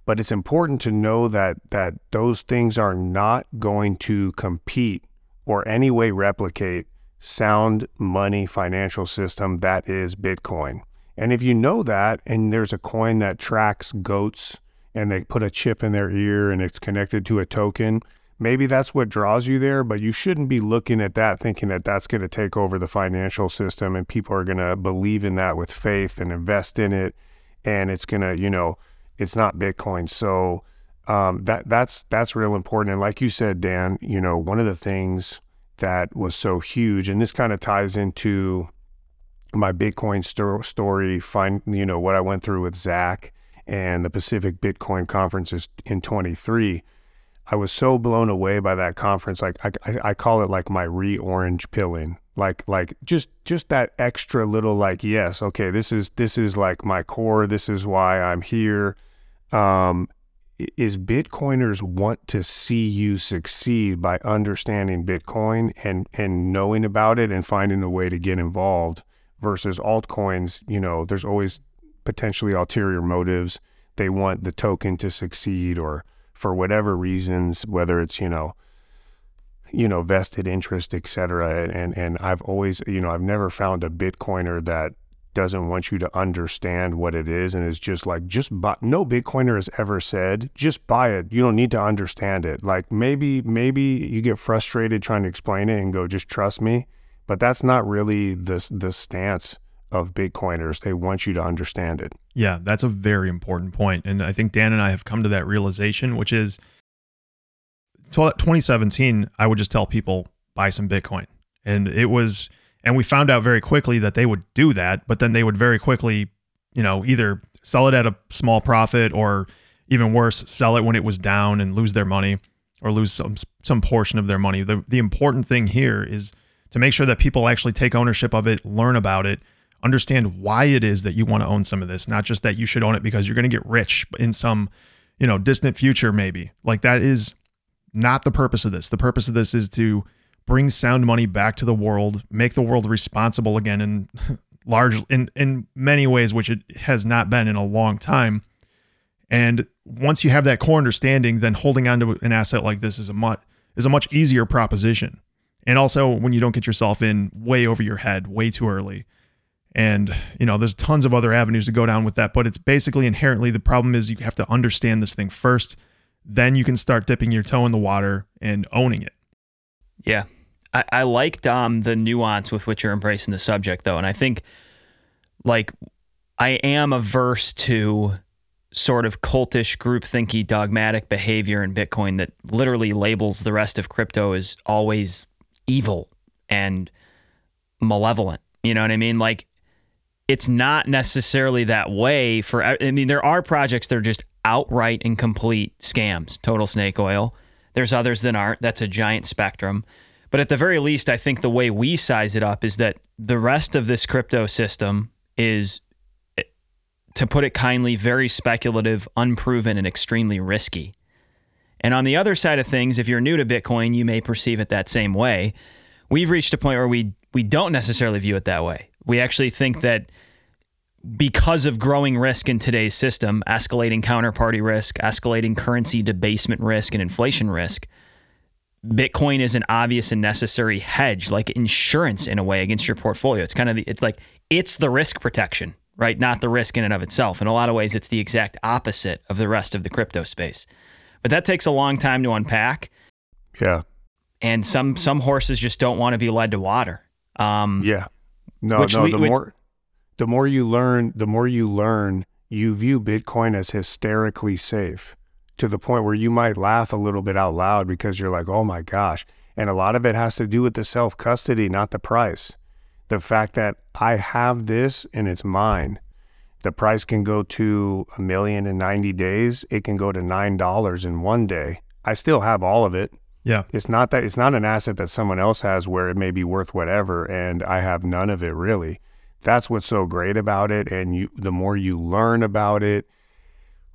but 0.09 0.19
it's 0.19 0.31
important 0.31 0.81
to 0.81 0.91
know 0.91 1.27
that 1.27 1.57
that 1.69 1.93
those 2.09 2.41
things 2.41 2.79
are 2.79 2.95
not 2.95 3.45
going 3.59 3.95
to 3.95 4.31
compete 4.31 5.03
or 5.45 5.67
any 5.67 5.91
way 5.91 6.09
replicate 6.09 6.87
sound 7.19 7.87
money 7.99 8.47
financial 8.47 9.05
system 9.05 9.59
that 9.59 9.87
is 9.87 10.15
Bitcoin. 10.15 10.81
And 11.15 11.31
if 11.31 11.43
you 11.43 11.53
know 11.53 11.83
that 11.83 12.21
and 12.25 12.51
there's 12.51 12.73
a 12.73 12.79
coin 12.79 13.19
that 13.19 13.37
tracks 13.37 13.91
goats 13.91 14.59
and 14.99 15.11
they 15.11 15.23
put 15.23 15.43
a 15.43 15.49
chip 15.49 15.83
in 15.83 15.93
their 15.93 16.09
ear 16.09 16.51
and 16.51 16.61
it's 16.61 16.77
connected 16.77 17.25
to 17.25 17.39
a 17.39 17.45
token, 17.45 18.01
maybe 18.37 18.65
that's 18.65 18.93
what 18.93 19.07
draws 19.07 19.47
you 19.47 19.57
there, 19.57 19.83
but 19.83 20.01
you 20.01 20.11
shouldn't 20.11 20.49
be 20.49 20.59
looking 20.59 20.99
at 20.99 21.15
that 21.15 21.39
thinking 21.39 21.69
that 21.69 21.85
that's 21.85 22.07
going 22.07 22.21
to 22.21 22.27
take 22.27 22.57
over 22.57 22.77
the 22.77 22.87
financial 22.87 23.47
system 23.47 23.95
and 23.95 24.07
people 24.07 24.35
are 24.35 24.43
going 24.43 24.57
to 24.57 24.75
believe 24.75 25.23
in 25.23 25.35
that 25.35 25.55
with 25.55 25.71
faith 25.71 26.17
and 26.17 26.31
invest 26.31 26.77
in 26.77 26.91
it 26.91 27.15
and 27.63 27.89
it's 27.89 28.05
going 28.05 28.21
to, 28.21 28.37
you 28.37 28.49
know, 28.49 28.77
it's 29.17 29.35
not 29.35 29.57
Bitcoin. 29.57 30.09
So 30.09 30.63
um, 31.07 31.43
that 31.45 31.67
that's 31.67 32.05
that's 32.09 32.35
real 32.35 32.55
important. 32.55 32.93
And 32.93 33.01
like 33.01 33.21
you 33.21 33.29
said, 33.29 33.61
Dan, 33.61 33.97
you 34.01 34.21
know, 34.21 34.37
one 34.37 34.59
of 34.59 34.65
the 34.65 34.75
things 34.75 35.41
that 35.77 36.15
was 36.15 36.35
so 36.35 36.59
huge, 36.59 37.09
and 37.09 37.21
this 37.21 37.31
kind 37.31 37.51
of 37.51 37.59
ties 37.59 37.97
into 37.97 38.69
my 39.53 39.71
Bitcoin 39.71 40.23
sto- 40.23 40.61
story. 40.61 41.19
Find 41.19 41.61
you 41.65 41.85
know 41.85 41.99
what 41.99 42.15
I 42.15 42.21
went 42.21 42.43
through 42.43 42.61
with 42.61 42.75
Zach 42.75 43.33
and 43.69 44.03
the 44.03 44.09
Pacific 44.09 44.59
Bitcoin 44.59 45.07
conferences 45.07 45.69
in 45.85 46.01
23. 46.01 46.81
I 47.51 47.55
was 47.55 47.71
so 47.71 47.99
blown 47.99 48.27
away 48.27 48.59
by 48.59 48.73
that 48.75 48.95
conference. 48.95 49.41
Like 49.43 49.57
I, 49.63 50.09
I, 50.09 50.13
call 50.15 50.41
it 50.43 50.49
like 50.49 50.69
my 50.69 50.83
re-orange 50.83 51.69
pilling. 51.71 52.17
Like 52.35 52.63
like 52.67 52.95
just 53.03 53.29
just 53.45 53.69
that 53.69 53.93
extra 53.99 54.45
little 54.45 54.75
like 54.75 55.03
yes 55.03 55.41
okay 55.41 55.71
this 55.71 55.91
is 55.91 56.09
this 56.11 56.37
is 56.37 56.57
like 56.57 56.83
my 56.83 57.03
core. 57.03 57.45
This 57.47 57.69
is 57.69 57.85
why 57.85 58.21
I'm 58.21 58.41
here. 58.41 58.95
Um, 59.51 60.07
is 60.77 60.97
Bitcoiners 60.97 61.81
want 61.81 62.27
to 62.27 62.43
see 62.43 62.87
you 62.87 63.17
succeed 63.17 64.01
by 64.01 64.19
understanding 64.25 65.05
Bitcoin 65.05 65.73
and 65.83 66.07
and 66.13 66.51
knowing 66.51 66.85
about 66.85 67.19
it 67.19 67.31
and 67.31 67.45
finding 67.45 67.83
a 67.83 67.89
way 67.89 68.09
to 68.09 68.19
get 68.19 68.39
involved 68.39 69.03
versus 69.41 69.77
altcoins. 69.79 70.61
You 70.67 70.79
know, 70.79 71.05
there's 71.05 71.25
always 71.25 71.59
potentially 72.09 72.53
ulterior 72.53 73.03
motives. 73.03 73.59
They 73.95 74.09
want 74.09 74.43
the 74.43 74.51
token 74.51 74.97
to 74.97 75.11
succeed 75.11 75.77
or 75.77 76.03
for 76.33 76.55
whatever 76.55 76.97
reasons, 76.97 77.67
whether 77.67 78.01
it's, 78.01 78.19
you 78.19 78.27
know, 78.27 78.55
you 79.71 79.87
know, 79.87 80.01
vested 80.01 80.47
interest, 80.47 80.95
et 80.95 81.05
cetera. 81.05 81.69
And 81.69 81.95
and 81.95 82.17
I've 82.17 82.41
always, 82.41 82.81
you 82.87 82.99
know, 82.99 83.11
I've 83.11 83.21
never 83.21 83.51
found 83.51 83.83
a 83.83 83.89
Bitcoiner 83.89 84.65
that 84.65 84.93
doesn't 85.35 85.67
want 85.67 85.91
you 85.91 85.99
to 85.99 86.17
understand 86.17 86.95
what 86.95 87.13
it 87.13 87.27
is. 87.29 87.53
And 87.53 87.63
is 87.67 87.79
just 87.79 88.07
like 88.07 88.25
just 88.25 88.49
buy 88.59 88.75
no 88.81 89.05
bitcoiner 89.05 89.55
has 89.55 89.69
ever 89.77 89.99
said 89.99 90.49
just 90.55 90.87
buy 90.87 91.11
it. 91.11 91.31
You 91.31 91.43
don't 91.43 91.55
need 91.55 91.69
to 91.71 91.81
understand 91.81 92.43
it. 92.43 92.63
Like 92.63 92.91
maybe 92.91 93.43
maybe 93.43 93.83
you 93.83 94.23
get 94.23 94.39
frustrated 94.39 95.03
trying 95.03 95.21
to 95.23 95.29
explain 95.29 95.69
it 95.69 95.79
and 95.79 95.93
go 95.93 96.07
just 96.07 96.27
trust 96.27 96.59
me. 96.59 96.87
But 97.27 97.39
that's 97.39 97.61
not 97.61 97.87
really 97.87 98.33
the 98.33 98.67
the 98.71 98.91
stance 98.91 99.59
of 99.91 100.13
bitcoiners 100.13 100.81
they 100.81 100.93
want 100.93 101.25
you 101.25 101.33
to 101.33 101.43
understand 101.43 102.01
it 102.01 102.13
Yeah, 102.33 102.59
that's 102.61 102.83
a 102.83 102.87
very 102.87 103.27
important 103.27 103.73
point. 103.73 104.05
And 104.05 104.23
I 104.23 104.31
think 104.31 104.51
Dan 104.53 104.71
and 104.71 104.81
I 104.81 104.91
have 104.91 105.03
come 105.03 105.23
to 105.23 105.29
that 105.29 105.45
realization, 105.45 106.15
which 106.15 106.31
is 106.31 106.57
2017, 108.11 109.29
I 109.37 109.47
would 109.47 109.57
just 109.57 109.71
tell 109.71 109.85
people, 109.85 110.27
buy 110.55 110.69
some 110.69 110.87
Bitcoin. 110.87 111.25
And 111.65 111.87
it 111.87 112.07
was, 112.07 112.49
and 112.83 112.95
we 112.95 113.03
found 113.03 113.29
out 113.29 113.43
very 113.43 113.61
quickly 113.61 113.99
that 113.99 114.13
they 114.13 114.25
would 114.25 114.43
do 114.53 114.73
that, 114.73 115.05
but 115.07 115.19
then 115.19 115.33
they 115.33 115.43
would 115.43 115.57
very 115.57 115.77
quickly, 115.79 116.29
you 116.73 116.81
know, 116.81 117.05
either 117.05 117.41
sell 117.61 117.87
it 117.87 117.93
at 117.93 118.07
a 118.07 118.15
small 118.29 118.61
profit 118.61 119.11
or 119.13 119.47
even 119.89 120.13
worse, 120.13 120.49
sell 120.49 120.77
it 120.77 120.83
when 120.83 120.95
it 120.95 121.03
was 121.03 121.17
down 121.17 121.59
and 121.61 121.75
lose 121.75 121.93
their 121.93 122.05
money. 122.05 122.37
or 122.81 122.91
lose 122.91 123.11
some 123.11 123.35
some 123.61 123.81
portion 123.81 124.17
of 124.19 124.27
their 124.27 124.39
money. 124.39 124.63
The 124.63 124.83
the 124.87 124.99
important 124.99 125.45
thing 125.45 125.67
here 125.67 126.01
is 126.01 126.31
to 126.69 126.79
make 126.79 126.93
sure 126.93 127.05
that 127.05 127.19
people 127.19 127.49
actually 127.49 127.73
take 127.73 127.93
ownership 127.93 128.33
of 128.33 128.47
it, 128.47 128.65
learn 128.65 128.95
about 128.95 129.25
it, 129.25 129.41
understand 129.83 130.41
why 130.41 130.65
it 130.65 130.83
is 130.83 131.03
that 131.03 131.13
you 131.13 131.25
want 131.25 131.43
to 131.43 131.49
own 131.49 131.63
some 131.63 131.81
of 131.81 131.87
this, 131.87 132.07
not 132.07 132.25
just 132.25 132.43
that 132.43 132.57
you 132.57 132.65
should 132.65 132.83
own 132.83 132.95
it 132.95 133.03
because 133.03 133.27
you're 133.27 133.35
going 133.35 133.49
to 133.49 133.55
get 133.55 133.65
rich 133.65 134.05
in 134.19 134.33
some, 134.33 134.69
you 135.19 135.27
know, 135.27 135.37
distant 135.37 135.77
future 135.77 136.11
maybe. 136.11 136.51
Like 136.63 136.81
that 136.81 137.01
is 137.01 137.33
not 137.93 138.23
the 138.23 138.31
purpose 138.31 138.65
of 138.65 138.71
this. 138.71 138.89
The 138.89 138.97
purpose 138.97 139.27
of 139.27 139.33
this 139.33 139.53
is 139.53 139.69
to 139.69 140.03
bring 140.45 140.69
sound 140.69 141.05
money 141.05 141.25
back 141.25 141.55
to 141.57 141.65
the 141.65 141.73
world, 141.73 142.23
make 142.29 142.53
the 142.53 142.61
world 142.61 142.85
responsible 142.85 143.57
again 143.57 143.81
in 143.81 144.09
large 144.65 145.01
in 145.09 145.29
in 145.35 145.67
many 145.75 146.05
ways 146.07 146.33
which 146.33 146.49
it 146.49 146.59
has 146.75 147.05
not 147.05 147.29
been 147.29 147.47
in 147.47 147.55
a 147.55 147.63
long 147.63 147.97
time. 147.97 148.41
And 149.29 149.67
once 149.85 150.23
you 150.23 150.31
have 150.31 150.43
that 150.45 150.59
core 150.59 150.77
understanding, 150.77 151.39
then 151.39 151.53
holding 151.53 151.87
on 151.87 151.99
to 151.99 152.17
an 152.21 152.31
asset 152.31 152.63
like 152.63 152.79
this 152.79 152.99
is 152.99 153.09
a 153.09 153.13
much 153.13 153.41
is 153.75 153.85
a 153.85 153.89
much 153.89 154.11
easier 154.11 154.45
proposition. 154.45 155.21
And 155.65 155.77
also 155.77 156.09
when 156.09 156.33
you 156.33 156.39
don't 156.39 156.53
get 156.53 156.67
yourself 156.67 157.01
in 157.01 157.31
way 157.33 157.67
over 157.67 157.83
your 157.83 157.97
head 157.97 158.27
way 158.27 158.49
too 158.49 158.67
early. 158.67 159.05
And 159.75 160.15
you 160.39 160.45
know, 160.45 160.57
there's 160.57 160.73
tons 160.73 161.05
of 161.05 161.13
other 161.13 161.31
avenues 161.31 161.65
to 161.65 161.71
go 161.71 161.85
down 161.85 162.03
with 162.03 162.15
that, 162.15 162.33
but 162.33 162.47
it's 162.47 162.57
basically 162.57 163.05
inherently 163.05 163.51
the 163.51 163.59
problem 163.59 163.95
is 163.95 164.09
you 164.09 164.17
have 164.17 164.35
to 164.35 164.49
understand 164.49 165.03
this 165.03 165.13
thing 165.13 165.29
first, 165.29 165.75
then 166.25 166.55
you 166.55 166.63
can 166.63 166.75
start 166.75 167.05
dipping 167.05 167.31
your 167.31 167.43
toe 167.43 167.65
in 167.65 167.71
the 167.71 167.77
water 167.77 168.25
and 168.41 168.67
owning 168.71 169.01
it. 169.01 169.13
Yeah. 170.05 170.23
I, 170.73 170.83
I 170.91 171.03
like 171.03 171.41
Dom 171.41 171.81
the 171.81 171.95
nuance 171.95 172.51
with 172.51 172.67
which 172.67 172.83
you're 172.83 172.93
embracing 172.93 173.31
the 173.31 173.39
subject 173.39 173.83
though. 173.83 173.97
And 173.97 174.07
I 174.07 174.13
think 174.13 174.41
like 175.43 175.71
I 176.37 176.51
am 176.63 176.93
averse 176.93 177.53
to 177.53 178.13
sort 178.71 179.05
of 179.05 179.21
cultish, 179.21 179.77
groupthinky, 179.77 180.45
dogmatic 180.45 181.09
behavior 181.09 181.63
in 181.63 181.73
Bitcoin 181.73 182.17
that 182.17 182.31
literally 182.43 182.93
labels 182.93 183.41
the 183.41 183.53
rest 183.53 183.79
of 183.79 183.89
crypto 183.89 184.33
as 184.33 184.55
always 184.65 185.25
evil 185.67 186.09
and 186.47 186.91
malevolent. 187.81 188.41
You 188.63 188.73
know 188.73 188.81
what 188.81 188.91
I 188.91 188.97
mean? 188.97 189.17
Like 189.17 189.47
it's 190.29 190.47
not 190.47 190.87
necessarily 190.87 191.63
that 191.63 191.89
way 191.89 192.39
for 192.41 192.63
I 192.63 192.91
mean 192.91 193.07
there 193.07 193.25
are 193.25 193.41
projects 193.41 193.87
that 193.87 193.95
are 193.95 194.01
just 194.01 194.23
outright 194.45 195.01
and 195.03 195.17
complete 195.17 195.77
scams, 195.79 196.39
total 196.39 196.67
snake 196.67 196.99
oil. 196.99 197.35
There's 197.73 197.91
others 197.91 198.21
that 198.21 198.35
aren't. 198.35 198.61
That's 198.61 198.81
a 198.81 198.87
giant 198.87 199.25
spectrum. 199.25 199.83
But 200.29 200.39
at 200.39 200.49
the 200.49 200.57
very 200.57 200.77
least, 200.77 201.09
I 201.09 201.17
think 201.17 201.41
the 201.41 201.49
way 201.49 201.71
we 201.71 201.95
size 201.95 202.35
it 202.35 202.43
up 202.43 202.63
is 202.63 202.77
that 202.77 202.97
the 203.17 203.39
rest 203.39 203.75
of 203.75 203.87
this 203.87 204.05
crypto 204.05 204.45
system 204.45 205.09
is 205.35 205.81
eh, 206.37 206.43
to 207.15 207.25
put 207.25 207.43
it 207.43 207.55
kindly, 207.55 207.95
very 207.95 208.27
speculative, 208.27 209.07
unproven, 209.17 209.77
and 209.77 209.87
extremely 209.87 210.39
risky. 210.39 210.93
And 211.81 211.95
on 211.95 212.03
the 212.03 212.15
other 212.15 212.35
side 212.35 212.59
of 212.59 212.67
things, 212.67 212.99
if 212.99 213.07
you're 213.07 213.21
new 213.21 213.35
to 213.35 213.45
Bitcoin, 213.45 213.95
you 213.95 214.05
may 214.05 214.21
perceive 214.21 214.59
it 214.59 214.69
that 214.69 214.89
same 214.89 215.15
way. 215.15 215.55
We've 216.09 216.29
reached 216.29 216.53
a 216.53 216.57
point 216.57 216.77
where 216.77 216.87
we 216.87 217.13
we 217.33 217.41
don't 217.41 217.71
necessarily 217.71 218.19
view 218.19 218.35
it 218.35 218.45
that 218.45 218.63
way. 218.63 218.88
We 219.09 219.19
actually 219.19 219.49
think 219.49 219.81
that 219.81 220.11
because 221.17 221.65
of 221.65 221.79
growing 221.79 222.17
risk 222.17 222.47
in 222.47 222.59
today's 222.59 222.93
system, 222.93 223.43
escalating 223.47 224.01
counterparty 224.01 224.63
risk, 224.63 224.97
escalating 224.99 225.57
currency 225.57 226.01
debasement 226.01 226.61
risk, 226.61 226.93
and 226.93 227.01
inflation 227.01 227.49
risk, 227.49 227.87
Bitcoin 228.85 229.39
is 229.39 229.55
an 229.55 229.63
obvious 229.67 230.11
and 230.11 230.21
necessary 230.21 230.79
hedge, 230.79 231.29
like 231.29 231.49
insurance 231.49 232.27
in 232.27 232.39
a 232.39 232.43
way 232.43 232.61
against 232.61 232.87
your 232.87 232.95
portfolio. 232.95 233.43
It's 233.43 233.53
kind 233.53 233.69
of 233.69 233.75
the, 233.75 233.83
it's 233.83 234.01
like 234.01 234.19
it's 234.49 234.77
the 234.77 234.89
risk 234.89 235.19
protection 235.19 235.75
right? 235.99 236.17
Not 236.17 236.39
the 236.41 236.49
risk 236.49 236.77
in 236.77 236.83
and 236.85 236.93
of 236.93 237.03
itself. 237.03 237.41
In 237.41 237.47
a 237.47 237.53
lot 237.53 237.67
of 237.69 237.75
ways, 237.75 237.93
it's 237.93 238.07
the 238.07 238.19
exact 238.19 238.57
opposite 238.63 239.21
of 239.29 239.37
the 239.37 239.47
rest 239.47 239.75
of 239.75 239.83
the 239.83 239.89
crypto 239.89 240.23
space. 240.23 240.65
But 241.21 241.31
that 241.31 241.43
takes 241.43 241.65
a 241.65 241.71
long 241.71 241.97
time 241.97 242.23
to 242.23 242.31
unpack. 242.31 242.89
Yeah. 243.59 243.81
And 244.41 244.65
some 244.65 244.95
some 244.95 245.19
horses 245.19 245.59
just 245.59 245.79
don't 245.79 245.97
want 245.97 246.13
to 246.13 246.17
be 246.17 246.29
led 246.29 246.51
to 246.51 246.59
water. 246.59 247.01
Um, 247.35 247.81
yeah. 247.83 248.07
No, 248.61 248.77
no. 248.93 249.03
Le- 249.03 249.09
the 249.09 249.17
which, 249.17 249.29
more 249.29 249.53
the 250.17 250.27
more 250.27 250.47
you 250.47 250.67
learn, 250.67 251.13
the 251.15 251.27
more 251.27 251.47
you 251.47 251.69
learn, 251.69 252.25
you 252.49 252.75
view 252.75 252.99
Bitcoin 252.99 253.55
as 253.55 253.71
hysterically 253.71 254.57
safe 254.57 255.15
to 255.57 255.67
the 255.67 255.79
point 255.79 256.03
where 256.03 256.13
you 256.13 256.29
might 256.29 256.57
laugh 256.57 256.93
a 256.93 256.97
little 256.97 257.21
bit 257.21 257.37
out 257.37 257.53
loud 257.53 257.87
because 257.87 258.19
you're 258.19 258.29
like, 258.29 258.49
oh 258.49 258.63
my 258.63 258.81
gosh. 258.81 259.25
And 259.57 259.69
a 259.69 259.73
lot 259.73 259.95
of 259.95 260.05
it 260.05 260.15
has 260.15 260.35
to 260.37 260.47
do 260.47 260.61
with 260.61 260.73
the 260.73 260.83
self 260.83 261.17
custody, 261.17 261.67
not 261.69 261.91
the 261.91 261.99
price 261.99 262.53
the 263.09 263.19
fact 263.19 263.55
that 263.55 263.75
I 263.95 264.15
have 264.15 264.67
this 264.67 265.05
and 265.13 265.27
it's 265.27 265.43
mine. 265.43 265.99
The 266.63 266.71
price 266.71 267.03
can 267.03 267.23
go 267.23 267.43
to 267.43 268.05
a 268.17 268.21
million 268.21 268.65
in 268.65 268.77
90 268.77 269.13
days. 269.13 269.65
It 269.69 269.83
can 269.83 269.97
go 269.97 270.11
to 270.11 270.19
$9 270.19 271.05
in 271.05 271.21
one 271.21 271.47
day. 271.47 271.81
I 272.05 272.13
still 272.13 272.41
have 272.41 272.63
all 272.63 272.85
of 272.85 272.93
it. 272.93 273.11
Yeah. 273.43 273.63
It's 273.71 273.89
not 273.89 274.11
that 274.11 274.23
it's 274.23 274.37
not 274.37 274.53
an 274.53 274.65
asset 274.65 274.97
that 274.97 275.09
someone 275.09 275.39
else 275.39 275.61
has 275.61 275.87
where 275.87 276.09
it 276.09 276.17
may 276.17 276.31
be 276.31 276.43
worth 276.43 276.73
whatever 276.73 277.25
and 277.25 277.63
I 277.63 277.81
have 277.81 278.03
none 278.03 278.29
of 278.29 278.43
it 278.43 278.53
really. 278.53 278.99
That's 279.41 279.69
what's 279.69 279.85
so 279.85 280.05
great 280.05 280.37
about 280.37 280.71
it 280.71 280.91
and 280.91 281.15
you 281.15 281.29
the 281.35 281.51
more 281.51 281.77
you 281.77 281.99
learn 281.99 282.43
about 282.43 282.83
it, 282.83 283.07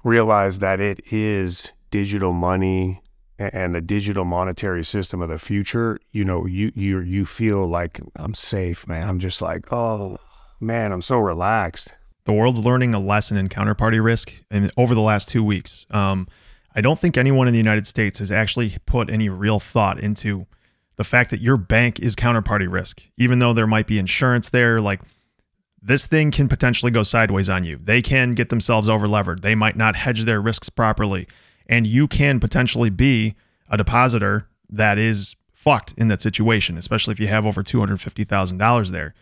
realize 0.03 0.59
that 0.61 0.81
it 0.81 1.01
is 1.13 1.71
digital 1.91 2.33
money 2.33 3.03
and 3.39 3.75
the 3.75 3.81
digital 3.81 4.25
monetary 4.25 4.85
system 4.85 5.21
of 5.21 5.29
the 5.29 5.39
future, 5.39 5.99
you 6.13 6.25
know, 6.25 6.47
you 6.47 6.73
you 6.75 7.01
you 7.01 7.27
feel 7.27 7.67
like 7.67 8.01
I'm 8.17 8.35
safe, 8.35 8.87
man. 8.87 9.09
I'm 9.09 9.19
just 9.19 9.43
like, 9.43 9.73
oh 9.73 10.19
man, 10.61 10.93
I'm 10.93 11.03
so 11.03 11.19
relaxed. 11.19 11.95
The 12.25 12.33
world's 12.33 12.61
learning 12.61 12.95
a 12.95 13.01
lesson 13.01 13.37
in 13.37 13.49
counterparty 13.49 14.03
risk, 14.03 14.33
and 14.51 14.71
over 14.77 14.95
the 14.95 15.01
last 15.01 15.29
two 15.29 15.45
weeks, 15.45 15.85
um, 15.91 16.29
I 16.75 16.81
don't 16.81 16.99
think 16.99 17.17
anyone 17.17 17.47
in 17.47 17.53
the 17.53 17.59
United 17.59 17.87
States 17.87 18.19
has 18.19 18.33
actually 18.33 18.77
put 18.87 19.11
any 19.11 19.29
real 19.29 19.61
thought 19.61 20.01
into 20.01 20.47
the 20.97 21.05
fact 21.05 21.31
that 21.31 21.41
your 21.41 21.57
bank 21.57 22.01
is 22.01 22.17
counterparty 22.17 22.71
risk, 22.71 23.03
even 23.17 23.39
though 23.39 23.53
there 23.53 23.67
might 23.67 23.87
be 23.87 23.99
insurance 23.99 24.49
there. 24.49 24.81
Like 24.81 25.01
this 25.81 26.07
thing 26.07 26.31
can 26.31 26.49
potentially 26.49 26.91
go 26.91 27.03
sideways 27.03 27.49
on 27.49 27.65
you. 27.65 27.77
They 27.77 28.03
can 28.03 28.33
get 28.33 28.49
themselves 28.49 28.89
overlevered. 28.89 29.41
They 29.41 29.55
might 29.55 29.77
not 29.77 29.97
hedge 29.97 30.25
their 30.25 30.41
risks 30.41 30.69
properly 30.69 31.27
and 31.67 31.87
you 31.87 32.07
can 32.09 32.41
potentially 32.41 32.91
be 32.91 33.35
a 33.69 33.77
depositor 33.77 34.49
that 34.69 34.99
is 34.99 35.37
fucked 35.53 35.95
in 35.97 36.09
that 36.09 36.21
situation, 36.21 36.77
especially 36.77 37.13
if 37.13 37.21
you 37.21 37.27
have 37.27 37.47
over 37.47 37.63
$250,000 37.63 38.91
there. 38.91 39.15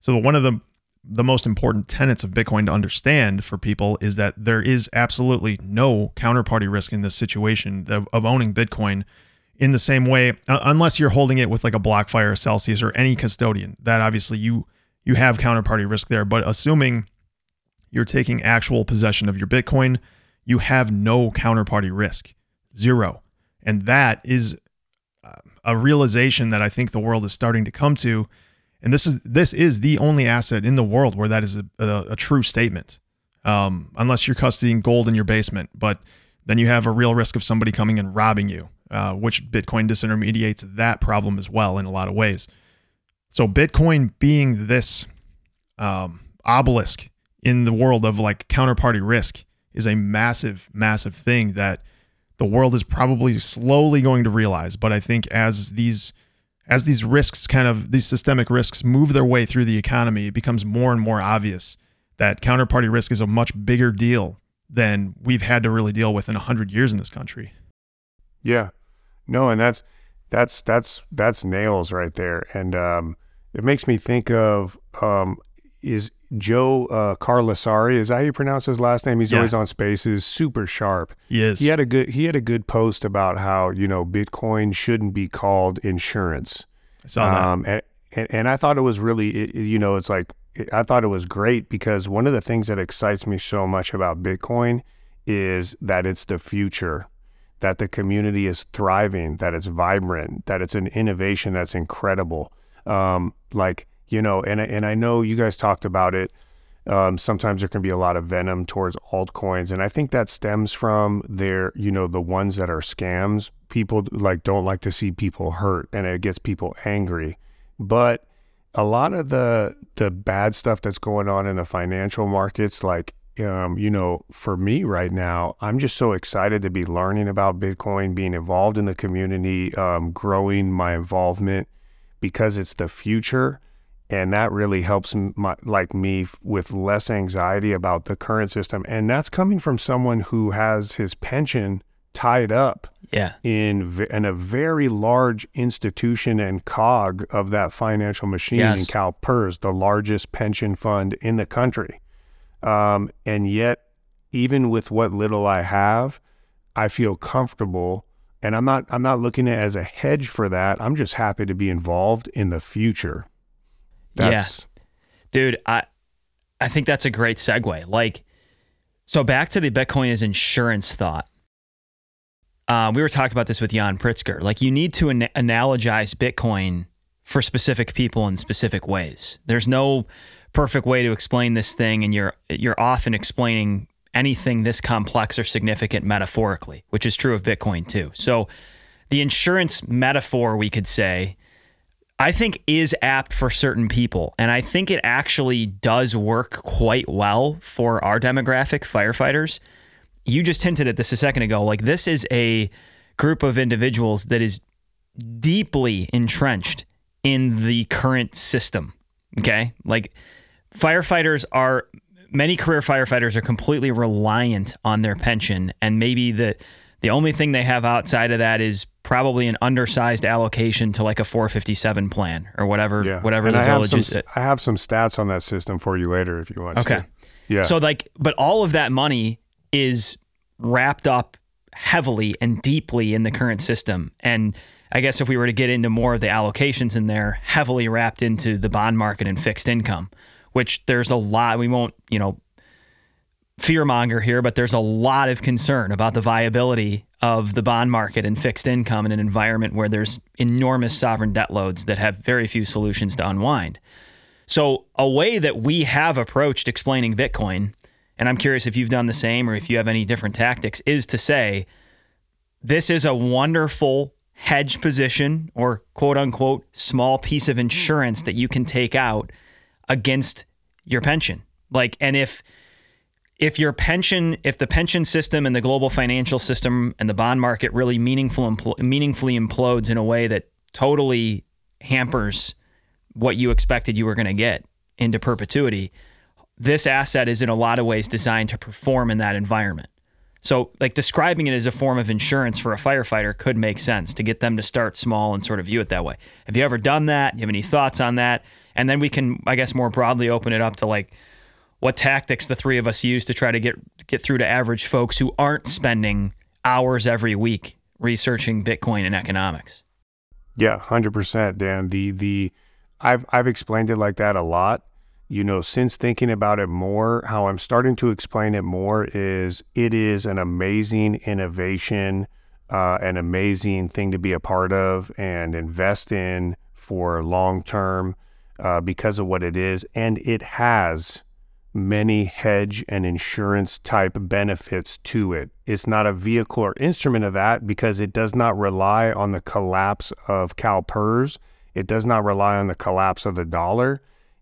So 0.00 0.16
one 0.16 0.34
of 0.34 0.42
the 0.42 0.60
the 1.08 1.24
most 1.24 1.46
important 1.46 1.88
tenets 1.88 2.24
of 2.24 2.30
Bitcoin 2.30 2.66
to 2.66 2.72
understand 2.72 3.44
for 3.44 3.56
people 3.56 3.96
is 4.00 4.16
that 4.16 4.34
there 4.36 4.60
is 4.60 4.90
absolutely 4.92 5.58
no 5.62 6.12
counterparty 6.16 6.70
risk 6.70 6.92
in 6.92 7.02
this 7.02 7.14
situation 7.14 7.86
of, 7.88 8.08
of 8.12 8.24
owning 8.24 8.52
Bitcoin 8.52 9.04
in 9.56 9.72
the 9.72 9.78
same 9.78 10.04
way, 10.04 10.30
uh, 10.48 10.58
unless 10.62 10.98
you're 10.98 11.10
holding 11.10 11.38
it 11.38 11.48
with 11.48 11.64
like 11.64 11.74
a 11.74 11.80
BlockFi 11.80 12.30
or 12.30 12.36
Celsius 12.36 12.82
or 12.82 12.92
any 12.92 13.16
custodian. 13.16 13.76
That 13.80 14.00
obviously 14.00 14.38
you 14.38 14.66
you 15.04 15.14
have 15.14 15.38
counterparty 15.38 15.88
risk 15.88 16.08
there, 16.08 16.24
but 16.24 16.46
assuming 16.46 17.06
you're 17.90 18.04
taking 18.04 18.42
actual 18.42 18.84
possession 18.84 19.28
of 19.28 19.38
your 19.38 19.46
Bitcoin, 19.46 19.98
you 20.44 20.58
have 20.58 20.90
no 20.90 21.30
counterparty 21.30 21.90
risk, 21.96 22.34
zero. 22.76 23.22
And 23.62 23.82
that 23.82 24.20
is 24.24 24.58
a 25.66 25.76
realization 25.76 26.50
that 26.50 26.62
I 26.62 26.68
think 26.68 26.92
the 26.92 27.00
world 27.00 27.24
is 27.24 27.32
starting 27.32 27.64
to 27.64 27.72
come 27.72 27.96
to. 27.96 28.28
And 28.86 28.92
this 28.92 29.04
is 29.04 29.20
this 29.22 29.52
is 29.52 29.80
the 29.80 29.98
only 29.98 30.28
asset 30.28 30.64
in 30.64 30.76
the 30.76 30.84
world 30.84 31.16
where 31.16 31.26
that 31.26 31.42
is 31.42 31.56
a, 31.56 31.64
a, 31.80 32.04
a 32.10 32.16
true 32.16 32.44
statement, 32.44 33.00
um, 33.44 33.90
unless 33.96 34.28
you're 34.28 34.36
custodying 34.36 34.80
gold 34.80 35.08
in 35.08 35.14
your 35.16 35.24
basement. 35.24 35.70
But 35.74 35.98
then 36.46 36.58
you 36.58 36.68
have 36.68 36.86
a 36.86 36.92
real 36.92 37.12
risk 37.12 37.34
of 37.34 37.42
somebody 37.42 37.72
coming 37.72 37.98
and 37.98 38.14
robbing 38.14 38.48
you, 38.48 38.68
uh, 38.92 39.14
which 39.14 39.50
Bitcoin 39.50 39.90
disintermediates 39.90 40.76
that 40.76 41.00
problem 41.00 41.36
as 41.36 41.50
well 41.50 41.78
in 41.78 41.84
a 41.84 41.90
lot 41.90 42.06
of 42.06 42.14
ways. 42.14 42.46
So 43.28 43.48
Bitcoin 43.48 44.12
being 44.20 44.68
this 44.68 45.04
um, 45.78 46.20
obelisk 46.44 47.08
in 47.42 47.64
the 47.64 47.72
world 47.72 48.04
of 48.04 48.20
like 48.20 48.46
counterparty 48.46 49.00
risk 49.04 49.44
is 49.74 49.88
a 49.88 49.96
massive, 49.96 50.70
massive 50.72 51.16
thing 51.16 51.54
that 51.54 51.82
the 52.36 52.46
world 52.46 52.72
is 52.72 52.84
probably 52.84 53.40
slowly 53.40 54.00
going 54.00 54.22
to 54.22 54.30
realize. 54.30 54.76
But 54.76 54.92
I 54.92 55.00
think 55.00 55.26
as 55.32 55.72
these 55.72 56.12
as 56.68 56.84
these 56.84 57.04
risks 57.04 57.46
kind 57.46 57.68
of 57.68 57.92
these 57.92 58.06
systemic 58.06 58.50
risks 58.50 58.84
move 58.84 59.12
their 59.12 59.24
way 59.24 59.46
through 59.46 59.64
the 59.64 59.78
economy, 59.78 60.28
it 60.28 60.34
becomes 60.34 60.64
more 60.64 60.92
and 60.92 61.00
more 61.00 61.20
obvious 61.20 61.76
that 62.16 62.40
counterparty 62.40 62.90
risk 62.90 63.12
is 63.12 63.20
a 63.20 63.26
much 63.26 63.52
bigger 63.64 63.92
deal 63.92 64.40
than 64.68 65.14
we've 65.22 65.42
had 65.42 65.62
to 65.62 65.70
really 65.70 65.92
deal 65.92 66.12
with 66.12 66.28
in 66.28 66.34
100 66.34 66.72
years 66.72 66.92
in 66.92 66.98
this 66.98 67.10
country. 67.10 67.52
Yeah. 68.42 68.70
No, 69.28 69.50
and 69.50 69.60
that's 69.60 69.82
that's 70.30 70.62
that's 70.62 71.02
that's 71.12 71.44
nails 71.44 71.92
right 71.92 72.14
there. 72.14 72.44
And 72.54 72.74
um, 72.74 73.16
it 73.54 73.64
makes 73.64 73.86
me 73.86 73.96
think 73.96 74.30
of 74.30 74.78
um, 75.00 75.38
is 75.82 76.10
Joe 76.36 76.86
uh, 76.86 77.14
Carlasare. 77.16 77.94
Is 77.94 78.08
that 78.08 78.16
how 78.16 78.20
you 78.20 78.32
pronounce 78.32 78.66
his 78.66 78.80
last 78.80 79.06
name? 79.06 79.20
He's 79.20 79.32
yeah. 79.32 79.38
always 79.38 79.54
on 79.54 79.66
Spaces. 79.66 80.24
Super 80.24 80.66
sharp. 80.66 81.14
He 81.28 81.42
is. 81.42 81.60
He 81.60 81.68
had 81.68 81.80
a 81.80 81.86
good. 81.86 82.10
He 82.10 82.24
had 82.24 82.36
a 82.36 82.40
good 82.40 82.66
post 82.66 83.04
about 83.04 83.38
how 83.38 83.70
you 83.70 83.86
know 83.86 84.04
Bitcoin 84.04 84.74
shouldn't 84.74 85.14
be 85.14 85.28
called 85.28 85.78
insurance. 85.78 86.66
I 87.04 87.08
saw 87.08 87.30
that. 87.30 87.46
Um, 87.46 87.64
and, 87.66 87.82
and, 88.12 88.26
and 88.30 88.48
I 88.48 88.56
thought 88.56 88.78
it 88.78 88.82
was 88.82 88.98
really 88.98 89.30
it, 89.44 89.54
you 89.54 89.78
know 89.78 89.96
it's 89.96 90.08
like 90.10 90.32
I 90.72 90.82
thought 90.82 91.04
it 91.04 91.08
was 91.08 91.26
great 91.26 91.68
because 91.68 92.08
one 92.08 92.26
of 92.26 92.32
the 92.32 92.40
things 92.40 92.66
that 92.68 92.78
excites 92.78 93.26
me 93.26 93.38
so 93.38 93.66
much 93.66 93.94
about 93.94 94.22
Bitcoin 94.22 94.80
is 95.26 95.76
that 95.80 96.06
it's 96.06 96.24
the 96.24 96.38
future. 96.38 97.06
that 97.60 97.78
the 97.78 97.88
community 97.88 98.46
is 98.46 98.64
thriving, 98.72 99.36
that 99.38 99.54
it's 99.54 99.66
vibrant, 99.66 100.46
that 100.46 100.60
it's 100.60 100.74
an 100.74 100.88
innovation 100.88 101.54
that's 101.54 101.74
incredible. 101.74 102.52
Um, 102.84 103.32
like 103.52 103.86
you 104.08 104.22
know, 104.22 104.42
and 104.42 104.60
and 104.60 104.86
I 104.86 104.94
know 104.94 105.22
you 105.22 105.36
guys 105.36 105.56
talked 105.56 105.84
about 105.84 106.14
it. 106.14 106.32
Um, 106.86 107.18
sometimes 107.18 107.62
there 107.62 107.68
can 107.68 107.82
be 107.82 107.88
a 107.88 107.96
lot 107.96 108.16
of 108.16 108.26
venom 108.26 108.64
towards 108.64 108.96
altcoins, 109.12 109.72
and 109.72 109.82
I 109.82 109.88
think 109.88 110.12
that 110.12 110.28
stems 110.28 110.72
from 110.72 111.24
their, 111.28 111.72
you 111.74 111.90
know, 111.90 112.06
the 112.06 112.20
ones 112.20 112.56
that 112.56 112.70
are 112.70 112.80
scams. 112.80 113.50
People 113.68 114.06
like 114.12 114.44
don't 114.44 114.64
like 114.64 114.80
to 114.82 114.92
see 114.92 115.10
people 115.10 115.52
hurt, 115.52 115.88
and 115.92 116.06
it 116.06 116.20
gets 116.20 116.38
people 116.38 116.76
angry. 116.84 117.38
But 117.78 118.26
a 118.74 118.84
lot 118.84 119.12
of 119.12 119.30
the 119.30 119.74
the 119.96 120.10
bad 120.10 120.54
stuff 120.54 120.80
that's 120.80 120.98
going 120.98 121.28
on 121.28 121.46
in 121.46 121.56
the 121.56 121.64
financial 121.64 122.28
markets, 122.28 122.84
like 122.84 123.14
um, 123.40 123.76
you 123.76 123.90
know, 123.90 124.24
for 124.30 124.56
me 124.56 124.84
right 124.84 125.12
now, 125.12 125.56
I'm 125.60 125.78
just 125.78 125.96
so 125.96 126.12
excited 126.12 126.62
to 126.62 126.70
be 126.70 126.84
learning 126.84 127.28
about 127.28 127.60
Bitcoin, 127.60 128.14
being 128.14 128.32
involved 128.32 128.78
in 128.78 128.84
the 128.84 128.94
community, 128.94 129.74
um, 129.74 130.12
growing 130.12 130.72
my 130.72 130.94
involvement 130.94 131.68
because 132.20 132.58
it's 132.58 132.74
the 132.74 132.88
future 132.88 133.60
and 134.08 134.32
that 134.32 134.52
really 134.52 134.82
helps 134.82 135.14
my, 135.34 135.56
like 135.64 135.92
me 135.92 136.26
with 136.42 136.72
less 136.72 137.10
anxiety 137.10 137.72
about 137.72 138.04
the 138.04 138.16
current 138.16 138.50
system 138.50 138.84
and 138.88 139.08
that's 139.10 139.28
coming 139.28 139.58
from 139.58 139.78
someone 139.78 140.20
who 140.20 140.52
has 140.52 140.92
his 140.92 141.14
pension 141.14 141.82
tied 142.16 142.50
up 142.50 142.86
yeah. 143.12 143.34
in 143.42 144.06
in 144.10 144.24
a 144.24 144.32
very 144.32 144.88
large 144.88 145.46
institution 145.54 146.40
and 146.40 146.64
cog 146.64 147.26
of 147.30 147.50
that 147.50 147.72
financial 147.72 148.26
machine 148.26 148.60
yes. 148.60 148.80
in 148.80 148.86
CalPERS 148.86 149.60
the 149.60 149.70
largest 149.70 150.32
pension 150.32 150.74
fund 150.74 151.12
in 151.20 151.36
the 151.36 151.44
country. 151.44 152.00
Um, 152.62 153.10
and 153.26 153.50
yet 153.50 153.80
even 154.32 154.70
with 154.70 154.90
what 154.90 155.12
little 155.12 155.46
I 155.46 155.60
have 155.60 156.18
I 156.74 156.88
feel 156.88 157.16
comfortable 157.16 158.06
and 158.42 158.56
I'm 158.56 158.64
not 158.64 158.86
I'm 158.88 159.02
not 159.02 159.20
looking 159.20 159.46
at 159.46 159.58
it 159.58 159.62
as 159.62 159.76
a 159.76 159.82
hedge 159.82 160.28
for 160.28 160.48
that. 160.48 160.80
I'm 160.80 160.96
just 160.96 161.14
happy 161.14 161.44
to 161.44 161.54
be 161.54 161.68
involved 161.68 162.28
in 162.28 162.48
the 162.48 162.60
future 162.60 163.26
that's... 164.16 164.60
Yeah. 164.60 164.82
Dude, 165.32 165.58
I 165.66 165.82
I 166.60 166.68
think 166.68 166.86
that's 166.86 167.04
a 167.04 167.10
great 167.10 167.36
segue. 167.36 167.86
Like, 167.86 168.24
so 169.04 169.22
back 169.22 169.50
to 169.50 169.60
the 169.60 169.70
Bitcoin 169.70 170.10
as 170.10 170.22
insurance 170.22 170.94
thought. 170.94 171.28
Uh, 172.68 172.90
we 172.94 173.02
were 173.02 173.08
talking 173.08 173.32
about 173.32 173.46
this 173.46 173.60
with 173.60 173.72
Jan 173.72 173.98
Pritzker. 173.98 174.40
Like, 174.40 174.62
you 174.62 174.70
need 174.70 174.94
to 174.94 175.10
an- 175.10 175.28
analogize 175.36 176.14
Bitcoin 176.14 176.86
for 177.22 177.42
specific 177.42 177.94
people 177.94 178.26
in 178.28 178.36
specific 178.36 178.88
ways. 178.88 179.38
There's 179.46 179.68
no 179.68 180.06
perfect 180.52 180.86
way 180.86 181.02
to 181.02 181.12
explain 181.12 181.54
this 181.54 181.74
thing, 181.74 182.02
and 182.02 182.14
you're 182.14 182.32
you're 182.48 182.80
often 182.80 183.12
explaining 183.12 183.88
anything 184.14 184.62
this 184.62 184.80
complex 184.80 185.38
or 185.38 185.44
significant 185.44 186.04
metaphorically, 186.04 186.84
which 186.90 187.04
is 187.04 187.14
true 187.14 187.34
of 187.34 187.42
Bitcoin 187.42 187.86
too. 187.86 188.10
So, 188.14 188.48
the 189.10 189.20
insurance 189.20 189.86
metaphor, 189.86 190.56
we 190.56 190.70
could 190.70 190.86
say, 190.86 191.36
I 192.18 192.32
think 192.32 192.62
is 192.66 192.94
apt 193.02 193.34
for 193.34 193.50
certain 193.50 193.88
people. 193.88 194.34
And 194.38 194.50
I 194.50 194.60
think 194.60 194.90
it 194.90 195.00
actually 195.04 195.66
does 195.66 196.16
work 196.16 196.62
quite 196.62 197.08
well 197.08 197.58
for 197.60 198.02
our 198.02 198.18
demographic, 198.18 198.80
firefighters. 198.80 199.60
You 200.24 200.42
just 200.42 200.62
hinted 200.62 200.86
at 200.86 200.96
this 200.96 201.12
a 201.12 201.16
second 201.16 201.42
ago. 201.42 201.62
Like, 201.62 201.82
this 201.82 202.08
is 202.08 202.26
a 202.32 202.70
group 203.18 203.42
of 203.42 203.58
individuals 203.58 204.24
that 204.24 204.40
is 204.40 204.60
deeply 205.40 206.08
entrenched 206.12 206.86
in 207.22 207.64
the 207.66 207.84
current 207.86 208.34
system. 208.34 208.94
Okay. 209.38 209.74
Like, 209.84 210.12
firefighters 210.74 211.44
are, 211.52 211.86
many 212.30 212.56
career 212.56 212.80
firefighters 212.80 213.36
are 213.36 213.42
completely 213.42 213.90
reliant 213.90 214.74
on 214.84 215.02
their 215.02 215.16
pension. 215.16 215.72
And 215.82 215.98
maybe 215.98 216.32
the, 216.32 216.56
the 217.02 217.10
only 217.10 217.32
thing 217.32 217.52
they 217.52 217.62
have 217.62 217.84
outside 217.84 218.30
of 218.30 218.38
that 218.38 218.62
is 218.62 218.86
probably 219.06 219.46
an 219.46 219.56
undersized 219.62 220.24
allocation 220.24 220.90
to 220.90 221.04
like 221.04 221.20
a 221.20 221.24
457 221.24 222.10
plan 222.10 222.48
or 222.58 222.66
whatever 222.66 223.02
yeah. 223.04 223.22
whatever 223.22 223.46
and 223.46 223.54
the 223.54 223.60
I 223.60 223.64
village 223.64 223.90
some, 223.90 224.00
is. 224.00 224.16
I 224.34 224.40
have 224.40 224.60
some 224.60 224.74
stats 224.74 225.16
on 225.20 225.28
that 225.28 225.44
system 225.44 225.78
for 225.78 225.96
you 225.96 226.08
later 226.08 226.40
if 226.40 226.50
you 226.50 226.60
want. 226.60 226.78
Okay. 226.78 226.96
To. 226.96 227.06
Yeah. 227.46 227.62
So 227.62 227.78
like, 227.78 228.08
but 228.18 228.34
all 228.36 228.64
of 228.64 228.72
that 228.72 228.90
money 228.90 229.38
is 229.72 230.18
wrapped 230.58 231.06
up 231.06 231.36
heavily 231.72 232.34
and 232.40 232.60
deeply 232.62 233.14
in 233.14 233.22
the 233.22 233.30
current 233.30 233.62
system, 233.62 234.10
and 234.18 234.56
I 234.90 235.00
guess 235.02 235.20
if 235.20 235.28
we 235.28 235.36
were 235.36 235.46
to 235.46 235.52
get 235.52 235.70
into 235.70 235.88
more 235.88 236.14
of 236.14 236.20
the 236.20 236.26
allocations 236.26 236.96
in 236.96 237.06
there, 237.06 237.38
heavily 237.42 237.86
wrapped 237.86 238.22
into 238.22 238.58
the 238.58 238.68
bond 238.68 238.98
market 238.98 239.28
and 239.28 239.38
fixed 239.40 239.68
income, 239.68 240.10
which 240.50 240.84
there's 240.86 241.12
a 241.12 241.16
lot. 241.16 241.60
We 241.60 241.68
won't, 241.68 241.94
you 242.10 242.18
know, 242.18 242.40
fearmonger 243.60 244.22
here, 244.22 244.42
but 244.42 244.54
there's 244.54 244.72
a 244.72 244.78
lot 244.78 245.28
of 245.28 245.42
concern 245.42 245.90
about 245.90 246.14
the 246.14 246.20
viability 246.20 247.06
of 247.22 247.54
the 247.54 247.62
bond 247.62 247.90
market 247.90 248.24
and 248.24 248.40
fixed 248.40 248.66
income 248.66 249.06
in 249.06 249.12
an 249.12 249.20
environment 249.20 249.74
where 249.74 249.88
there's 249.88 250.20
enormous 250.38 250.96
sovereign 250.96 251.32
debt 251.32 251.50
loads 251.50 251.86
that 251.86 251.98
have 251.98 252.18
very 252.18 252.46
few 252.46 252.64
solutions 252.64 253.16
to 253.16 253.28
unwind. 253.28 253.78
So, 254.46 254.84
a 254.94 255.08
way 255.08 255.38
that 255.38 255.56
we 255.56 255.84
have 255.84 256.18
approached 256.18 256.68
explaining 256.68 257.14
Bitcoin, 257.14 257.72
and 258.18 258.28
I'm 258.28 258.36
curious 258.36 258.66
if 258.66 258.76
you've 258.76 258.90
done 258.90 259.06
the 259.06 259.12
same 259.12 259.50
or 259.50 259.54
if 259.54 259.68
you 259.68 259.76
have 259.78 259.88
any 259.88 260.04
different 260.04 260.34
tactics, 260.34 260.80
is 260.86 261.06
to 261.06 261.18
say 261.18 261.66
this 262.62 262.90
is 262.90 263.04
a 263.04 263.14
wonderful 263.14 264.14
hedge 264.34 264.80
position 264.80 265.50
or 265.54 265.82
quote 265.94 266.16
unquote 266.16 266.64
small 266.72 267.18
piece 267.18 267.48
of 267.48 267.58
insurance 267.58 268.22
that 268.22 268.34
you 268.34 268.48
can 268.48 268.64
take 268.64 268.94
out 268.94 269.32
against 269.88 270.44
your 270.84 271.00
pension. 271.00 271.42
Like, 271.70 271.96
and 272.00 272.14
if 272.14 272.42
if 273.38 273.58
your 273.58 273.72
pension, 273.72 274.36
if 274.44 274.58
the 274.58 274.66
pension 274.66 275.04
system 275.04 275.44
and 275.44 275.54
the 275.54 275.60
global 275.60 275.90
financial 275.90 276.38
system 276.38 276.94
and 276.98 277.08
the 277.08 277.14
bond 277.14 277.40
market 277.40 277.72
really 277.72 277.98
meaningful, 277.98 278.50
impl- 278.50 278.78
meaningfully 278.78 279.38
implodes 279.38 279.90
in 279.90 279.96
a 279.96 280.04
way 280.04 280.26
that 280.26 280.48
totally 280.72 281.44
hampers 281.82 282.54
what 283.12 283.36
you 283.36 283.50
expected 283.50 283.96
you 283.96 284.06
were 284.06 284.14
going 284.14 284.26
to 284.26 284.34
get 284.34 284.64
into 284.98 285.18
perpetuity, 285.18 285.90
this 286.58 286.86
asset 286.86 287.28
is 287.28 287.42
in 287.42 287.48
a 287.48 287.54
lot 287.54 287.78
of 287.78 287.86
ways 287.86 288.08
designed 288.08 288.48
to 288.48 288.58
perform 288.58 289.10
in 289.10 289.18
that 289.18 289.36
environment. 289.36 289.88
So, 290.40 290.70
like 290.80 290.94
describing 290.94 291.48
it 291.48 291.52
as 291.52 291.66
a 291.66 291.72
form 291.72 291.98
of 291.98 292.08
insurance 292.08 292.58
for 292.58 292.72
a 292.72 292.76
firefighter 292.76 293.36
could 293.36 293.56
make 293.56 293.78
sense 293.78 294.14
to 294.14 294.22
get 294.22 294.40
them 294.40 294.56
to 294.56 294.62
start 294.62 294.96
small 294.96 295.34
and 295.34 295.44
sort 295.44 295.58
of 295.58 295.66
view 295.66 295.80
it 295.80 295.88
that 295.88 296.04
way. 296.04 296.14
Have 296.46 296.56
you 296.56 296.62
ever 296.62 296.78
done 296.78 297.06
that? 297.06 297.34
You 297.34 297.40
have 297.40 297.48
any 297.48 297.62
thoughts 297.62 298.00
on 298.00 298.14
that? 298.14 298.44
And 298.74 298.88
then 298.88 299.00
we 299.00 299.08
can, 299.08 299.42
I 299.46 299.56
guess, 299.56 299.74
more 299.74 299.90
broadly 299.90 300.28
open 300.28 300.52
it 300.52 300.60
up 300.60 300.76
to 300.76 300.86
like 300.86 301.12
what 301.80 301.96
tactics 301.96 302.46
the 302.46 302.54
three 302.54 302.78
of 302.78 302.86
us 302.86 303.04
use 303.04 303.24
to 303.26 303.34
try 303.34 303.50
to 303.50 303.60
get 303.60 304.06
get 304.06 304.22
through 304.22 304.38
to 304.38 304.46
average 304.46 304.86
folks 304.86 305.18
who 305.18 305.34
aren't 305.38 305.66
spending 305.66 306.34
hours 306.64 307.06
every 307.06 307.34
week 307.34 307.76
researching 307.98 308.64
Bitcoin 308.64 309.04
and 309.04 309.14
economics. 309.14 309.82
Yeah, 310.56 310.78
hundred 310.78 311.12
percent, 311.12 311.58
Dan. 311.58 311.90
The 311.90 312.10
the 312.10 312.52
I've 313.00 313.24
I've 313.30 313.46
explained 313.46 313.90
it 313.90 313.96
like 313.96 314.16
that 314.16 314.36
a 314.36 314.42
lot. 314.42 314.82
You 315.28 315.42
know, 315.42 315.60
since 315.60 315.96
thinking 315.96 316.30
about 316.30 316.60
it 316.60 316.68
more, 316.68 317.24
how 317.26 317.48
I'm 317.48 317.58
starting 317.58 317.96
to 317.96 318.10
explain 318.10 318.54
it 318.54 318.62
more 318.62 319.06
is 319.06 319.62
it 319.74 319.92
is 319.92 320.24
an 320.24 320.38
amazing 320.38 321.16
innovation, 321.26 322.28
uh, 322.70 322.98
an 323.00 323.16
amazing 323.16 323.88
thing 323.88 324.12
to 324.12 324.18
be 324.18 324.32
a 324.32 324.38
part 324.38 324.72
of 324.72 325.10
and 325.18 325.54
invest 325.54 326.12
in 326.12 326.56
for 326.72 327.22
long 327.24 327.64
term 327.64 328.14
uh, 328.60 328.80
because 328.80 329.18
of 329.18 329.26
what 329.26 329.42
it 329.42 329.56
is, 329.56 329.84
and 329.94 330.18
it 330.18 330.42
has 330.42 331.22
many 331.76 332.24
hedge 332.24 332.84
and 332.88 333.04
insurance 333.06 333.78
type 333.78 334.16
benefits 334.18 334.98
to 334.98 335.32
it. 335.32 335.50
It's 335.66 335.86
not 335.86 336.06
a 336.06 336.12
vehicle 336.12 336.62
or 336.62 336.74
instrument 336.78 337.24
of 337.24 337.34
that 337.34 337.66
because 337.66 338.00
it 338.00 338.12
does 338.12 338.34
not 338.34 338.58
rely 338.58 339.12
on 339.12 339.32
the 339.32 339.40
collapse 339.40 340.12
of 340.26 340.56
CalPERS. 340.56 341.38
It 341.74 341.86
does 341.86 342.06
not 342.06 342.24
rely 342.24 342.56
on 342.56 342.66
the 342.68 342.74
collapse 342.74 343.26
of 343.26 343.34
the 343.34 343.44
dollar. 343.44 344.00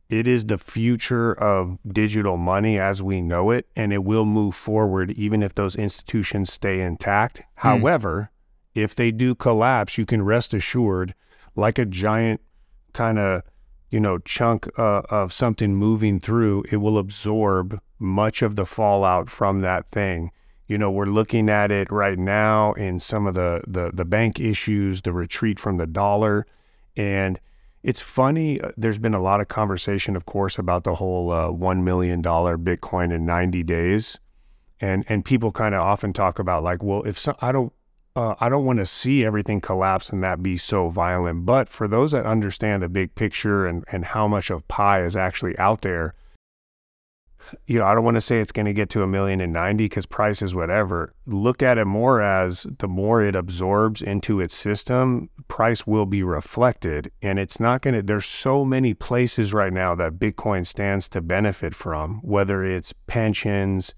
It 0.09 0.29
is 0.29 0.45
the 0.45 0.59
future 0.59 1.33
of 1.33 1.79
digital 1.87 2.37
money 2.37 2.79
as 2.79 3.03
we 3.03 3.21
know 3.21 3.51
it, 3.51 3.67
and 3.75 3.93
it 3.93 4.05
will 4.05 4.25
move 4.25 4.55
forward 4.55 5.11
even 5.13 5.43
if 5.43 5.55
those 5.55 5.75
institutions 5.77 6.53
stay 6.53 6.81
intact. 6.81 7.39
Mm. 7.39 7.45
However, 7.57 8.31
if 8.75 8.95
they 8.95 9.11
do 9.11 9.35
collapse, 9.35 9.99
you 9.99 10.07
can 10.07 10.23
rest 10.23 10.55
assured, 10.55 11.15
like 11.57 11.79
a 11.79 11.85
giant 11.85 12.41
kind 12.93 13.19
of 13.19 13.43
you 13.95 14.01
know 14.01 14.19
chunk 14.19 14.69
uh, 14.77 15.03
of 15.09 15.33
something 15.33 15.73
moving 15.77 16.19
through 16.19 16.65
it 16.69 16.79
will 16.79 16.99
absorb 16.99 17.81
much 18.01 18.43
of 18.43 18.57
the 18.57 18.67
fallout 18.67 19.31
from 19.31 19.61
that 19.61 19.89
thing. 19.93 20.33
You 20.67 20.79
know 20.79 20.91
we're 20.91 21.05
looking 21.05 21.49
at 21.49 21.71
it 21.71 21.93
right 21.93 22.19
now 22.19 22.73
in 22.73 22.99
some 22.99 23.29
of 23.29 23.35
the 23.35 23.63
the, 23.69 23.93
the 23.95 24.05
bank 24.05 24.41
issues 24.41 25.03
the 25.03 25.13
retreat 25.13 25.61
from 25.61 25.77
the 25.77 25.87
dollar. 25.87 26.45
And 26.97 27.39
it's 27.85 28.01
funny 28.01 28.61
uh, 28.61 28.73
there's 28.77 28.99
been 28.99 29.15
a 29.15 29.23
lot 29.23 29.41
of 29.41 29.47
conversation 29.47 30.17
of 30.17 30.27
course 30.27 30.59
about 30.59 30.83
the 30.83 30.97
whole 30.97 31.31
uh, 31.31 31.53
1 31.53 31.85
million 31.85 32.21
dollar 32.21 32.59
bitcoin 32.59 33.15
in 33.15 33.25
90 33.25 33.63
days. 33.63 34.19
And 34.81 35.05
and 35.09 35.25
people 35.25 35.53
kind 35.53 35.73
of 35.73 35.83
often 35.83 36.13
talk 36.13 36.41
about 36.41 36.65
like 36.65 36.83
well 36.83 37.05
if 37.05 37.17
so, 37.17 37.37
i 37.41 37.53
don't 37.53 37.73
uh, 38.17 38.35
I 38.41 38.49
don't 38.49 38.65
want 38.65 38.79
to 38.79 38.87
see 38.87 39.25
everything 39.25 39.61
collapse 39.61 40.11
and 40.11 40.23
that 40.23 40.43
be 40.43 40.57
so 40.57 40.89
violent. 40.89 41.47
But 41.47 41.69
for 41.69 41.89
those 41.89 42.13
that 42.13 42.27
understand 42.27 42.83
the 42.83 42.89
big 42.89 43.15
picture 43.15 43.67
and, 43.67 43.85
and 43.91 44.05
how 44.05 44.29
much 44.29 44.51
of 44.51 44.67
pie 44.69 45.05
is 45.05 45.17
actually 45.17 45.59
out 45.59 45.83
there, 45.83 46.15
you 47.67 47.79
know, 47.79 47.85
I 47.85 47.95
don't 47.95 48.05
want 48.05 48.15
to 48.15 48.23
say 48.23 48.41
it's 48.41 48.53
going 48.53 48.65
to 48.67 48.73
get 48.73 48.89
to 48.91 49.03
a 49.03 49.07
million 49.07 49.39
and 49.41 49.53
ninety 49.53 49.85
because 49.85 50.07
price 50.07 50.41
is 50.41 50.55
whatever. 50.55 51.13
Look 51.27 51.63
at 51.63 51.77
it 51.77 51.85
more 51.85 52.23
as 52.23 52.67
the 52.79 52.89
more 52.89 53.23
it 53.23 53.37
absorbs 53.37 54.01
into 54.01 54.41
its 54.41 54.55
system, 54.55 55.29
price 55.47 55.87
will 55.87 56.07
be 56.07 56.23
reflected. 56.23 57.13
And 57.21 57.39
it's 57.39 57.61
not 57.61 57.83
going 57.83 57.97
to, 57.97 58.03
there's 58.03 58.25
so 58.25 58.65
many 58.65 58.95
places 58.95 59.53
right 59.53 59.75
now 59.75 59.95
that 59.97 60.19
Bitcoin 60.19 60.67
stands 60.67 61.07
to 61.11 61.21
benefit 61.21 61.75
from, 61.75 62.21
whether 62.23 62.65
it's 62.65 62.95
pensions, 63.07 63.93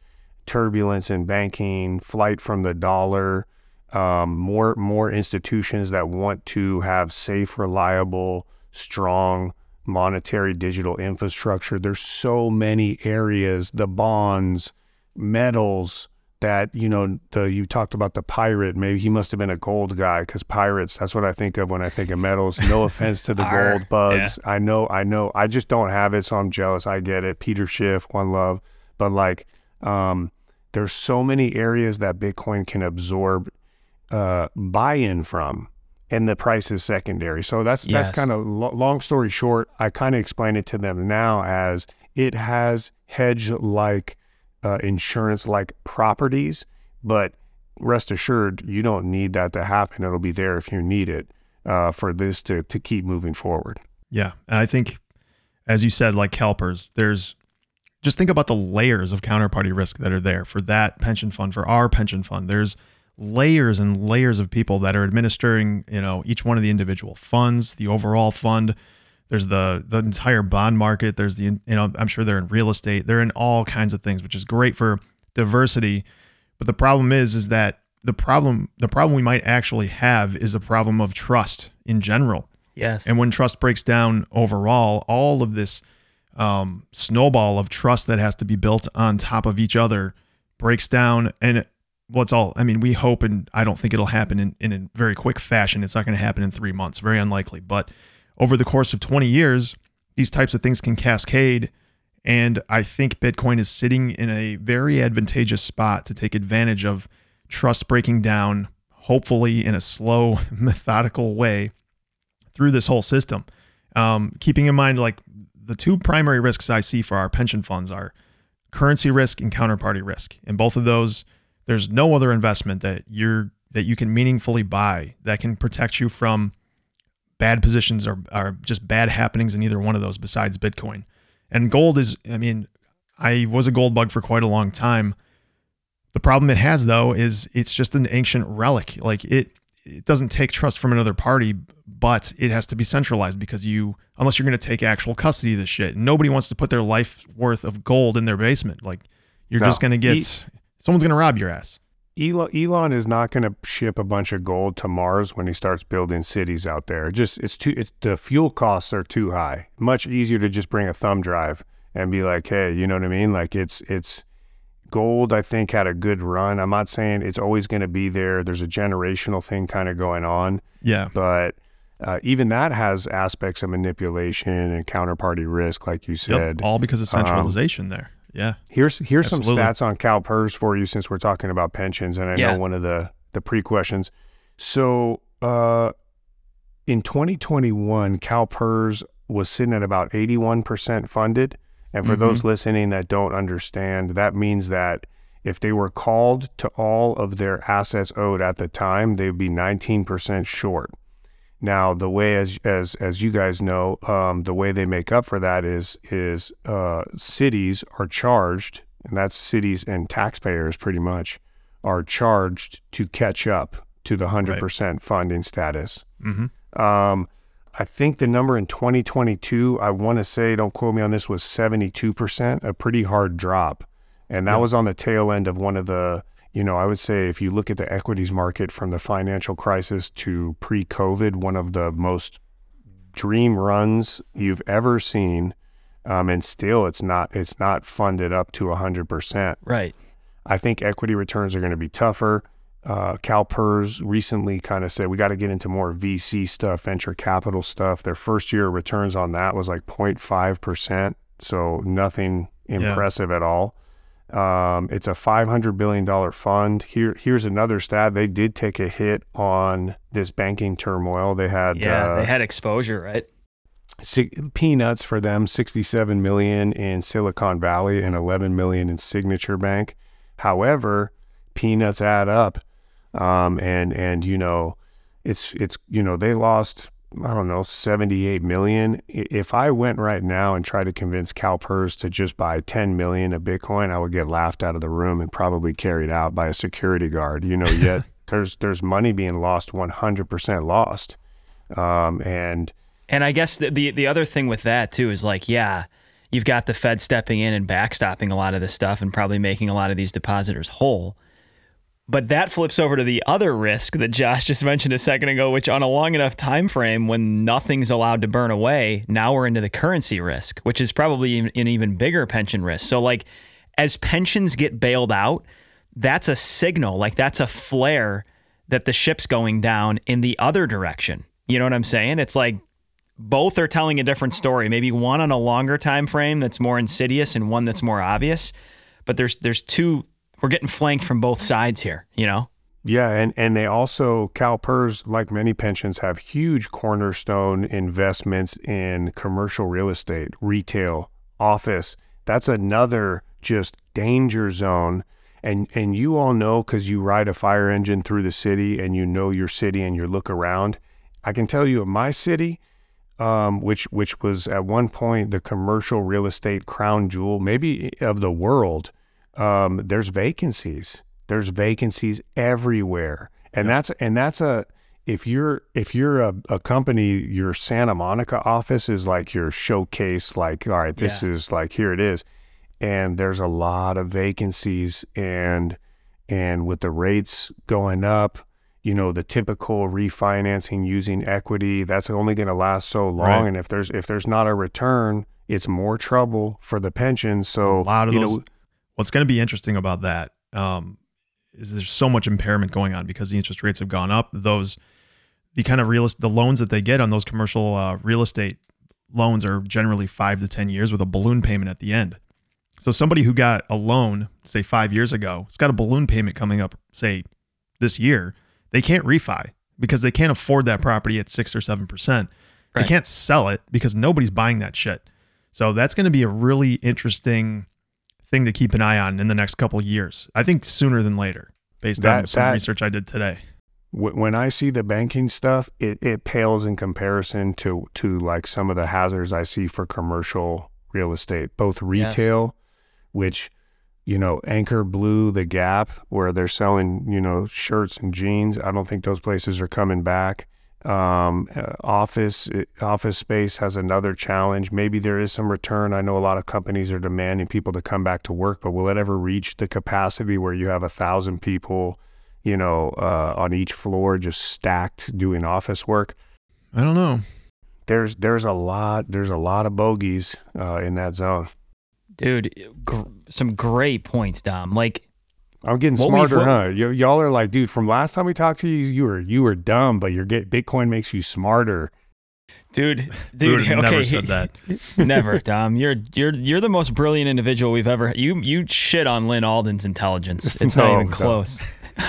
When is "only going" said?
382.09-382.47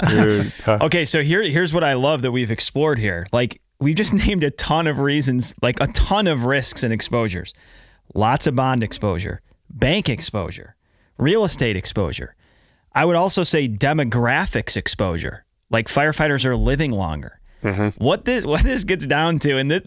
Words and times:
Dude, 0.08 0.54
okay, 0.68 1.06
so 1.06 1.24
here 1.24 1.42
here's 1.42 1.74
what 1.74 1.84
I 1.84 1.94
love 1.94 2.22
that 2.22 2.32
we've 2.32 2.52
explored 2.52 3.00
here. 3.00 3.26
Like 3.32 3.60
we've 3.80 3.96
just 3.96 4.14
named 4.14 4.44
a 4.44 4.52
ton 4.52 4.86
of 4.86 5.00
reasons, 5.00 5.56
like 5.64 5.80
a 5.80 5.88
ton 5.88 6.28
of 6.28 6.46
risks 6.46 6.84
and 6.84 6.94
exposures. 6.94 7.54
Lots 8.14 8.46
of 8.46 8.56
bond 8.56 8.84
exposure, 8.84 9.42
bank 9.70 10.10
exposure, 10.10 10.76
real 11.18 11.44
estate 11.44 11.76
exposure 11.76 12.36
I 12.98 13.06
would 13.06 13.16
also 13.16 13.44
say 13.44 13.70
demographics 13.70 14.76
exposure. 14.76 15.46
Like 15.70 15.88
firefighters 15.88 16.46
are 16.46 16.56
living 16.56 16.92
longer. 16.92 17.40
Mm-hmm. 17.64 18.04
What 18.04 18.26
this 18.26 18.44
what 18.44 18.64
this 18.64 18.86
gets 18.86 19.06
down 19.06 19.38
to, 19.40 19.56
and 19.56 19.70
this, 19.70 19.84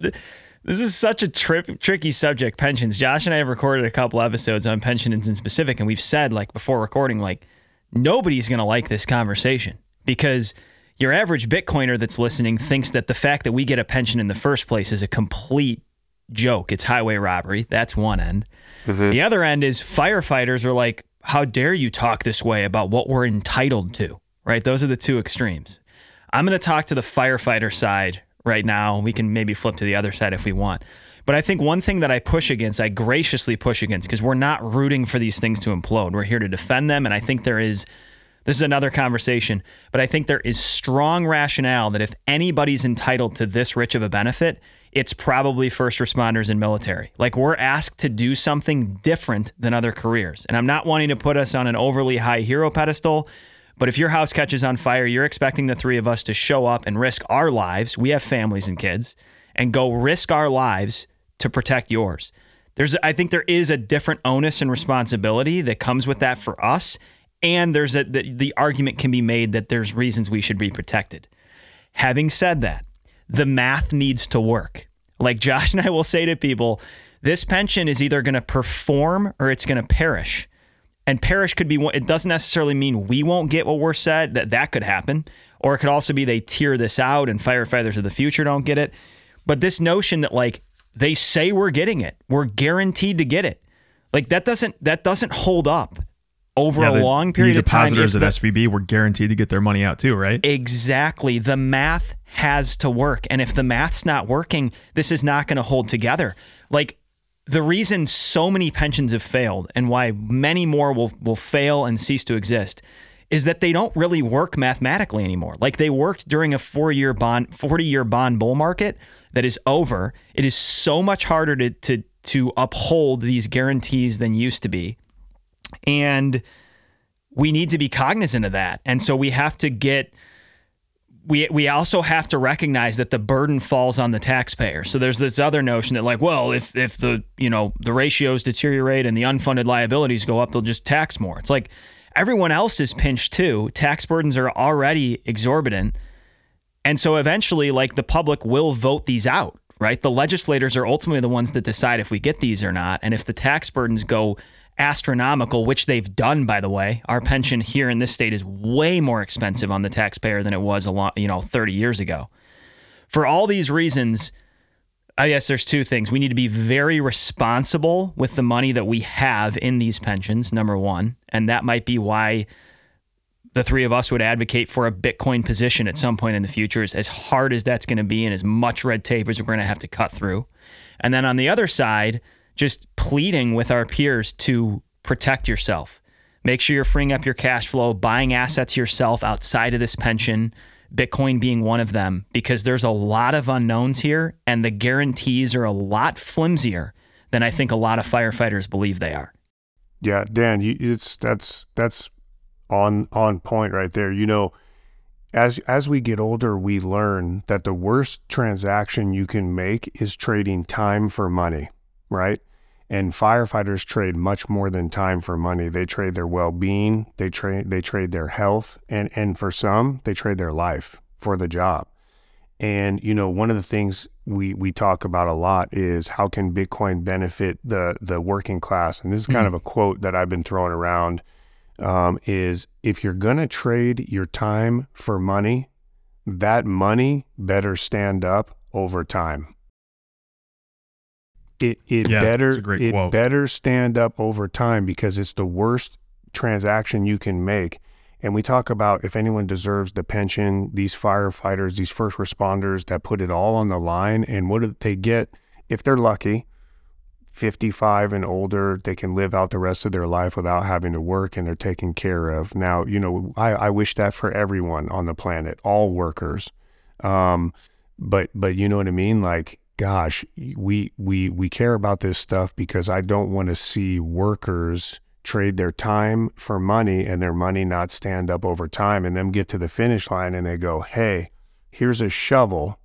this 0.62 0.80
is 0.80 0.94
such 0.94 1.24
a 1.24 1.28
trip, 1.28 1.80
tricky 1.80 2.12
subject. 2.12 2.56
Pensions. 2.56 2.96
Josh 2.96 3.26
and 3.26 3.34
I 3.34 3.38
have 3.38 3.48
recorded 3.48 3.84
a 3.84 3.90
couple 3.90 4.20
episodes 4.20 4.64
on 4.64 4.78
pensions 4.78 5.26
in 5.26 5.34
specific, 5.34 5.80
and 5.80 5.88
we've 5.88 6.00
said 6.00 6.32
like 6.32 6.52
before 6.52 6.80
recording, 6.80 7.18
like 7.18 7.48
nobody's 7.92 8.48
gonna 8.48 8.64
like 8.64 8.88
this 8.88 9.04
conversation 9.04 9.78
because 10.04 10.54
your 10.96 11.12
average 11.12 11.48
Bitcoiner 11.48 11.98
that's 11.98 12.16
listening 12.16 12.58
thinks 12.58 12.90
that 12.90 13.08
the 13.08 13.14
fact 13.14 13.42
that 13.42 13.50
we 13.50 13.64
get 13.64 13.80
a 13.80 13.84
pension 13.84 14.20
in 14.20 14.28
the 14.28 14.36
first 14.36 14.68
place 14.68 14.92
is 14.92 15.02
a 15.02 15.08
complete 15.08 15.82
joke. 16.30 16.70
It's 16.70 16.84
highway 16.84 17.16
robbery. 17.16 17.64
That's 17.64 17.96
one 17.96 18.20
end. 18.20 18.46
Mm-hmm. 18.86 19.10
The 19.10 19.22
other 19.22 19.42
end 19.42 19.64
is 19.64 19.80
firefighters 19.80 20.64
are 20.64 20.72
like, 20.72 21.04
how 21.22 21.44
dare 21.44 21.74
you 21.74 21.90
talk 21.90 22.24
this 22.24 22.42
way 22.42 22.64
about 22.64 22.90
what 22.90 23.08
we're 23.08 23.26
entitled 23.26 23.94
to, 23.94 24.18
right? 24.44 24.64
Those 24.64 24.82
are 24.82 24.86
the 24.86 24.96
two 24.96 25.18
extremes. 25.18 25.80
I'm 26.32 26.46
going 26.46 26.58
to 26.58 26.64
talk 26.64 26.86
to 26.86 26.94
the 26.94 27.00
firefighter 27.00 27.72
side 27.72 28.22
right 28.44 28.64
now. 28.64 29.00
We 29.00 29.12
can 29.12 29.32
maybe 29.32 29.54
flip 29.54 29.76
to 29.76 29.84
the 29.84 29.96
other 29.96 30.12
side 30.12 30.32
if 30.32 30.44
we 30.44 30.52
want. 30.52 30.82
But 31.26 31.34
I 31.34 31.42
think 31.42 31.60
one 31.60 31.80
thing 31.80 32.00
that 32.00 32.10
I 32.10 32.18
push 32.18 32.50
against, 32.50 32.80
I 32.80 32.88
graciously 32.88 33.56
push 33.56 33.82
against, 33.82 34.08
because 34.08 34.22
we're 34.22 34.34
not 34.34 34.74
rooting 34.74 35.04
for 35.04 35.18
these 35.18 35.38
things 35.38 35.60
to 35.60 35.70
implode. 35.70 36.12
We're 36.12 36.24
here 36.24 36.38
to 36.38 36.48
defend 36.48 36.88
them. 36.88 37.04
And 37.04 37.14
I 37.14 37.20
think 37.20 37.44
there 37.44 37.58
is, 37.58 37.84
this 38.44 38.56
is 38.56 38.62
another 38.62 38.90
conversation, 38.90 39.62
but 39.92 40.00
I 40.00 40.06
think 40.06 40.26
there 40.26 40.40
is 40.40 40.58
strong 40.58 41.26
rationale 41.26 41.90
that 41.90 42.00
if 42.00 42.14
anybody's 42.26 42.84
entitled 42.84 43.36
to 43.36 43.46
this 43.46 43.76
rich 43.76 43.94
of 43.94 44.02
a 44.02 44.08
benefit, 44.08 44.60
it's 44.92 45.12
probably 45.12 45.70
first 45.70 45.98
responders 45.98 46.50
and 46.50 46.58
military. 46.58 47.12
Like 47.18 47.36
we're 47.36 47.56
asked 47.56 47.98
to 47.98 48.08
do 48.08 48.34
something 48.34 48.94
different 49.02 49.52
than 49.58 49.72
other 49.72 49.92
careers. 49.92 50.44
And 50.46 50.56
I'm 50.56 50.66
not 50.66 50.86
wanting 50.86 51.10
to 51.10 51.16
put 51.16 51.36
us 51.36 51.54
on 51.54 51.66
an 51.66 51.76
overly 51.76 52.16
high 52.16 52.40
hero 52.40 52.70
pedestal, 52.70 53.28
but 53.78 53.88
if 53.88 53.96
your 53.96 54.08
house 54.08 54.32
catches 54.32 54.64
on 54.64 54.76
fire, 54.76 55.06
you're 55.06 55.24
expecting 55.24 55.66
the 55.66 55.74
three 55.74 55.96
of 55.96 56.08
us 56.08 56.24
to 56.24 56.34
show 56.34 56.66
up 56.66 56.86
and 56.86 56.98
risk 56.98 57.22
our 57.28 57.50
lives. 57.50 57.96
We 57.96 58.10
have 58.10 58.22
families 58.22 58.66
and 58.66 58.78
kids 58.78 59.14
and 59.54 59.72
go 59.72 59.92
risk 59.92 60.32
our 60.32 60.48
lives 60.48 61.06
to 61.38 61.48
protect 61.48 61.90
yours. 61.90 62.32
There's 62.74 62.96
I 63.02 63.12
think 63.12 63.30
there 63.30 63.44
is 63.46 63.70
a 63.70 63.76
different 63.76 64.20
onus 64.24 64.60
and 64.60 64.70
responsibility 64.70 65.60
that 65.62 65.78
comes 65.78 66.06
with 66.06 66.18
that 66.18 66.38
for 66.38 66.62
us 66.64 66.98
and 67.42 67.74
there's 67.74 67.94
a 67.94 68.04
the, 68.04 68.32
the 68.32 68.54
argument 68.56 68.98
can 68.98 69.10
be 69.10 69.22
made 69.22 69.52
that 69.52 69.68
there's 69.68 69.94
reasons 69.94 70.30
we 70.30 70.40
should 70.40 70.58
be 70.58 70.70
protected. 70.70 71.28
Having 71.92 72.30
said 72.30 72.60
that, 72.60 72.84
the 73.30 73.46
math 73.46 73.92
needs 73.92 74.26
to 74.28 74.40
work. 74.40 74.88
Like 75.18 75.38
Josh 75.38 75.72
and 75.74 75.80
I 75.80 75.90
will 75.90 76.04
say 76.04 76.26
to 76.26 76.36
people, 76.36 76.80
this 77.22 77.44
pension 77.44 77.88
is 77.88 78.02
either 78.02 78.22
going 78.22 78.34
to 78.34 78.40
perform 78.40 79.34
or 79.38 79.50
it's 79.50 79.66
going 79.66 79.80
to 79.80 79.86
perish. 79.86 80.48
And 81.06 81.20
perish 81.20 81.54
could 81.54 81.68
be 81.68 81.76
it 81.94 82.06
doesn't 82.06 82.28
necessarily 82.28 82.74
mean 82.74 83.06
we 83.06 83.22
won't 83.22 83.50
get 83.50 83.66
what 83.66 83.78
we're 83.78 83.94
said 83.94 84.34
that 84.34 84.50
that 84.50 84.70
could 84.70 84.84
happen, 84.84 85.24
or 85.58 85.74
it 85.74 85.78
could 85.78 85.88
also 85.88 86.12
be 86.12 86.24
they 86.24 86.40
tear 86.40 86.76
this 86.76 86.98
out 86.98 87.28
and 87.28 87.40
firefighters 87.40 87.96
of 87.96 88.04
the 88.04 88.10
future 88.10 88.44
don't 88.44 88.64
get 88.64 88.78
it. 88.78 88.94
But 89.44 89.60
this 89.60 89.80
notion 89.80 90.20
that 90.20 90.32
like 90.32 90.62
they 90.94 91.14
say 91.14 91.52
we're 91.52 91.70
getting 91.70 92.00
it, 92.00 92.16
we're 92.28 92.44
guaranteed 92.44 93.18
to 93.18 93.24
get 93.24 93.44
it. 93.44 93.62
Like 94.12 94.28
that 94.28 94.44
doesn't 94.44 94.82
that 94.84 95.02
doesn't 95.02 95.32
hold 95.32 95.66
up 95.66 95.98
over 96.56 96.82
Yeah, 96.82 97.00
a 97.00 97.02
long 97.02 97.32
period 97.32 97.56
of 97.56 97.64
time. 97.64 97.86
Depositors 97.86 98.16
at 98.16 98.20
the- 98.20 98.26
SVB 98.26 98.66
were 98.66 98.80
guaranteed 98.80 99.30
to 99.30 99.36
get 99.36 99.48
their 99.48 99.60
money 99.60 99.84
out 99.84 99.98
too, 99.98 100.14
right? 100.14 100.44
Exactly. 100.44 101.38
The 101.38 101.56
math 101.56 102.14
has 102.24 102.76
to 102.78 102.90
work. 102.90 103.26
And 103.30 103.40
if 103.40 103.54
the 103.54 103.62
math's 103.62 104.04
not 104.04 104.26
working, 104.26 104.72
this 104.94 105.10
is 105.12 105.22
not 105.24 105.46
going 105.46 105.56
to 105.56 105.62
hold 105.62 105.88
together. 105.88 106.34
Like 106.70 106.98
the 107.46 107.62
reason 107.62 108.06
so 108.06 108.50
many 108.50 108.70
pensions 108.70 109.12
have 109.12 109.22
failed 109.22 109.70
and 109.74 109.88
why 109.88 110.12
many 110.12 110.66
more 110.66 110.92
will, 110.92 111.12
will 111.20 111.36
fail 111.36 111.84
and 111.84 112.00
cease 112.00 112.24
to 112.24 112.34
exist 112.34 112.82
is 113.30 113.44
that 113.44 113.60
they 113.60 113.72
don't 113.72 113.94
really 113.94 114.22
work 114.22 114.56
mathematically 114.56 115.24
anymore. 115.24 115.54
Like 115.60 115.76
they 115.76 115.90
worked 115.90 116.28
during 116.28 116.52
a 116.52 116.58
four 116.58 116.90
year 116.92 117.14
bond, 117.14 117.54
40 117.56 117.84
year 117.84 118.04
bond 118.04 118.38
bull 118.40 118.56
market 118.56 118.98
that 119.32 119.44
is 119.44 119.58
over. 119.66 120.12
It 120.34 120.44
is 120.44 120.54
so 120.54 121.02
much 121.02 121.24
harder 121.24 121.54
to, 121.56 121.70
to, 121.70 122.02
to 122.24 122.52
uphold 122.56 123.20
these 123.22 123.46
guarantees 123.46 124.18
than 124.18 124.34
used 124.34 124.62
to 124.64 124.68
be. 124.68 124.96
And 125.84 126.42
we 127.34 127.52
need 127.52 127.70
to 127.70 127.78
be 127.78 127.88
cognizant 127.88 128.44
of 128.44 128.52
that. 128.52 128.80
And 128.84 129.02
so 129.02 129.14
we 129.16 129.30
have 129.30 129.56
to 129.58 129.70
get 129.70 130.12
we 131.26 131.48
we 131.50 131.68
also 131.68 132.02
have 132.02 132.28
to 132.30 132.38
recognize 132.38 132.96
that 132.96 133.10
the 133.10 133.18
burden 133.18 133.60
falls 133.60 133.98
on 133.98 134.10
the 134.10 134.18
taxpayer. 134.18 134.84
So 134.84 134.98
there's 134.98 135.18
this 135.18 135.38
other 135.38 135.62
notion 135.62 135.94
that 135.94 136.02
like, 136.02 136.20
well, 136.20 136.52
if 136.52 136.74
if 136.74 136.96
the, 136.96 137.22
you 137.36 137.50
know, 137.50 137.72
the 137.80 137.92
ratios 137.92 138.42
deteriorate 138.42 139.06
and 139.06 139.16
the 139.16 139.22
unfunded 139.22 139.64
liabilities 139.64 140.24
go 140.24 140.38
up, 140.38 140.50
they'll 140.50 140.62
just 140.62 140.84
tax 140.84 141.20
more. 141.20 141.38
It's 141.38 141.50
like 141.50 141.68
everyone 142.16 142.52
else 142.52 142.80
is 142.80 142.94
pinched 142.94 143.32
too. 143.32 143.70
Tax 143.74 144.06
burdens 144.06 144.36
are 144.36 144.50
already 144.50 145.22
exorbitant. 145.24 145.96
And 146.84 146.98
so 146.98 147.16
eventually 147.16 147.70
like 147.70 147.94
the 147.94 148.02
public 148.02 148.44
will 148.44 148.72
vote 148.72 149.04
these 149.04 149.26
out, 149.26 149.58
right? 149.78 150.00
The 150.00 150.10
legislators 150.10 150.76
are 150.76 150.86
ultimately 150.86 151.20
the 151.20 151.28
ones 151.28 151.52
that 151.52 151.62
decide 151.62 152.00
if 152.00 152.10
we 152.10 152.18
get 152.18 152.40
these 152.40 152.64
or 152.64 152.72
not. 152.72 153.00
And 153.02 153.12
if 153.12 153.24
the 153.24 153.34
tax 153.34 153.68
burdens 153.68 154.04
go 154.04 154.38
astronomical, 154.80 155.66
which 155.66 155.86
they've 155.86 156.16
done, 156.16 156.46
by 156.46 156.60
the 156.60 156.70
way. 156.70 157.02
Our 157.04 157.20
pension 157.20 157.60
here 157.60 157.90
in 157.90 157.98
this 157.98 158.12
state 158.12 158.32
is 158.32 158.42
way 158.42 158.98
more 158.98 159.20
expensive 159.20 159.70
on 159.70 159.82
the 159.82 159.90
taxpayer 159.90 160.42
than 160.42 160.54
it 160.54 160.60
was 160.62 160.86
a 160.86 160.90
lot, 160.90 161.16
you 161.18 161.28
know, 161.28 161.42
30 161.42 161.72
years 161.72 162.00
ago. 162.00 162.30
For 163.06 163.26
all 163.26 163.46
these 163.46 163.70
reasons, 163.70 164.32
I 165.18 165.28
guess 165.28 165.46
there's 165.46 165.66
two 165.66 165.84
things. 165.84 166.10
We 166.10 166.18
need 166.18 166.30
to 166.30 166.34
be 166.34 166.48
very 166.48 166.98
responsible 166.98 168.14
with 168.16 168.36
the 168.36 168.42
money 168.42 168.72
that 168.72 168.86
we 168.86 169.00
have 169.00 169.58
in 169.58 169.78
these 169.78 169.98
pensions, 169.98 170.50
number 170.50 170.78
one. 170.78 171.16
And 171.28 171.46
that 171.50 171.62
might 171.62 171.84
be 171.84 171.98
why 171.98 172.46
the 173.52 173.62
three 173.62 173.84
of 173.84 173.92
us 173.92 174.10
would 174.10 174.22
advocate 174.22 174.70
for 174.70 174.86
a 174.86 174.92
Bitcoin 174.92 175.44
position 175.44 175.88
at 175.88 175.98
some 175.98 176.16
point 176.16 176.36
in 176.36 176.42
the 176.42 176.48
future, 176.48 176.82
is 176.82 176.94
as 176.94 177.08
hard 177.08 177.52
as 177.52 177.64
that's 177.64 177.84
going 177.84 177.98
to 177.98 178.04
be 178.04 178.24
and 178.24 178.32
as 178.32 178.44
much 178.44 178.82
red 178.82 179.04
tape 179.04 179.28
as 179.28 179.38
we're 179.38 179.46
going 179.46 179.58
to 179.58 179.64
have 179.64 179.80
to 179.80 179.88
cut 179.88 180.10
through. 180.10 180.46
And 181.00 181.12
then 181.12 181.26
on 181.26 181.36
the 181.36 181.50
other 181.50 181.66
side, 181.66 182.22
just 182.60 182.94
pleading 182.94 183.54
with 183.54 183.70
our 183.70 183.86
peers 183.86 184.34
to 184.34 184.82
protect 185.02 185.48
yourself. 185.48 186.02
Make 186.44 186.60
sure 186.60 186.74
you're 186.74 186.84
freeing 186.84 187.10
up 187.10 187.24
your 187.24 187.32
cash 187.32 187.68
flow, 187.68 187.94
buying 187.94 188.34
assets 188.34 188.76
yourself 188.76 189.24
outside 189.24 189.72
of 189.72 189.80
this 189.80 189.96
pension, 189.96 190.52
Bitcoin 190.94 191.40
being 191.40 191.62
one 191.62 191.80
of 191.80 191.92
them, 191.92 192.26
because 192.34 192.64
there's 192.64 192.84
a 192.84 192.90
lot 192.90 193.34
of 193.34 193.48
unknowns 193.48 194.00
here 194.00 194.34
and 194.46 194.62
the 194.62 194.70
guarantees 194.70 195.54
are 195.54 195.64
a 195.64 195.72
lot 195.72 196.16
flimsier 196.16 196.92
than 197.30 197.42
I 197.42 197.50
think 197.50 197.70
a 197.70 197.76
lot 197.76 197.98
of 197.98 198.06
firefighters 198.06 198.68
believe 198.68 199.00
they 199.00 199.14
are. 199.14 199.32
Yeah, 200.02 200.26
Dan, 200.30 200.60
you, 200.60 200.76
it's 200.78 201.16
that's 201.16 201.64
that's 201.76 202.10
on 202.68 203.08
on 203.10 203.40
point 203.40 203.72
right 203.72 203.92
there. 203.92 204.12
You 204.12 204.26
know, 204.26 204.52
as 205.32 205.60
as 205.60 205.88
we 205.88 206.02
get 206.02 206.20
older, 206.20 206.58
we 206.58 206.78
learn 206.78 207.42
that 207.46 207.64
the 207.64 207.72
worst 207.72 208.20
transaction 208.28 209.14
you 209.14 209.26
can 209.26 209.54
make 209.54 209.90
is 209.98 210.14
trading 210.14 210.64
time 210.64 211.08
for 211.08 211.30
money, 211.30 211.70
right? 212.10 212.40
And 212.92 213.12
firefighters 213.12 213.84
trade 213.84 214.16
much 214.16 214.48
more 214.48 214.68
than 214.68 214.90
time 214.90 215.20
for 215.20 215.36
money. 215.36 215.68
They 215.68 215.86
trade 215.86 216.14
their 216.14 216.26
well-being, 216.26 217.06
they 217.18 217.30
trade 217.30 217.70
they 217.70 217.80
trade 217.80 218.10
their 218.10 218.26
health, 218.26 218.78
and 218.88 219.08
and 219.14 219.38
for 219.38 219.52
some, 219.52 220.00
they 220.02 220.12
trade 220.12 220.38
their 220.38 220.52
life 220.52 221.00
for 221.16 221.36
the 221.36 221.46
job. 221.46 221.86
And 222.58 223.02
you 223.02 223.14
know, 223.14 223.30
one 223.30 223.48
of 223.48 223.56
the 223.56 223.62
things 223.62 224.08
we 224.26 224.54
we 224.54 224.72
talk 224.72 225.04
about 225.04 225.28
a 225.28 225.32
lot 225.32 225.68
is 225.72 226.08
how 226.08 226.26
can 226.26 226.52
Bitcoin 226.52 227.04
benefit 227.04 227.58
the 227.64 227.94
the 228.00 228.20
working 228.20 228.58
class? 228.60 229.00
And 229.00 229.12
this 229.12 229.20
is 229.20 229.26
kind 229.26 229.46
of 229.46 229.54
a 229.54 229.60
quote 229.60 230.00
that 230.00 230.16
I've 230.16 230.28
been 230.28 230.44
throwing 230.44 230.72
around. 230.72 231.22
Um, 231.78 232.18
is 232.26 232.66
if 232.82 233.02
you're 233.02 233.14
gonna 233.14 233.46
trade 233.46 234.06
your 234.10 234.26
time 234.26 234.88
for 234.92 235.18
money, 235.18 235.70
that 236.26 236.66
money 236.66 237.24
better 237.38 237.76
stand 237.76 238.24
up 238.24 238.58
over 238.74 239.04
time. 239.04 239.54
It 241.60 241.78
it 241.88 242.08
Yeah, 242.08 242.22
better 242.22 242.74
it 242.74 242.92
quote. 242.92 243.12
better 243.12 243.46
stand 243.46 243.98
up 243.98 244.18
over 244.18 244.48
time 244.48 244.84
because 244.86 245.18
it's 245.18 245.32
the 245.32 245.46
worst 245.46 245.98
transaction 246.32 247.06
you 247.06 247.18
can 247.18 247.44
make. 247.44 247.80
And 248.22 248.34
we 248.34 248.42
talk 248.42 248.68
about 248.68 249.04
if 249.04 249.16
anyone 249.16 249.46
deserves 249.46 249.92
the 249.92 250.04
pension, 250.04 250.70
these 250.74 250.94
firefighters, 250.94 251.76
these 251.76 251.88
first 251.90 252.18
responders 252.18 252.84
that 252.86 253.02
put 253.02 253.20
it 253.22 253.30
all 253.30 253.54
on 253.54 253.68
the 253.68 253.78
line. 253.78 254.24
And 254.24 254.50
what 254.50 254.62
do 254.62 254.76
they 254.80 254.94
get 254.94 255.30
if 255.68 255.82
they're 255.82 255.96
lucky? 255.96 256.46
55 257.30 258.12
and 258.12 258.24
older, 258.24 258.80
they 258.82 258.94
can 258.94 259.14
live 259.14 259.32
out 259.34 259.50
the 259.50 259.58
rest 259.58 259.86
of 259.86 259.92
their 259.92 260.06
life 260.06 260.36
without 260.36 260.66
having 260.66 260.92
to 260.92 261.00
work 261.00 261.36
and 261.36 261.46
they're 261.46 261.54
taken 261.54 261.94
care 261.94 262.28
of. 262.28 262.54
Now, 262.54 262.84
you 262.84 262.98
know, 262.98 263.32
I, 263.36 263.50
I 263.52 263.70
wish 263.70 263.94
that 263.94 264.12
for 264.12 264.30
everyone 264.32 264.88
on 264.90 265.06
the 265.06 265.14
planet, 265.14 265.58
all 265.62 265.92
workers. 265.92 266.50
Um, 267.02 267.54
but 267.98 268.30
but 268.34 268.56
you 268.56 268.68
know 268.68 268.78
what 268.78 268.88
I 268.88 268.92
mean? 268.92 269.22
Like, 269.22 269.58
gosh, 269.80 270.26
we 270.56 270.92
we 270.98 271.30
we 271.30 271.48
care 271.48 271.72
about 271.72 272.00
this 272.00 272.18
stuff 272.18 272.54
because 272.54 272.90
I 272.90 273.00
don't 273.00 273.32
want 273.32 273.48
to 273.48 273.56
see 273.56 273.98
workers 273.98 275.00
trade 275.24 275.56
their 275.56 275.72
time 275.72 276.28
for 276.36 276.60
money 276.60 277.06
and 277.06 277.22
their 277.22 277.32
money 277.32 277.64
not 277.64 277.90
stand 277.90 278.30
up 278.30 278.44
over 278.44 278.68
time 278.68 279.06
and 279.06 279.16
them 279.16 279.32
get 279.32 279.48
to 279.48 279.58
the 279.58 279.68
finish 279.68 280.10
line 280.10 280.34
and 280.34 280.46
they 280.46 280.58
go, 280.58 280.82
Hey, 280.82 281.30
here's 281.70 282.02
a 282.02 282.10
shovel. 282.10 282.78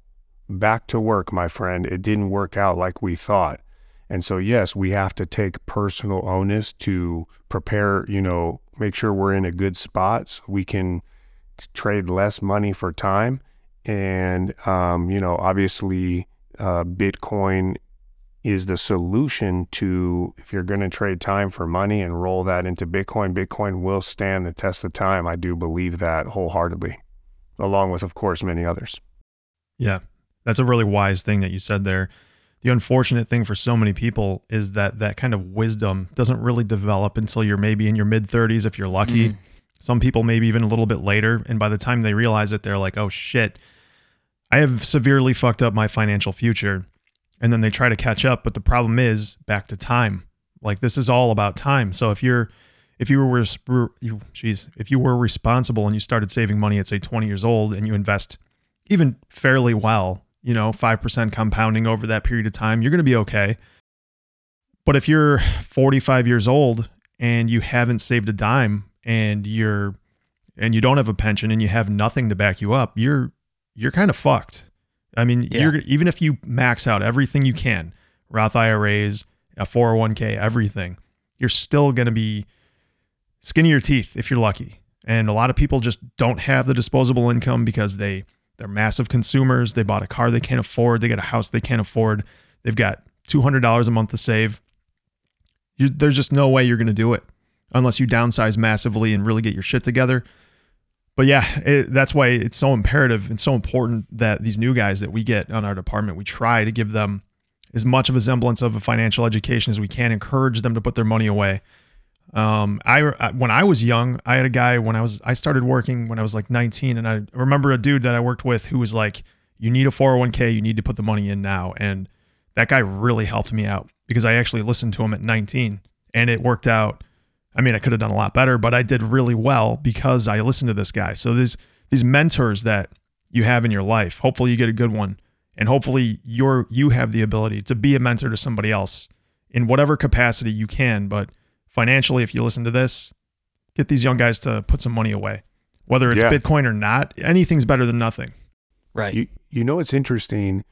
Back 0.48 0.88
to 0.88 1.00
work, 1.00 1.34
my 1.34 1.50
friend. 1.50 1.86
It 1.86 2.02
didn't 2.02 2.30
work 2.30 2.56
out 2.56 2.78
like 2.78 3.02
we 3.02 3.18
thought. 3.18 3.60
And 4.10 4.24
so, 4.24 4.38
yes, 4.38 4.74
we 4.74 4.91
have 4.91 5.14
to 5.16 5.26
take 5.26 5.66
personal 5.66 6.22
onus 6.30 6.72
to 6.74 7.28
prepare, 7.50 8.06
you 8.08 8.22
know, 8.22 8.62
make 8.80 8.96
sure 8.96 9.12
we're 9.12 9.34
in 9.34 9.43
a 9.43 9.52
good 9.52 9.76
spot 9.76 10.30
so 10.30 10.43
we 10.48 10.64
can 10.64 11.02
trade 11.74 12.10
less 12.10 12.41
money 12.41 12.72
for 12.72 12.93
time. 12.93 13.41
And, 13.84 14.54
um, 14.66 15.10
you 15.10 15.20
know, 15.20 15.36
obviously, 15.38 16.28
uh, 16.60 16.84
Bitcoin 16.84 17.76
is 18.43 18.68
the 18.68 18.78
solution 18.78 19.68
to 19.72 20.34
if 20.38 20.53
you're 20.53 20.64
going 20.64 20.80
to 20.80 20.89
trade 20.89 21.20
time 21.20 21.49
for 21.49 21.66
money 21.66 22.01
and 22.01 22.22
roll 22.22 22.43
that 22.43 22.66
into 22.66 22.86
Bitcoin, 22.86 23.34
Bitcoin 23.34 23.82
will 23.82 24.01
stand 24.01 24.45
the 24.45 24.53
test 24.53 24.84
of 24.84 24.93
time. 24.93 25.26
I 25.26 25.36
do 25.36 25.56
believe 25.56 25.97
that 25.97 26.28
wholeheartedly, 26.28 26.99
along 27.58 27.89
with, 27.89 28.03
of 28.03 28.14
course, 28.14 28.43
many 28.43 28.64
others. 28.64 29.01
Yeah, 29.80 29.99
that's 30.43 30.60
a 30.60 30.66
really 30.66 30.84
wise 30.84 31.24
thing 31.24 31.41
that 31.41 31.49
you 31.49 31.58
said 31.58 31.86
there. 31.86 32.08
The 32.62 32.72
unfortunate 32.72 33.28
thing 33.28 33.43
for 33.45 33.56
so 33.56 33.76
many 33.76 33.93
people 33.93 34.43
is 34.49 34.74
that 34.74 34.99
that 34.99 35.18
kind 35.18 35.34
of 35.34 35.47
wisdom 35.47 36.10
doesn't 36.14 36.39
really 36.39 36.64
develop 36.64 37.18
until 37.18 37.43
you're 37.43 37.58
maybe 37.58 37.88
in 37.88 37.95
your 37.95 38.06
mid 38.06 38.28
30s 38.28 38.66
if 38.66 38.78
you're 38.78 38.88
lucky. 38.88 39.38
Some 39.80 39.99
people 39.99 40.24
maybe 40.24 40.47
even 40.47 40.64
a 40.64 40.68
little 40.68 40.86
bit 40.86 40.99
later 41.01 41.43
and 41.47 41.60
by 41.60 41.70
the 41.70 41.78
time 41.78 42.01
they 42.01 42.14
realize 42.14 42.51
it 42.51 42.64
they're 42.64 42.78
like, 42.78 42.97
"Oh 42.97 43.10
shit. 43.10 43.60
I 44.56 44.60
have 44.60 44.86
severely 44.86 45.34
fucked 45.34 45.62
up 45.62 45.74
my 45.74 45.88
financial 45.88 46.32
future." 46.32 46.86
And 47.41 47.51
then 47.51 47.60
they 47.62 47.70
try 47.70 47.89
to 47.89 47.97
catch 47.97 48.24
up, 48.24 48.43
but 48.45 48.53
the 48.53 48.62
problem 48.62 48.97
is 48.97 49.36
back 49.45 49.68
to 49.68 49.78
time. 49.78 50.24
Like 50.62 50.80
this 50.80 50.97
is 50.97 51.10
all 51.10 51.32
about 51.32 51.58
time. 51.58 51.91
So 51.91 52.12
if 52.12 52.24
you're 52.24 52.49
if 52.97 53.10
you 53.10 53.24
were 53.26 53.39
if 53.41 54.91
you 54.91 54.99
were 54.99 55.18
responsible 55.18 55.86
and 55.86 55.93
you 55.93 55.99
started 55.99 56.32
saving 56.32 56.60
money 56.60 56.80
at 56.80 56.88
say 56.88 56.99
20 56.99 57.28
years 57.28 57.43
old 57.43 57.74
and 57.74 57.86
you 57.86 57.93
invest 57.93 58.38
even 58.88 59.18
fairly 59.30 59.74
well, 59.74 60.24
you 60.43 60.53
know, 60.53 60.72
5% 60.72 61.32
compounding 61.32 61.88
over 61.88 62.08
that 62.08 62.24
period 62.24 62.45
of 62.45 62.53
time, 62.53 62.82
you're 62.82 62.91
going 62.91 62.99
to 62.99 63.03
be 63.03 63.16
okay. 63.16 63.58
But 64.86 64.95
if 64.95 65.10
you're 65.10 65.39
45 65.64 66.28
years 66.28 66.47
old 66.47 66.89
and 67.20 67.49
you 67.49 67.62
haven't 67.62 67.99
saved 67.99 68.30
a 68.30 68.34
dime 68.34 68.86
and 69.03 69.45
you're 69.45 69.95
and 70.58 70.74
you 70.74 70.80
don't 70.80 70.97
have 70.97 71.10
a 71.10 71.14
pension 71.14 71.51
and 71.51 71.62
you 71.62 71.68
have 71.68 71.89
nothing 71.89 72.30
to 72.30 72.36
back 72.36 72.62
you 72.62 72.74
up, 72.74 72.93
you're 72.95 73.34
you're 73.76 73.91
kind 73.91 74.09
of 74.09 74.15
fucked. 74.15 74.63
I 75.17 75.23
mean, 75.26 75.43
Yeah. 75.51 75.61
you're 75.61 75.76
even 75.80 76.07
if 76.07 76.21
you 76.21 76.38
max 76.45 76.88
out 76.88 77.01
everything 77.01 77.45
you 77.45 77.53
can, 77.53 77.93
Roth 78.30 78.55
IRAs, 78.55 79.23
a 79.57 79.65
401k, 79.65 80.36
everything, 80.38 80.97
you're 81.38 81.49
still 81.49 81.91
going 81.91 82.05
to 82.07 82.11
be 82.11 82.45
skin 83.39 83.65
of 83.65 83.69
your 83.69 83.80
teeth 83.80 84.15
if 84.17 84.30
you're 84.30 84.39
lucky. 84.39 84.80
And 85.05 85.30
a 85.30 85.34
lot 85.34 85.49
of 85.49 85.55
people 85.55 85.80
just 85.82 85.99
don't 86.17 86.39
have 86.39 86.65
the 86.65 86.73
disposable 86.73 87.30
income 87.30 87.63
because 87.65 87.97
they 87.97 88.26
They're 88.57 88.67
massive 88.69 89.09
consumers. 89.09 89.73
They 89.73 89.84
bought 89.84 90.01
a 90.01 90.07
car 90.07 90.32
they 90.32 90.39
can't 90.39 90.59
afford. 90.61 91.01
They 91.01 91.09
got 91.09 91.19
a 91.19 91.30
house 91.34 91.49
they 91.49 91.59
can't 91.61 91.82
afford. 91.82 92.23
They've 92.63 92.76
got 92.76 93.03
$200 93.28 93.88
a 93.88 93.91
month 93.91 94.09
to 94.11 94.17
save. 94.17 94.61
You, 95.78 95.89
there's 95.89 96.15
just 96.15 96.32
no 96.32 96.47
way 96.47 96.63
you're 96.63 96.78
going 96.78 96.88
to 96.88 96.93
do 96.93 97.13
it 97.13 97.23
unless 97.73 97.99
you 97.99 98.07
downsize 98.07 98.57
massively 98.57 99.13
and 99.13 99.26
really 99.26 99.41
get 99.41 99.53
your 99.53 99.61
shit 99.63 99.84
together. 99.84 100.23
But 101.16 101.28
yeah, 101.28 101.45
it, 101.66 101.93
that's 101.93 102.13
why 102.13 102.28
it's 102.28 102.57
so 102.57 102.74
imperative 102.74 103.30
and 103.30 103.39
so 103.39 103.53
important 103.53 104.05
that 104.18 104.43
these 104.43 104.57
new 104.57 104.74
guys 104.74 104.99
that 104.99 105.11
we 105.11 105.24
get 105.24 105.49
on 105.49 105.63
our 105.63 105.74
department, 105.74 106.18
we 106.18 106.26
try 106.26 106.66
to 106.66 106.72
give 106.72 106.91
them 106.91 107.24
as 107.74 107.86
much 107.86 108.09
of 108.09 108.16
a 108.16 108.22
semblance 108.22 108.61
of 108.61 108.76
a 108.76 108.80
financial 108.80 109.26
education 109.26 109.72
as 109.72 109.80
we 109.80 109.88
can, 109.88 110.11
encourage 110.11 110.61
them 110.61 110.74
to 110.74 110.82
put 110.82 110.95
their 110.95 111.05
money 111.05 111.28
away. 111.28 111.61
Um, 112.34 112.82
I 112.86 113.32
when 113.32 113.51
I 113.51 113.63
was 113.63 113.84
young, 113.84 114.20
I 114.26 114.36
had 114.36 114.45
a 114.45 114.49
guy 114.49 114.78
when 114.78 114.95
I 114.95 115.01
was 115.01 115.22
I 115.24 115.34
started 115.36 115.63
working 115.63 116.09
when 116.09 116.20
I 116.20 116.22
was 116.22 116.34
like 116.34 116.49
19, 116.49 116.97
and 116.97 117.07
I 117.07 117.22
remember 117.34 117.72
a 117.72 117.78
dude 117.78 118.03
that 118.03 118.16
I 118.16 118.20
worked 118.20 118.43
with 118.43 118.66
who 118.66 118.80
was 118.80 118.93
like, 118.93 119.24
"You 119.57 119.70
need 119.70 119.88
a 119.88 119.91
401k, 119.91 120.53
you 120.53 120.61
need 120.61 120.76
to 120.76 120.84
put 120.84 120.97
the 120.97 121.03
money 121.03 121.30
in 121.30 121.41
now," 121.41 121.74
and 121.78 122.09
that 122.55 122.68
guy 122.68 122.80
really 122.80 123.26
helped 123.26 123.53
me 123.53 123.66
out 123.66 123.89
because 124.07 124.26
I 124.26 124.34
actually 124.34 124.63
listened 124.63 124.93
to 124.95 125.03
him 125.03 125.13
at 125.13 125.22
19, 125.22 125.80
and 126.13 126.30
it 126.30 126.41
worked 126.41 126.68
out. 126.68 127.03
I 127.56 127.62
mean, 127.62 127.76
I 127.76 127.80
could 127.80 127.93
have 127.93 127.99
done 127.99 128.12
a 128.12 128.16
lot 128.16 128.34
better, 128.34 128.58
but 128.58 128.74
I 128.74 128.84
did 128.84 129.01
really 129.01 129.36
well 129.36 129.78
because 129.78 130.28
I 130.28 130.41
listened 130.41 130.68
to 130.68 130.74
this 130.74 130.91
guy. 130.91 131.14
So 131.14 131.34
these 131.34 131.58
these 131.89 132.03
mentors 132.03 132.64
that 132.64 132.91
you 133.30 133.43
have 133.43 133.64
in 133.66 133.72
your 133.72 133.84
life, 133.84 134.20
hopefully 134.20 134.51
you 134.51 134.58
get 134.58 134.70
a 134.70 134.74
good 134.74 134.91
one, 134.91 135.20
and 135.58 135.70
hopefully 135.70 136.20
you're 136.24 136.68
you 136.70 136.89
have 136.89 137.12
the 137.12 137.22
ability 137.22 137.62
to 137.64 137.76
be 137.76 137.95
a 137.95 137.99
mentor 137.99 138.30
to 138.30 138.38
somebody 138.38 138.72
else 138.72 139.08
in 139.56 139.68
whatever 139.68 139.95
capacity 139.95 140.51
you 140.51 140.68
can, 140.68 141.08
but 141.08 141.30
financially, 141.70 142.24
if 142.24 142.36
you 142.36 142.43
listen 142.43 142.66
to 142.66 142.72
this, 142.72 143.14
get 143.74 143.88
these 143.88 144.03
young 144.03 144.18
guys 144.18 144.38
to 144.39 144.62
put 144.64 144.82
some 144.82 144.91
money 144.91 145.12
away. 145.12 145.43
Whether 145.86 146.10
it's 146.10 146.24
yeah. 146.24 146.32
Bitcoin 146.32 146.66
or 146.66 146.74
not, 146.74 147.14
anything's 147.18 147.64
better 147.64 147.86
than 147.86 147.97
nothing. 147.97 148.34
Right. 148.93 149.14
You, 149.14 149.28
you 149.49 149.64
know, 149.64 149.80
it's 149.80 149.93
interesting. 149.93 150.66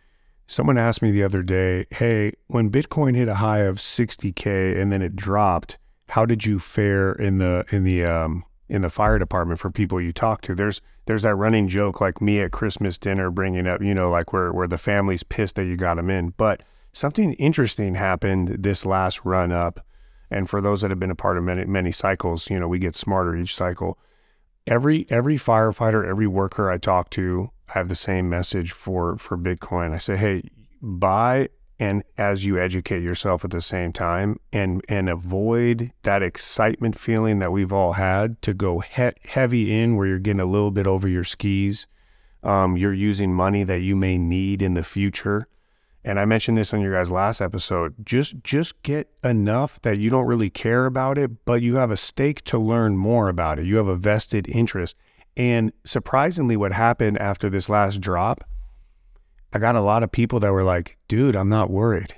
Someone 0.48 0.78
asked 0.78 1.02
me 1.02 1.12
the 1.12 1.24
other 1.24 1.44
day, 1.44 1.86
hey, 1.92 2.34
when 2.48 2.70
Bitcoin 2.70 3.16
hit 3.16 3.30
a 3.30 3.36
high 3.36 3.60
of 3.60 3.78
60K 3.78 4.78
and 4.78 4.92
then 4.92 5.02
it 5.02 5.16
dropped, 5.16 5.78
how 6.10 6.26
did 6.26 6.46
you 6.46 6.60
fare 6.60 7.14
in 7.14 7.38
the, 7.38 7.66
in 7.72 7.84
the, 7.84 8.04
um, 8.06 8.44
in 8.70 8.82
the 8.82 8.90
fire 8.90 9.20
department 9.20 9.60
for 9.60 9.70
people 9.70 10.02
you 10.02 10.12
talk 10.12 10.42
to. 10.42 10.56
There's 10.56 10.82
there's 11.06 11.24
that 11.24 11.36
running 11.36 11.68
joke 11.68 12.00
like 12.00 12.22
me 12.22 12.40
at 12.40 12.52
Christmas 12.52 12.98
dinner 12.98 13.30
bringing 13.30 13.68
up, 13.68 13.82
you 13.82 13.94
know, 13.94 14.10
like 14.10 14.32
where 14.34 14.52
where 14.52 14.68
the 14.68 14.78
family's 14.78 15.22
pissed 15.22 15.56
that 15.56 15.66
you 15.66 15.76
got 15.76 15.96
them 15.96 16.10
in. 16.10 16.34
But 16.38 16.64
something 16.92 17.34
interesting 17.34 17.96
happened 17.96 18.64
this 18.64 18.86
last 18.86 19.24
run 19.26 19.52
up 19.52 19.86
and 20.34 20.50
for 20.50 20.62
those 20.62 20.82
that 20.82 20.90
have 20.90 21.00
been 21.00 21.12
a 21.12 21.16
part 21.16 21.38
of 21.38 21.44
many 21.44 21.66
many 21.66 21.92
cycles, 21.92 22.50
you 22.50 22.60
know, 22.60 22.68
we 22.68 22.80
get 22.80 22.96
smarter 22.96 23.36
each 23.36 23.56
cycle. 23.56 24.00
Every 24.66 25.06
every 25.10 25.38
firefighter, 25.38 26.08
every 26.08 26.28
worker 26.28 26.72
I 26.72 26.80
talk 26.80 27.12
to, 27.12 27.52
have 27.68 27.88
the 27.88 27.96
same 27.96 28.30
message 28.30 28.72
for 28.72 29.18
for 29.18 29.38
Bitcoin. 29.38 29.94
I 29.94 30.00
say, 30.00 30.18
hey, 30.18 30.50
buy 30.82 31.50
and 31.80 32.04
as 32.18 32.46
you 32.46 32.60
educate 32.60 33.02
yourself 33.02 33.44
at 33.44 33.52
the 33.52 33.62
same 33.62 33.92
time 33.92 34.40
and 34.52 34.84
and 34.88 35.10
avoid 35.10 35.92
that 36.04 36.22
excitement 36.22 36.98
feeling 37.00 37.40
that 37.40 37.52
we've 37.52 37.74
all 37.74 37.94
had 37.94 38.42
to 38.42 38.54
go 38.54 38.80
he- 38.80 39.12
heavy 39.28 39.80
in 39.80 39.96
where 39.96 40.08
you're 40.08 40.20
getting 40.20 40.40
a 40.40 40.46
little 40.46 40.72
bit 40.72 40.88
over 40.88 41.08
your 41.08 41.24
skis 41.24 41.88
um, 42.44 42.76
you're 42.76 42.94
using 42.94 43.34
money 43.34 43.64
that 43.64 43.80
you 43.80 43.96
may 43.96 44.18
need 44.18 44.62
in 44.62 44.74
the 44.74 44.84
future 44.84 45.48
and 46.06 46.20
I 46.20 46.26
mentioned 46.26 46.58
this 46.58 46.74
on 46.74 46.82
your 46.82 46.94
guys' 46.94 47.10
last 47.10 47.42
episode. 47.42 47.96
Just 48.04 48.44
just 48.44 48.82
get 48.84 49.08
enough 49.24 49.82
that 49.84 50.00
you 50.00 50.10
don't 50.10 50.26
really 50.26 50.50
care 50.50 50.86
about 50.86 51.18
it, 51.18 51.46
but 51.46 51.62
you 51.62 51.76
have 51.76 51.92
a 51.92 51.98
stake 51.98 52.44
to 52.46 52.60
learn 52.60 52.98
more 52.98 53.30
about 53.30 53.58
it. 53.58 53.66
You 53.66 53.78
have 53.78 53.88
a 53.88 53.96
vested 53.96 54.48
interest. 54.50 54.96
And 55.38 55.72
surprisingly, 55.86 56.58
what 56.58 56.74
happened 56.74 57.18
after 57.20 57.50
this 57.50 57.70
last 57.70 58.02
drop, 58.02 58.44
I 59.54 59.60
got 59.60 59.76
a 59.76 59.82
lot 59.82 60.04
of 60.04 60.12
people 60.12 60.40
that 60.42 60.52
were 60.52 60.64
like, 60.64 60.98
"Dude, 61.08 61.36
I'm 61.36 61.50
not 61.50 61.70
worried." 61.70 62.16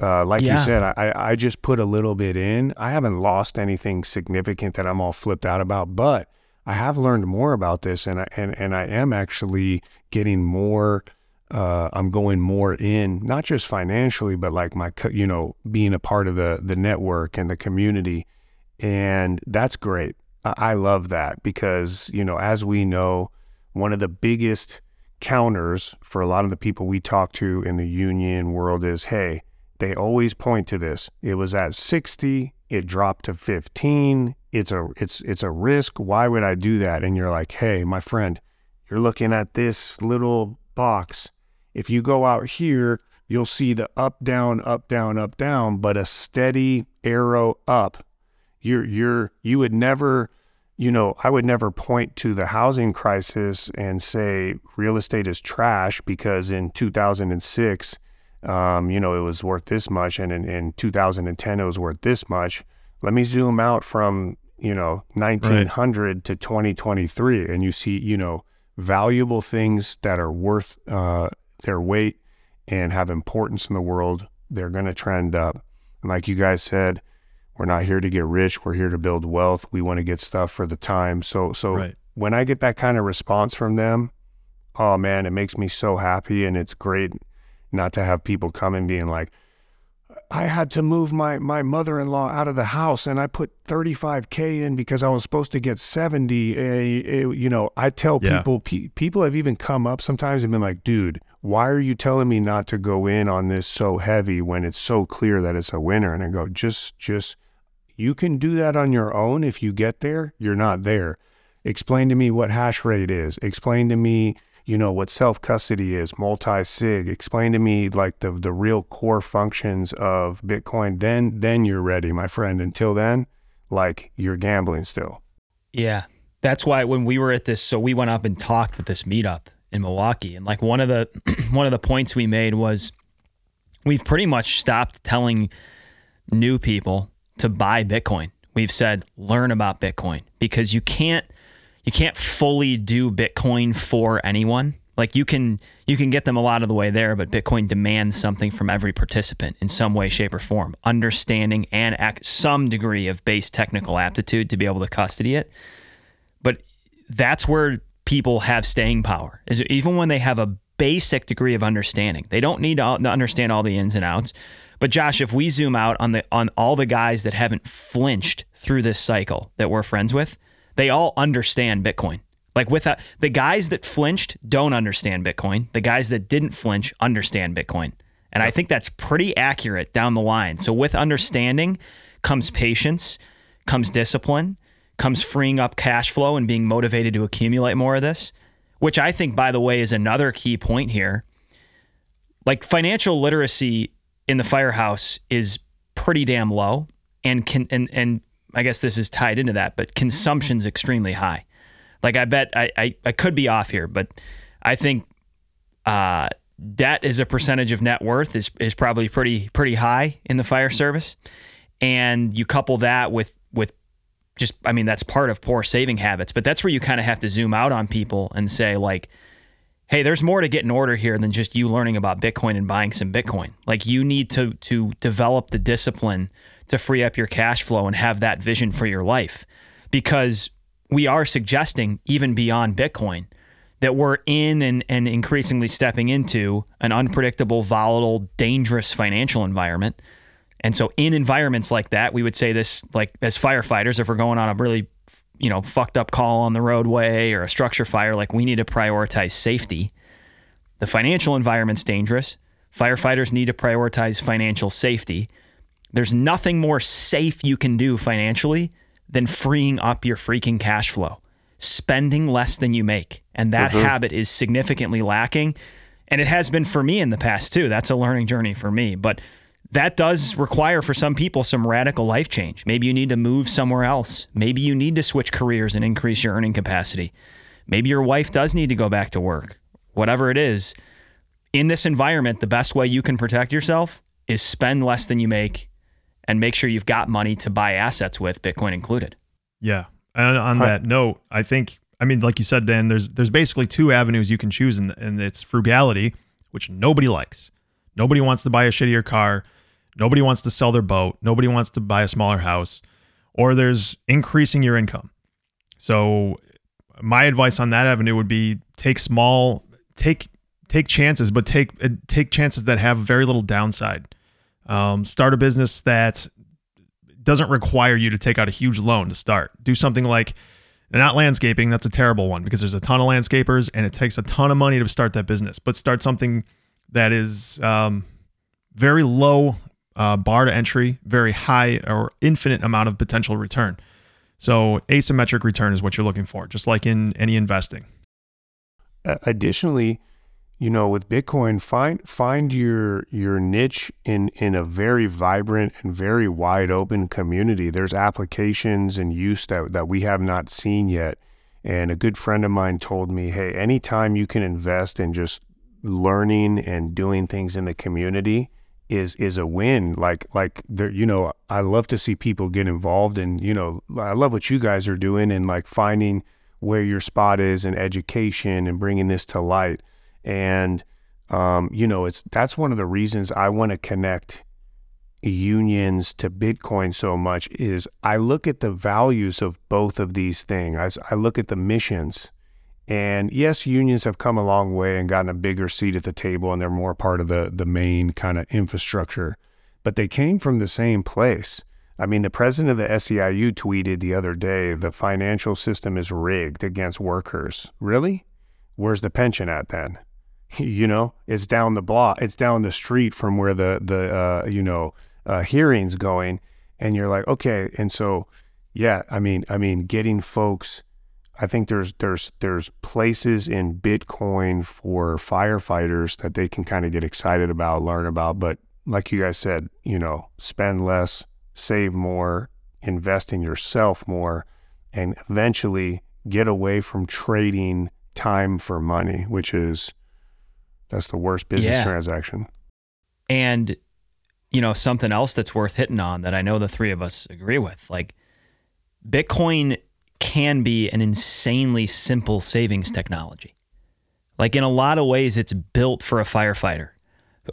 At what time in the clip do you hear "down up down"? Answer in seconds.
44.24-45.18, 44.88-45.76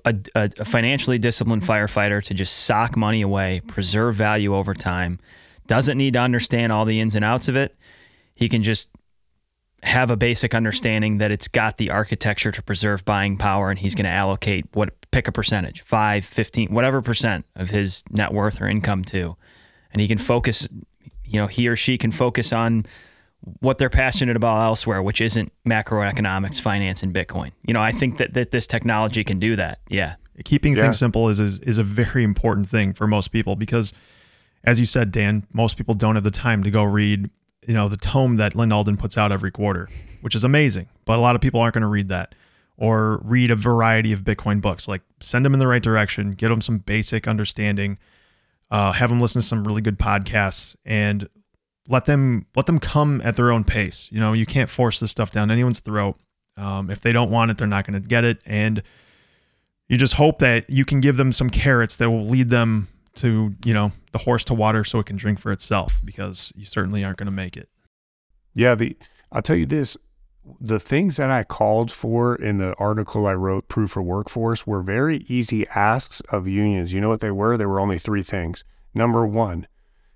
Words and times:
a, 0.05 0.15
a, 0.35 0.49
a, 0.59 0.65
financially 0.65 1.17
disciplined 1.17 1.63
firefighter 1.63 2.21
to 2.23 2.33
just 2.33 2.65
sock 2.65 2.97
money 2.97 3.21
away, 3.21 3.61
preserve 3.67 4.15
value 4.15 4.55
over 4.55 4.73
time, 4.73 5.19
doesn't 5.67 5.97
need 5.97 6.13
to 6.13 6.19
understand 6.19 6.71
all 6.71 6.83
the 6.83 6.99
ins 6.99 7.15
and 7.15 7.23
outs 7.23 7.47
of 7.47 7.55
it. 7.55 7.75
He 8.35 8.49
can 8.49 8.63
just 8.63 8.89
have 9.83 10.09
a 10.09 10.17
basic 10.17 10.55
understanding 10.55 11.17
that 11.17 11.31
it's 11.31 11.47
got 11.47 11.77
the 11.77 11.89
architecture 11.91 12.51
to 12.51 12.61
preserve 12.61 13.03
buying 13.03 13.37
power 13.37 13.69
and 13.69 13.79
he's 13.79 13.95
going 13.95 14.05
to 14.05 14.11
allocate 14.11 14.65
what 14.73 14.93
pick 15.11 15.27
a 15.27 15.31
percentage 15.31 15.81
5 15.81 16.23
15 16.23 16.73
whatever 16.73 17.01
percent 17.01 17.45
of 17.55 17.69
his 17.69 18.01
net 18.09 18.33
worth 18.33 18.61
or 18.61 18.67
income 18.67 19.03
to 19.03 19.35
and 19.91 20.01
he 20.01 20.07
can 20.07 20.17
focus 20.17 20.69
you 21.25 21.39
know 21.39 21.47
he 21.47 21.67
or 21.67 21.75
she 21.75 21.97
can 21.97 22.11
focus 22.11 22.51
on 22.53 22.85
what 23.59 23.77
they're 23.77 23.89
passionate 23.89 24.35
about 24.37 24.63
elsewhere, 24.63 25.01
which 25.03 25.19
isn't 25.19 25.51
macroeconomics, 25.67 26.61
finance, 26.61 27.03
and 27.03 27.13
Bitcoin. 27.13 27.51
You 27.67 27.73
know, 27.73 27.81
I 27.81 27.91
think 27.91 28.17
that, 28.17 28.33
that 28.35 28.51
this 28.51 28.65
technology 28.67 29.23
can 29.25 29.37
do 29.37 29.55
that. 29.57 29.79
Yeah. 29.89 30.15
Keeping 30.45 30.75
Yeah. 30.75 30.83
things 30.83 30.97
simple 30.97 31.27
is, 31.29 31.39
is 31.41 31.59
is 31.59 31.77
a 31.77 31.83
very 31.83 32.23
important 32.23 32.69
thing 32.69 32.93
for 32.93 33.05
most 33.05 33.27
people 33.29 33.55
because, 33.55 33.91
as 34.63 34.79
you 34.79 34.85
said, 34.85 35.11
Dan, 35.11 35.45
most 35.53 35.77
people 35.77 35.93
don't 35.93 36.15
have 36.15 36.23
the 36.23 36.31
time 36.31 36.63
to 36.63 36.71
go 36.71 36.83
read, 36.83 37.29
you 37.67 37.73
know, 37.73 37.89
the 37.89 37.97
tome 37.97 38.37
that 38.37 38.55
Lyn 38.55 38.71
Alden 38.71 38.97
puts 38.97 39.17
out 39.17 39.31
every 39.31 39.51
quarter, 39.51 39.89
which 40.21 40.35
is 40.35 40.43
amazing. 40.43 40.87
But 41.05 41.17
a 41.19 41.21
lot 41.21 41.35
of 41.35 41.41
people 41.41 41.59
aren't 41.59 41.73
going 41.73 41.81
to 41.81 41.87
read 41.87 42.07
that 42.09 42.33
or 42.77 43.19
read 43.23 43.51
a 43.51 43.55
variety 43.55 44.11
of 44.13 44.23
Bitcoin 44.23 44.61
books. 44.61 44.87
Like 44.87 45.01
send 45.19 45.43
them 45.45 45.53
in 45.53 45.59
the 45.59 45.67
right 45.67 45.83
direction, 45.83 46.31
get 46.31 46.47
them 46.49 46.61
some 46.61 46.77
basic 46.79 47.27
understanding, 47.27 47.97
uh, 48.73 48.91
have 48.91 49.11
them 49.11 49.21
listen 49.21 49.39
to 49.39 49.47
some 49.47 49.63
really 49.63 49.83
good 49.83 49.99
podcasts, 49.99 50.75
and 50.83 51.29
let 51.87 52.05
them 52.05 52.47
let 52.55 52.65
them 52.65 52.79
come 52.79 53.21
at 53.23 53.35
their 53.35 53.51
own 53.51 53.63
pace. 53.63 54.09
You 54.11 54.19
know, 54.19 54.33
you 54.33 54.47
can't 54.47 54.69
force 54.69 54.99
this 54.99 55.11
stuff 55.11 55.29
down 55.29 55.51
anyone's 55.51 55.79
throat. 55.79 56.17
Um, 56.57 56.89
if 56.89 56.99
they 56.99 57.11
don't 57.11 57.29
want 57.29 57.51
it, 57.51 57.59
they're 57.59 57.67
not 57.67 57.85
going 57.85 58.01
to 58.01 58.07
get 58.07 58.25
it, 58.25 58.39
and 58.47 58.81
you 59.87 59.97
just 59.97 60.15
hope 60.15 60.39
that 60.39 60.71
you 60.71 60.85
can 60.85 61.01
give 61.01 61.17
them 61.17 61.31
some 61.31 61.51
carrots 61.51 61.97
that 61.97 62.09
will 62.09 62.25
lead 62.25 62.49
them 62.49 62.87
to 63.15 63.53
you 63.63 63.75
know 63.75 63.91
the 64.11 64.17
horse 64.17 64.43
to 64.45 64.55
water 64.55 64.83
so 64.83 64.97
it 64.97 65.05
can 65.05 65.17
drink 65.17 65.37
for 65.39 65.51
itself 65.51 66.01
because 66.03 66.51
you 66.55 66.65
certainly 66.65 67.03
aren't 67.03 67.17
going 67.17 67.27
to 67.27 67.31
make 67.31 67.55
it 67.55 67.69
Yeah, 68.55 68.73
the 68.73 68.97
I'll 69.31 69.43
tell 69.43 69.55
you 69.55 69.67
this: 69.67 69.97
the 70.59 70.79
things 70.79 71.17
that 71.17 71.29
I 71.29 71.43
called 71.43 71.91
for 71.91 72.35
in 72.35 72.57
the 72.57 72.73
article 72.75 73.25
I 73.27 73.33
wrote, 73.33 73.67
"Proof 73.67 73.91
for 73.91 74.01
Workforce," 74.01 74.67
were 74.67 74.81
very 74.81 75.25
easy 75.27 75.67
asks 75.69 76.21
of 76.29 76.47
unions. 76.47 76.93
You 76.93 77.01
know 77.01 77.09
what 77.09 77.21
they 77.21 77.31
were? 77.31 77.57
There 77.57 77.69
were 77.69 77.79
only 77.79 77.97
three 77.97 78.23
things. 78.23 78.63
Number 78.93 79.25
one, 79.25 79.67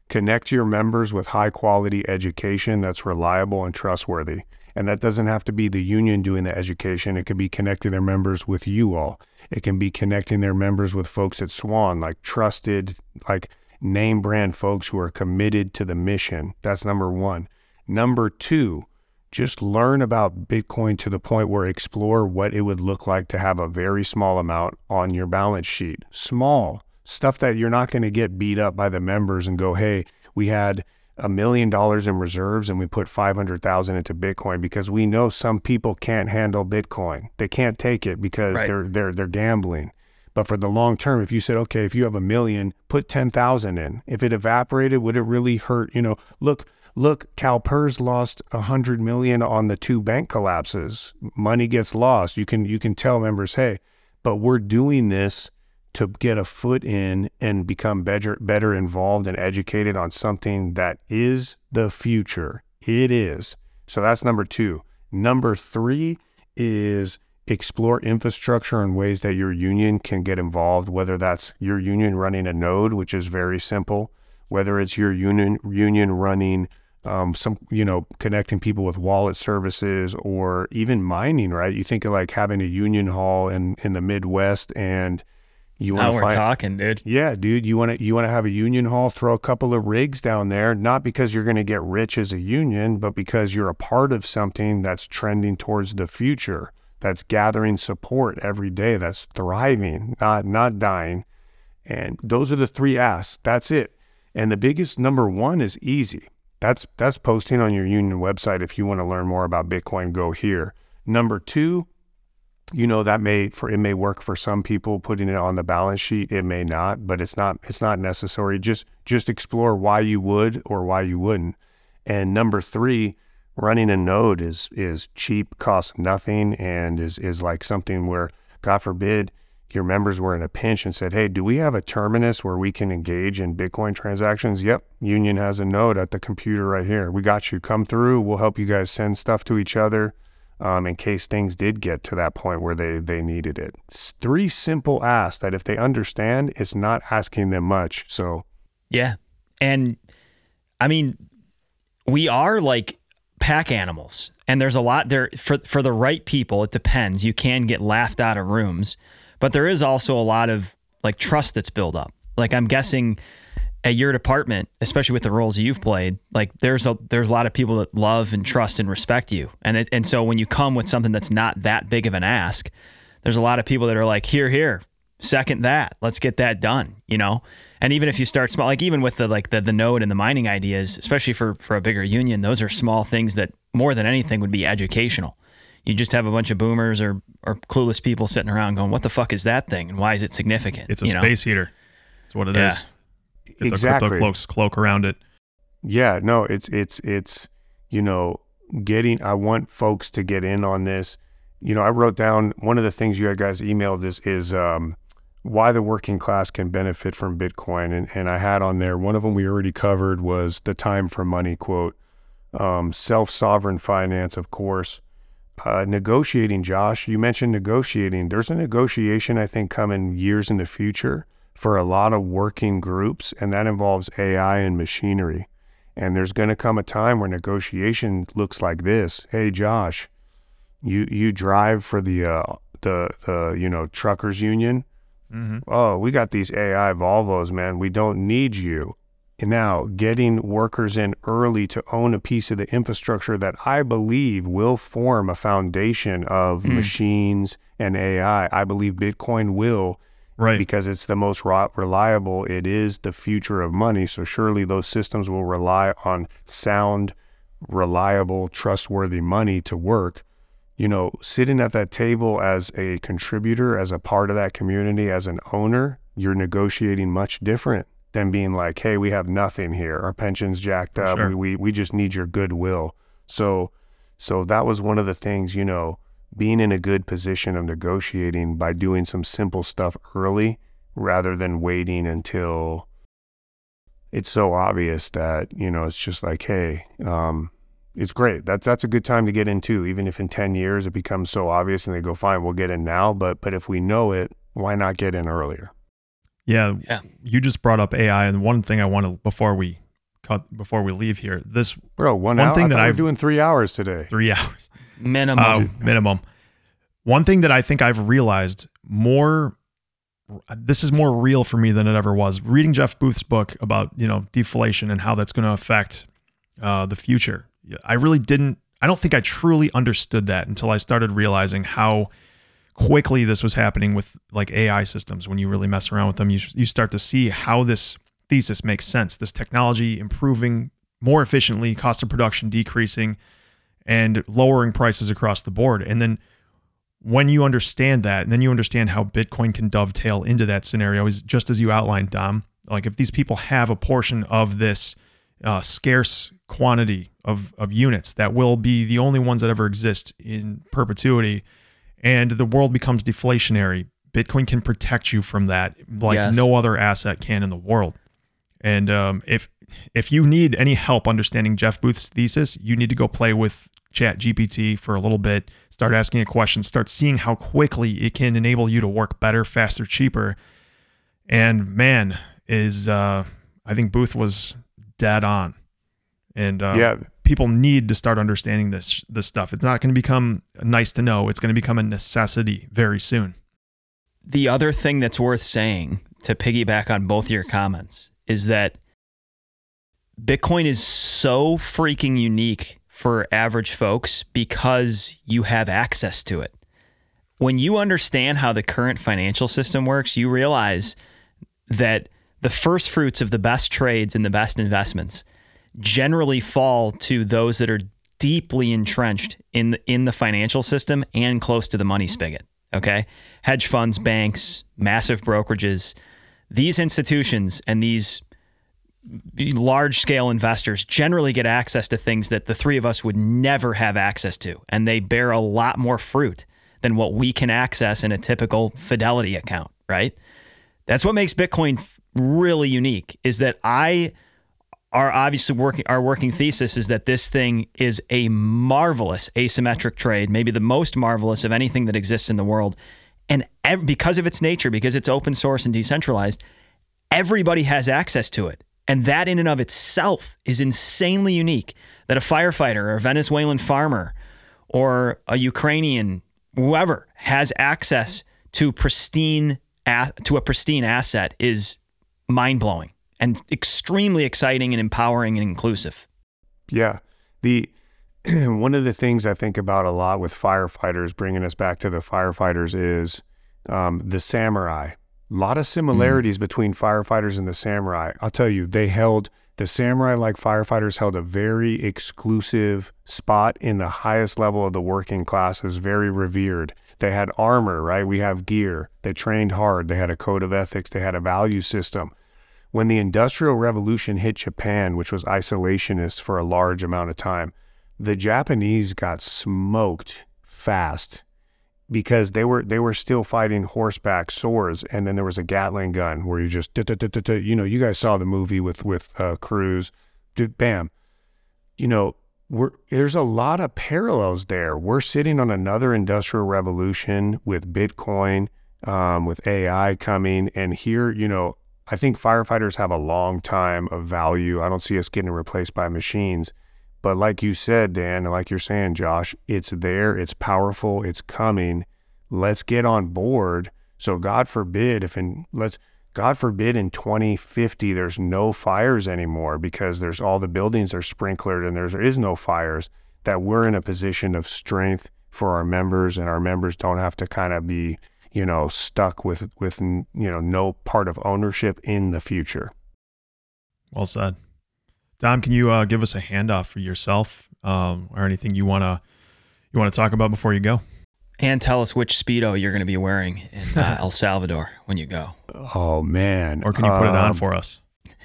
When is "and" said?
3.65-3.73, 4.75-4.87, 29.47-29.57, 32.69-32.77, 57.39-57.67, 59.27-59.37, 68.81-68.95, 84.75-85.23, 101.85-102.19, 104.33-104.51, 122.05-122.33, 126.55-126.99, 130.85-130.95, 149.61-149.97, 154.47-154.61, 168.33-168.45, 168.79-168.89, 169.61-169.77, 169.91-170.05, 177.79-177.93, 180.01-180.09, 189.89-189.97, 207.97-208.09, 208.13-208.29, 223.39-223.51, 224.59-224.77, 225.95-226.15, 247.77-247.95, 291.87-291.95, 298.25-298.41, 314.91-315.01, 333.85-334.23, 335.81-336.01, 338.23-338.31, 352.03-352.31, 358.61-358.89, 371.29-371.75, 376.35-376.61, 404.15-404.25, 411.13-411.41, 417.65-417.81, 424.67-424.85, 443.29-443.47, 445.65-445.73, 448.87-449.03, 449.37-449.49, 463.19-463.41, 464.73-464.79, 465.37-465.43, 477.37-477.47, 504.91-505.07, 520.53-520.75, 528.25-528.31, 541.67-541.77, 546.17-546.27, 561.39-561.61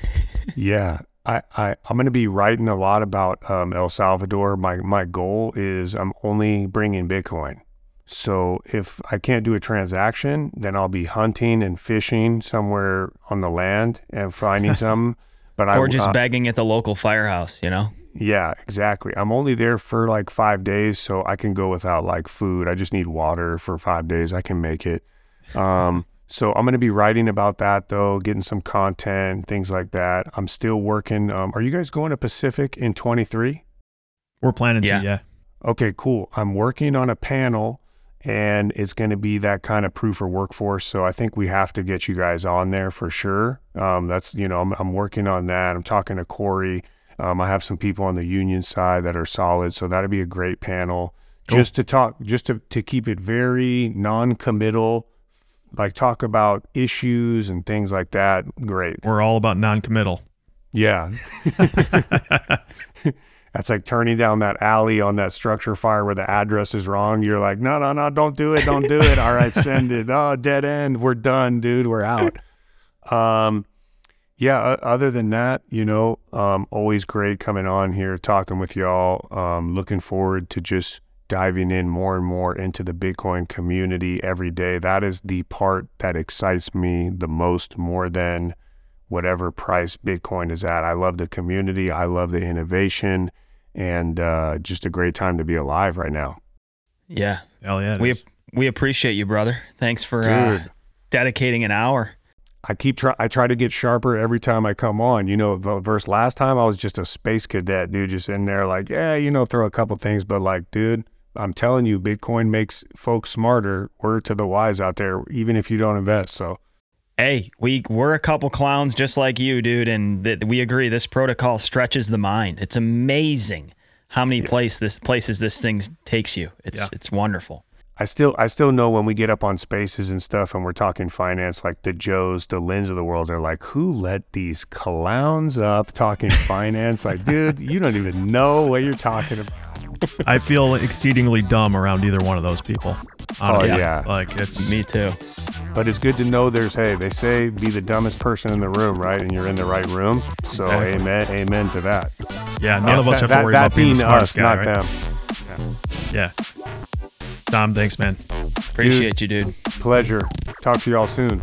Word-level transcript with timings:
yeah, 0.56 1.00
I, 1.26 1.42
I 1.56 1.76
I'm 1.88 1.96
going 1.96 2.06
to 2.06 2.10
be 2.10 2.26
writing 2.26 2.68
a 2.68 2.74
lot 2.74 3.02
about 3.02 3.50
um, 3.50 3.74
El 3.74 3.90
Salvador. 3.90 4.56
My 4.56 4.76
my 4.76 5.04
goal 5.04 5.52
is 5.54 5.94
I'm 5.94 6.12
only 6.22 6.66
bringing 6.66 7.06
Bitcoin. 7.06 7.60
So 8.12 8.60
if 8.66 9.00
I 9.10 9.18
can't 9.18 9.44
do 9.44 9.54
a 9.54 9.60
transaction, 9.60 10.52
then 10.56 10.76
I'll 10.76 10.88
be 10.88 11.04
hunting 11.04 11.62
and 11.62 11.80
fishing 11.80 12.42
somewhere 12.42 13.12
on 13.30 13.40
the 13.40 13.50
land 13.50 14.00
and 14.10 14.34
finding 14.34 14.74
some. 14.76 15.16
But 15.56 15.68
or 15.68 15.86
I, 15.86 15.88
just 15.88 16.08
uh, 16.08 16.12
begging 16.12 16.48
at 16.48 16.56
the 16.56 16.64
local 16.64 16.94
firehouse, 16.94 17.62
you 17.62 17.70
know. 17.70 17.88
Yeah, 18.14 18.54
exactly. 18.62 19.12
I'm 19.16 19.32
only 19.32 19.54
there 19.54 19.78
for 19.78 20.08
like 20.08 20.30
five 20.30 20.64
days, 20.64 20.98
so 20.98 21.24
I 21.24 21.36
can 21.36 21.54
go 21.54 21.68
without 21.70 22.04
like 22.04 22.28
food. 22.28 22.68
I 22.68 22.74
just 22.74 22.92
need 22.92 23.06
water 23.06 23.58
for 23.58 23.78
five 23.78 24.06
days. 24.06 24.32
I 24.32 24.42
can 24.42 24.60
make 24.60 24.86
it. 24.86 25.02
Um, 25.54 26.04
so 26.26 26.52
I'm 26.52 26.64
going 26.64 26.72
to 26.72 26.78
be 26.78 26.90
writing 26.90 27.28
about 27.28 27.58
that 27.58 27.88
though, 27.88 28.18
getting 28.18 28.42
some 28.42 28.60
content, 28.60 29.46
things 29.46 29.70
like 29.70 29.92
that. 29.92 30.26
I'm 30.34 30.48
still 30.48 30.76
working. 30.76 31.32
Um, 31.32 31.52
are 31.54 31.62
you 31.62 31.70
guys 31.70 31.90
going 31.90 32.10
to 32.10 32.16
Pacific 32.16 32.76
in 32.76 32.92
23? 32.92 33.64
We're 34.42 34.52
planning 34.52 34.82
yeah. 34.82 34.98
to, 34.98 35.04
yeah. 35.04 35.18
Okay, 35.64 35.94
cool. 35.96 36.30
I'm 36.34 36.54
working 36.54 36.96
on 36.96 37.08
a 37.08 37.16
panel 37.16 37.81
and 38.24 38.72
it's 38.76 38.92
going 38.92 39.10
to 39.10 39.16
be 39.16 39.38
that 39.38 39.62
kind 39.62 39.84
of 39.84 39.94
proof 39.94 40.20
of 40.20 40.28
workforce. 40.28 40.86
So 40.86 41.04
I 41.04 41.12
think 41.12 41.36
we 41.36 41.48
have 41.48 41.72
to 41.74 41.82
get 41.82 42.08
you 42.08 42.14
guys 42.14 42.44
on 42.44 42.70
there 42.70 42.90
for 42.90 43.10
sure. 43.10 43.60
Um, 43.74 44.06
that's, 44.06 44.34
you 44.34 44.48
know, 44.48 44.60
I'm, 44.60 44.72
I'm 44.74 44.92
working 44.92 45.26
on 45.26 45.46
that. 45.46 45.74
I'm 45.74 45.82
talking 45.82 46.16
to 46.16 46.24
Corey 46.24 46.82
um, 47.18 47.40
I 47.40 47.46
have 47.46 47.62
some 47.62 47.76
people 47.76 48.04
on 48.04 48.14
the 48.14 48.24
union 48.24 48.62
side 48.62 49.04
that 49.04 49.16
are 49.16 49.26
solid, 49.26 49.72
so 49.74 49.86
that'd 49.86 50.10
be 50.10 50.20
a 50.20 50.26
great 50.26 50.60
panel. 50.60 51.14
Cool. 51.48 51.58
Just 51.58 51.74
to 51.76 51.84
talk, 51.84 52.20
just 52.22 52.46
to, 52.46 52.60
to 52.70 52.82
keep 52.82 53.06
it 53.06 53.20
very 53.20 53.92
non-committal, 53.94 55.06
like 55.76 55.92
talk 55.94 56.22
about 56.22 56.66
issues 56.74 57.48
and 57.48 57.64
things 57.66 57.92
like 57.92 58.10
that. 58.12 58.44
Great. 58.66 59.04
We're 59.04 59.20
all 59.20 59.36
about 59.36 59.56
non-committal. 59.56 60.22
Yeah. 60.72 61.12
That's 63.52 63.68
like 63.68 63.84
turning 63.84 64.16
down 64.16 64.38
that 64.38 64.62
alley 64.62 65.00
on 65.00 65.16
that 65.16 65.32
structure 65.32 65.76
fire 65.76 66.04
where 66.04 66.14
the 66.14 66.28
address 66.28 66.74
is 66.74 66.88
wrong. 66.88 67.22
You're 67.22 67.38
like, 67.38 67.58
no, 67.58 67.78
no, 67.78 67.92
no, 67.92 68.08
don't 68.08 68.36
do 68.36 68.54
it, 68.54 68.64
don't 68.64 68.88
do 68.88 69.00
it. 69.00 69.18
All 69.18 69.34
right, 69.34 69.52
send 69.52 69.92
it. 69.92 70.08
Oh, 70.08 70.36
dead 70.36 70.64
end. 70.64 71.00
We're 71.00 71.14
done, 71.14 71.60
dude. 71.60 71.86
We're 71.86 72.02
out. 72.02 72.36
Um, 73.10 73.66
yeah, 74.38 74.58
other 74.60 75.10
than 75.10 75.30
that, 75.30 75.62
you 75.68 75.84
know, 75.84 76.18
um, 76.32 76.66
always 76.70 77.04
great 77.04 77.38
coming 77.40 77.66
on 77.66 77.92
here, 77.92 78.16
talking 78.16 78.58
with 78.58 78.74
y'all. 78.74 79.28
Um, 79.30 79.74
looking 79.74 80.00
forward 80.00 80.50
to 80.50 80.60
just 80.60 81.00
diving 81.28 81.70
in 81.70 81.88
more 81.88 82.16
and 82.16 82.24
more 82.24 82.54
into 82.56 82.82
the 82.82 82.92
Bitcoin 82.92 83.48
community 83.48 84.22
every 84.22 84.50
day. 84.50 84.78
That 84.78 85.04
is 85.04 85.20
the 85.20 85.44
part 85.44 85.86
that 85.98 86.16
excites 86.16 86.74
me 86.74 87.10
the 87.14 87.28
most, 87.28 87.78
more 87.78 88.08
than 88.08 88.54
whatever 89.08 89.50
price 89.50 89.96
Bitcoin 89.96 90.50
is 90.50 90.64
at. 90.64 90.84
I 90.84 90.92
love 90.92 91.18
the 91.18 91.28
community, 91.28 91.90
I 91.90 92.06
love 92.06 92.30
the 92.32 92.40
innovation, 92.40 93.30
and 93.74 94.18
uh, 94.20 94.58
just 94.58 94.84
a 94.84 94.90
great 94.90 95.14
time 95.14 95.38
to 95.38 95.44
be 95.44 95.54
alive 95.54 95.96
right 95.96 96.12
now. 96.12 96.38
Yeah, 97.08 97.40
hell 97.62 97.82
yeah, 97.82 97.98
we 97.98 98.14
we 98.52 98.66
appreciate 98.66 99.12
you, 99.12 99.26
brother. 99.26 99.62
Thanks 99.78 100.04
for 100.04 100.28
uh, 100.28 100.64
dedicating 101.10 101.64
an 101.64 101.70
hour. 101.70 102.12
I 102.64 102.74
keep 102.74 102.96
try 102.96 103.14
I 103.18 103.28
try 103.28 103.46
to 103.46 103.56
get 103.56 103.72
sharper 103.72 104.16
every 104.16 104.38
time 104.38 104.64
I 104.66 104.74
come 104.74 105.00
on. 105.00 105.26
You 105.26 105.36
know, 105.36 105.56
the 105.56 105.80
verse 105.80 106.06
last 106.06 106.36
time 106.36 106.58
I 106.58 106.64
was 106.64 106.76
just 106.76 106.98
a 106.98 107.04
space 107.04 107.46
cadet, 107.46 107.90
dude, 107.90 108.10
just 108.10 108.28
in 108.28 108.44
there 108.44 108.66
like, 108.66 108.88
yeah, 108.88 109.14
you 109.14 109.30
know, 109.30 109.44
throw 109.44 109.66
a 109.66 109.70
couple 109.70 109.96
things, 109.96 110.24
but 110.24 110.40
like, 110.40 110.70
dude, 110.70 111.04
I'm 111.34 111.52
telling 111.52 111.86
you, 111.86 111.98
Bitcoin 111.98 112.50
makes 112.50 112.84
folks 112.94 113.30
smarter. 113.30 113.90
Word 114.00 114.24
to 114.26 114.34
the 114.34 114.46
wise 114.46 114.80
out 114.80 114.96
there, 114.96 115.24
even 115.30 115.56
if 115.56 115.70
you 115.70 115.78
don't 115.78 115.96
invest. 115.96 116.34
So 116.34 116.58
Hey, 117.22 117.52
we 117.60 117.84
we're 117.88 118.14
a 118.14 118.18
couple 118.18 118.50
clowns 118.50 118.96
just 118.96 119.16
like 119.16 119.38
you, 119.38 119.62
dude, 119.62 119.86
and 119.86 120.24
th- 120.24 120.40
we 120.44 120.60
agree 120.60 120.88
this 120.88 121.06
protocol 121.06 121.60
stretches 121.60 122.08
the 122.08 122.18
mind. 122.18 122.58
It's 122.58 122.74
amazing 122.74 123.74
how 124.08 124.24
many 124.24 124.40
yeah. 124.40 124.48
place 124.48 124.80
this 124.80 124.98
places 124.98 125.38
this 125.38 125.60
thing 125.60 125.80
takes 126.04 126.36
you. 126.36 126.50
It's 126.64 126.80
yeah. 126.80 126.88
it's 126.90 127.12
wonderful. 127.12 127.64
I 127.96 128.06
still 128.06 128.34
I 128.38 128.48
still 128.48 128.72
know 128.72 128.90
when 128.90 129.04
we 129.04 129.14
get 129.14 129.30
up 129.30 129.44
on 129.44 129.56
spaces 129.56 130.10
and 130.10 130.20
stuff 130.20 130.52
and 130.52 130.64
we're 130.64 130.72
talking 130.72 131.08
finance, 131.08 131.62
like 131.62 131.82
the 131.82 131.92
Joes, 131.92 132.48
the 132.48 132.58
Lyns 132.58 132.88
of 132.88 132.96
the 132.96 133.04
world 133.04 133.30
are 133.30 133.38
like, 133.38 133.62
who 133.62 133.92
let 133.92 134.32
these 134.32 134.64
clowns 134.64 135.56
up 135.56 135.92
talking 135.92 136.30
finance? 136.48 137.04
like, 137.04 137.24
dude, 137.24 137.60
you 137.60 137.78
don't 137.78 137.94
even 137.94 138.32
know 138.32 138.66
what 138.66 138.82
you're 138.82 138.94
talking 138.94 139.38
about. 139.38 139.71
I 140.26 140.38
feel 140.38 140.74
exceedingly 140.74 141.42
dumb 141.42 141.76
around 141.76 142.04
either 142.04 142.18
one 142.24 142.36
of 142.36 142.42
those 142.42 142.60
people. 142.60 142.96
Honestly. 143.40 143.72
Oh 143.72 143.76
yeah, 143.76 144.04
like 144.06 144.36
it's 144.36 144.70
me 144.70 144.84
too. 144.84 145.10
But 145.74 145.88
it's 145.88 145.98
good 145.98 146.16
to 146.16 146.24
know 146.24 146.50
there's 146.50 146.74
hey, 146.74 146.94
they 146.94 147.10
say 147.10 147.48
be 147.48 147.70
the 147.70 147.80
dumbest 147.80 148.18
person 148.18 148.52
in 148.52 148.60
the 148.60 148.68
room, 148.68 149.00
right? 149.00 149.20
And 149.20 149.32
you're 149.32 149.48
in 149.48 149.56
the 149.56 149.64
right 149.64 149.86
room. 149.86 150.22
So 150.44 150.64
exactly. 150.64 151.00
amen, 151.00 151.30
amen 151.30 151.70
to 151.70 151.80
that. 151.82 152.12
Yeah, 152.60 152.78
none 152.78 152.96
uh, 152.96 153.00
of 153.00 153.08
us 153.08 153.20
that, 153.20 153.30
have 153.30 153.40
to 153.40 153.44
worry 153.44 153.52
that, 153.52 153.66
about 153.66 153.76
being 153.76 153.94
the 153.94 154.00
smartest 154.00 154.36
us, 154.36 154.36
guy, 154.36 154.54
not 154.54 154.66
right? 154.66 155.56
them. 155.56 155.76
Yeah. 156.12 156.30
yeah. 156.36 156.64
Dom, 157.46 157.74
thanks, 157.74 157.98
man. 157.98 158.16
Appreciate 158.56 159.16
dude, 159.16 159.30
you, 159.30 159.44
dude. 159.44 159.54
Pleasure. 159.64 160.26
Talk 160.62 160.80
to 160.80 160.90
y'all 160.90 161.06
soon. 161.06 161.40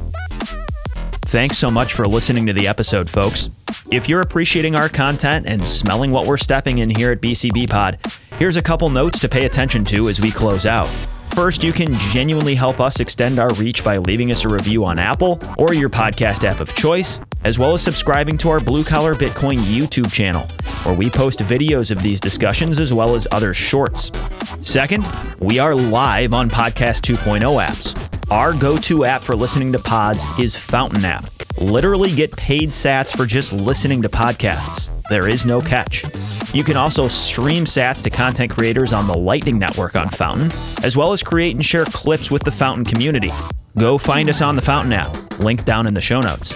Thanks 1.30 1.60
so 1.60 1.70
much 1.70 1.94
for 1.94 2.08
listening 2.08 2.48
to 2.48 2.54
the 2.54 2.68
episode, 2.68 3.08
folks. 3.08 3.50
If 3.92 4.10
you're 4.10 4.22
appreciating 4.22 4.76
our 4.76 4.90
content 4.90 5.46
and 5.46 5.68
smelling 5.68 6.10
what 6.10 6.26
we're 6.26 6.38
stepping 6.38 6.80
in 6.80 6.90
here 6.90 7.12
at 7.12 7.22
BCB 7.22 7.70
Pod, 7.70 8.00
here's 8.40 8.56
a 8.56 8.62
couple 8.62 8.90
notes 8.90 9.20
to 9.20 9.28
pay 9.30 9.46
attention 9.46 9.84
to 9.84 10.08
as 10.08 10.20
we 10.22 10.32
close 10.32 10.66
out. 10.66 10.90
First, 11.36 11.64
you 11.64 11.72
can 11.72 11.94
genuinely 11.96 12.56
help 12.56 12.80
us 12.80 13.00
extend 13.00 13.40
our 13.40 13.54
reach 13.54 13.84
by 13.84 13.98
leaving 13.98 14.32
us 14.32 14.44
a 14.44 14.50
review 14.50 14.84
on 14.84 15.00
Apple 15.00 15.40
or 15.58 15.74
your 15.74 15.90
podcast 15.90 16.44
app 16.44 16.60
of 16.60 16.76
choice, 16.76 17.20
as 17.44 17.58
well 17.58 17.74
as 17.74 17.82
subscribing 17.82 18.38
to 18.40 18.50
our 18.50 18.60
Blue 18.60 18.84
Collar 18.84 19.16
Bitcoin 19.16 19.60
YouTube 19.60 20.12
channel, 20.12 20.48
where 20.84 20.96
we 20.96 21.10
post 21.10 21.40
videos 21.40 21.92
of 21.92 22.02
these 22.04 22.20
discussions 22.20 22.78
as 22.80 22.94
well 22.94 23.16
as 23.16 23.26
other 23.32 23.54
shorts. 23.54 24.12
Second, 24.62 25.06
we 25.40 25.60
are 25.60 25.74
live 25.74 26.34
on 26.34 26.50
Podcast 26.50 27.02
2.0 27.16 27.40
apps. 27.66 28.32
Our 28.32 28.54
go 28.54 28.78
to 28.78 29.06
app 29.06 29.22
for 29.22 29.36
listening 29.36 29.72
to 29.72 29.80
pods 29.80 30.26
is 30.38 30.56
Fountain 30.56 31.06
App. 31.06 31.26
Literally 31.58 32.12
get 32.12 32.36
paid 32.36 32.70
sats 32.70 33.16
for 33.16 33.26
just 33.26 33.54
listening 33.54 34.02
to 34.02 34.10
podcasts. 34.10 34.90
There 35.10 35.28
is 35.28 35.46
no 35.46 35.62
catch. 35.62 36.04
You 36.54 36.64
can 36.64 36.78
also 36.78 37.08
stream 37.08 37.66
sats 37.66 38.04
to 38.04 38.10
content 38.10 38.52
creators 38.52 38.94
on 38.94 39.08
the 39.08 39.18
Lightning 39.18 39.58
Network 39.58 39.96
on 39.96 40.10
Fountain, 40.10 40.52
as 40.84 40.96
well 40.96 41.12
as 41.12 41.19
create 41.24 41.56
and 41.56 41.66
share 41.66 41.86
clips 41.86 42.30
with 42.30 42.44
the 42.44 42.52
Fountain 42.52 42.86
community. 42.86 43.32
Go 43.78 43.98
find 43.98 44.30
us 44.30 44.42
on 44.42 44.56
the 44.56 44.62
Fountain 44.62 44.94
app, 44.94 45.40
link 45.40 45.66
down 45.66 45.88
in 45.88 45.94
the 45.94 46.02
show 46.02 46.20
notes. 46.20 46.54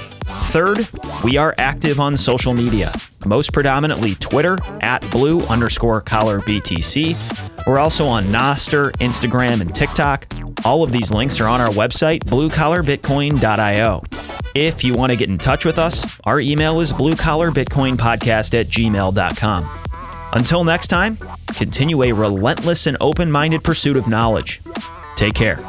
Third, 0.52 0.88
we 1.24 1.38
are 1.38 1.56
active 1.58 2.00
on 2.00 2.18
social 2.18 2.54
media, 2.54 2.92
most 3.26 3.54
predominantly 3.54 4.16
Twitter 4.16 4.58
at 4.82 5.02
blue 5.12 5.42
underscore 5.42 6.02
collar 6.02 6.40
BTC. 6.40 7.66
We're 7.66 7.80
also 7.80 8.06
on 8.08 8.26
Nostr, 8.26 8.92
Instagram, 8.98 9.62
and 9.62 9.74
TikTok. 9.74 10.28
All 10.66 10.84
of 10.84 10.92
these 10.92 11.12
links 11.12 11.40
are 11.40 11.48
on 11.48 11.62
our 11.62 11.70
website, 11.70 12.24
bluecollarbitcoin.io. 12.26 14.04
If 14.56 14.84
you 14.84 14.94
want 14.94 15.12
to 15.12 15.18
get 15.18 15.30
in 15.30 15.38
touch 15.38 15.66
with 15.66 15.80
us, 15.80 16.20
our 16.26 16.40
email 16.40 16.80
is 16.80 16.94
bluecollarbitcoinpodcast 16.94 18.60
at 18.60 18.68
gmail.com. 18.68 19.70
Until 20.34 20.64
next 20.64 20.88
time, 20.88 21.18
continue 21.56 22.02
a 22.02 22.12
relentless 22.12 22.88
and 22.88 22.98
open 23.00 23.30
minded 23.30 23.64
pursuit 23.64 23.96
of 23.96 24.08
knowledge. 24.08 24.62
Take 25.16 25.36
care. 25.36 25.60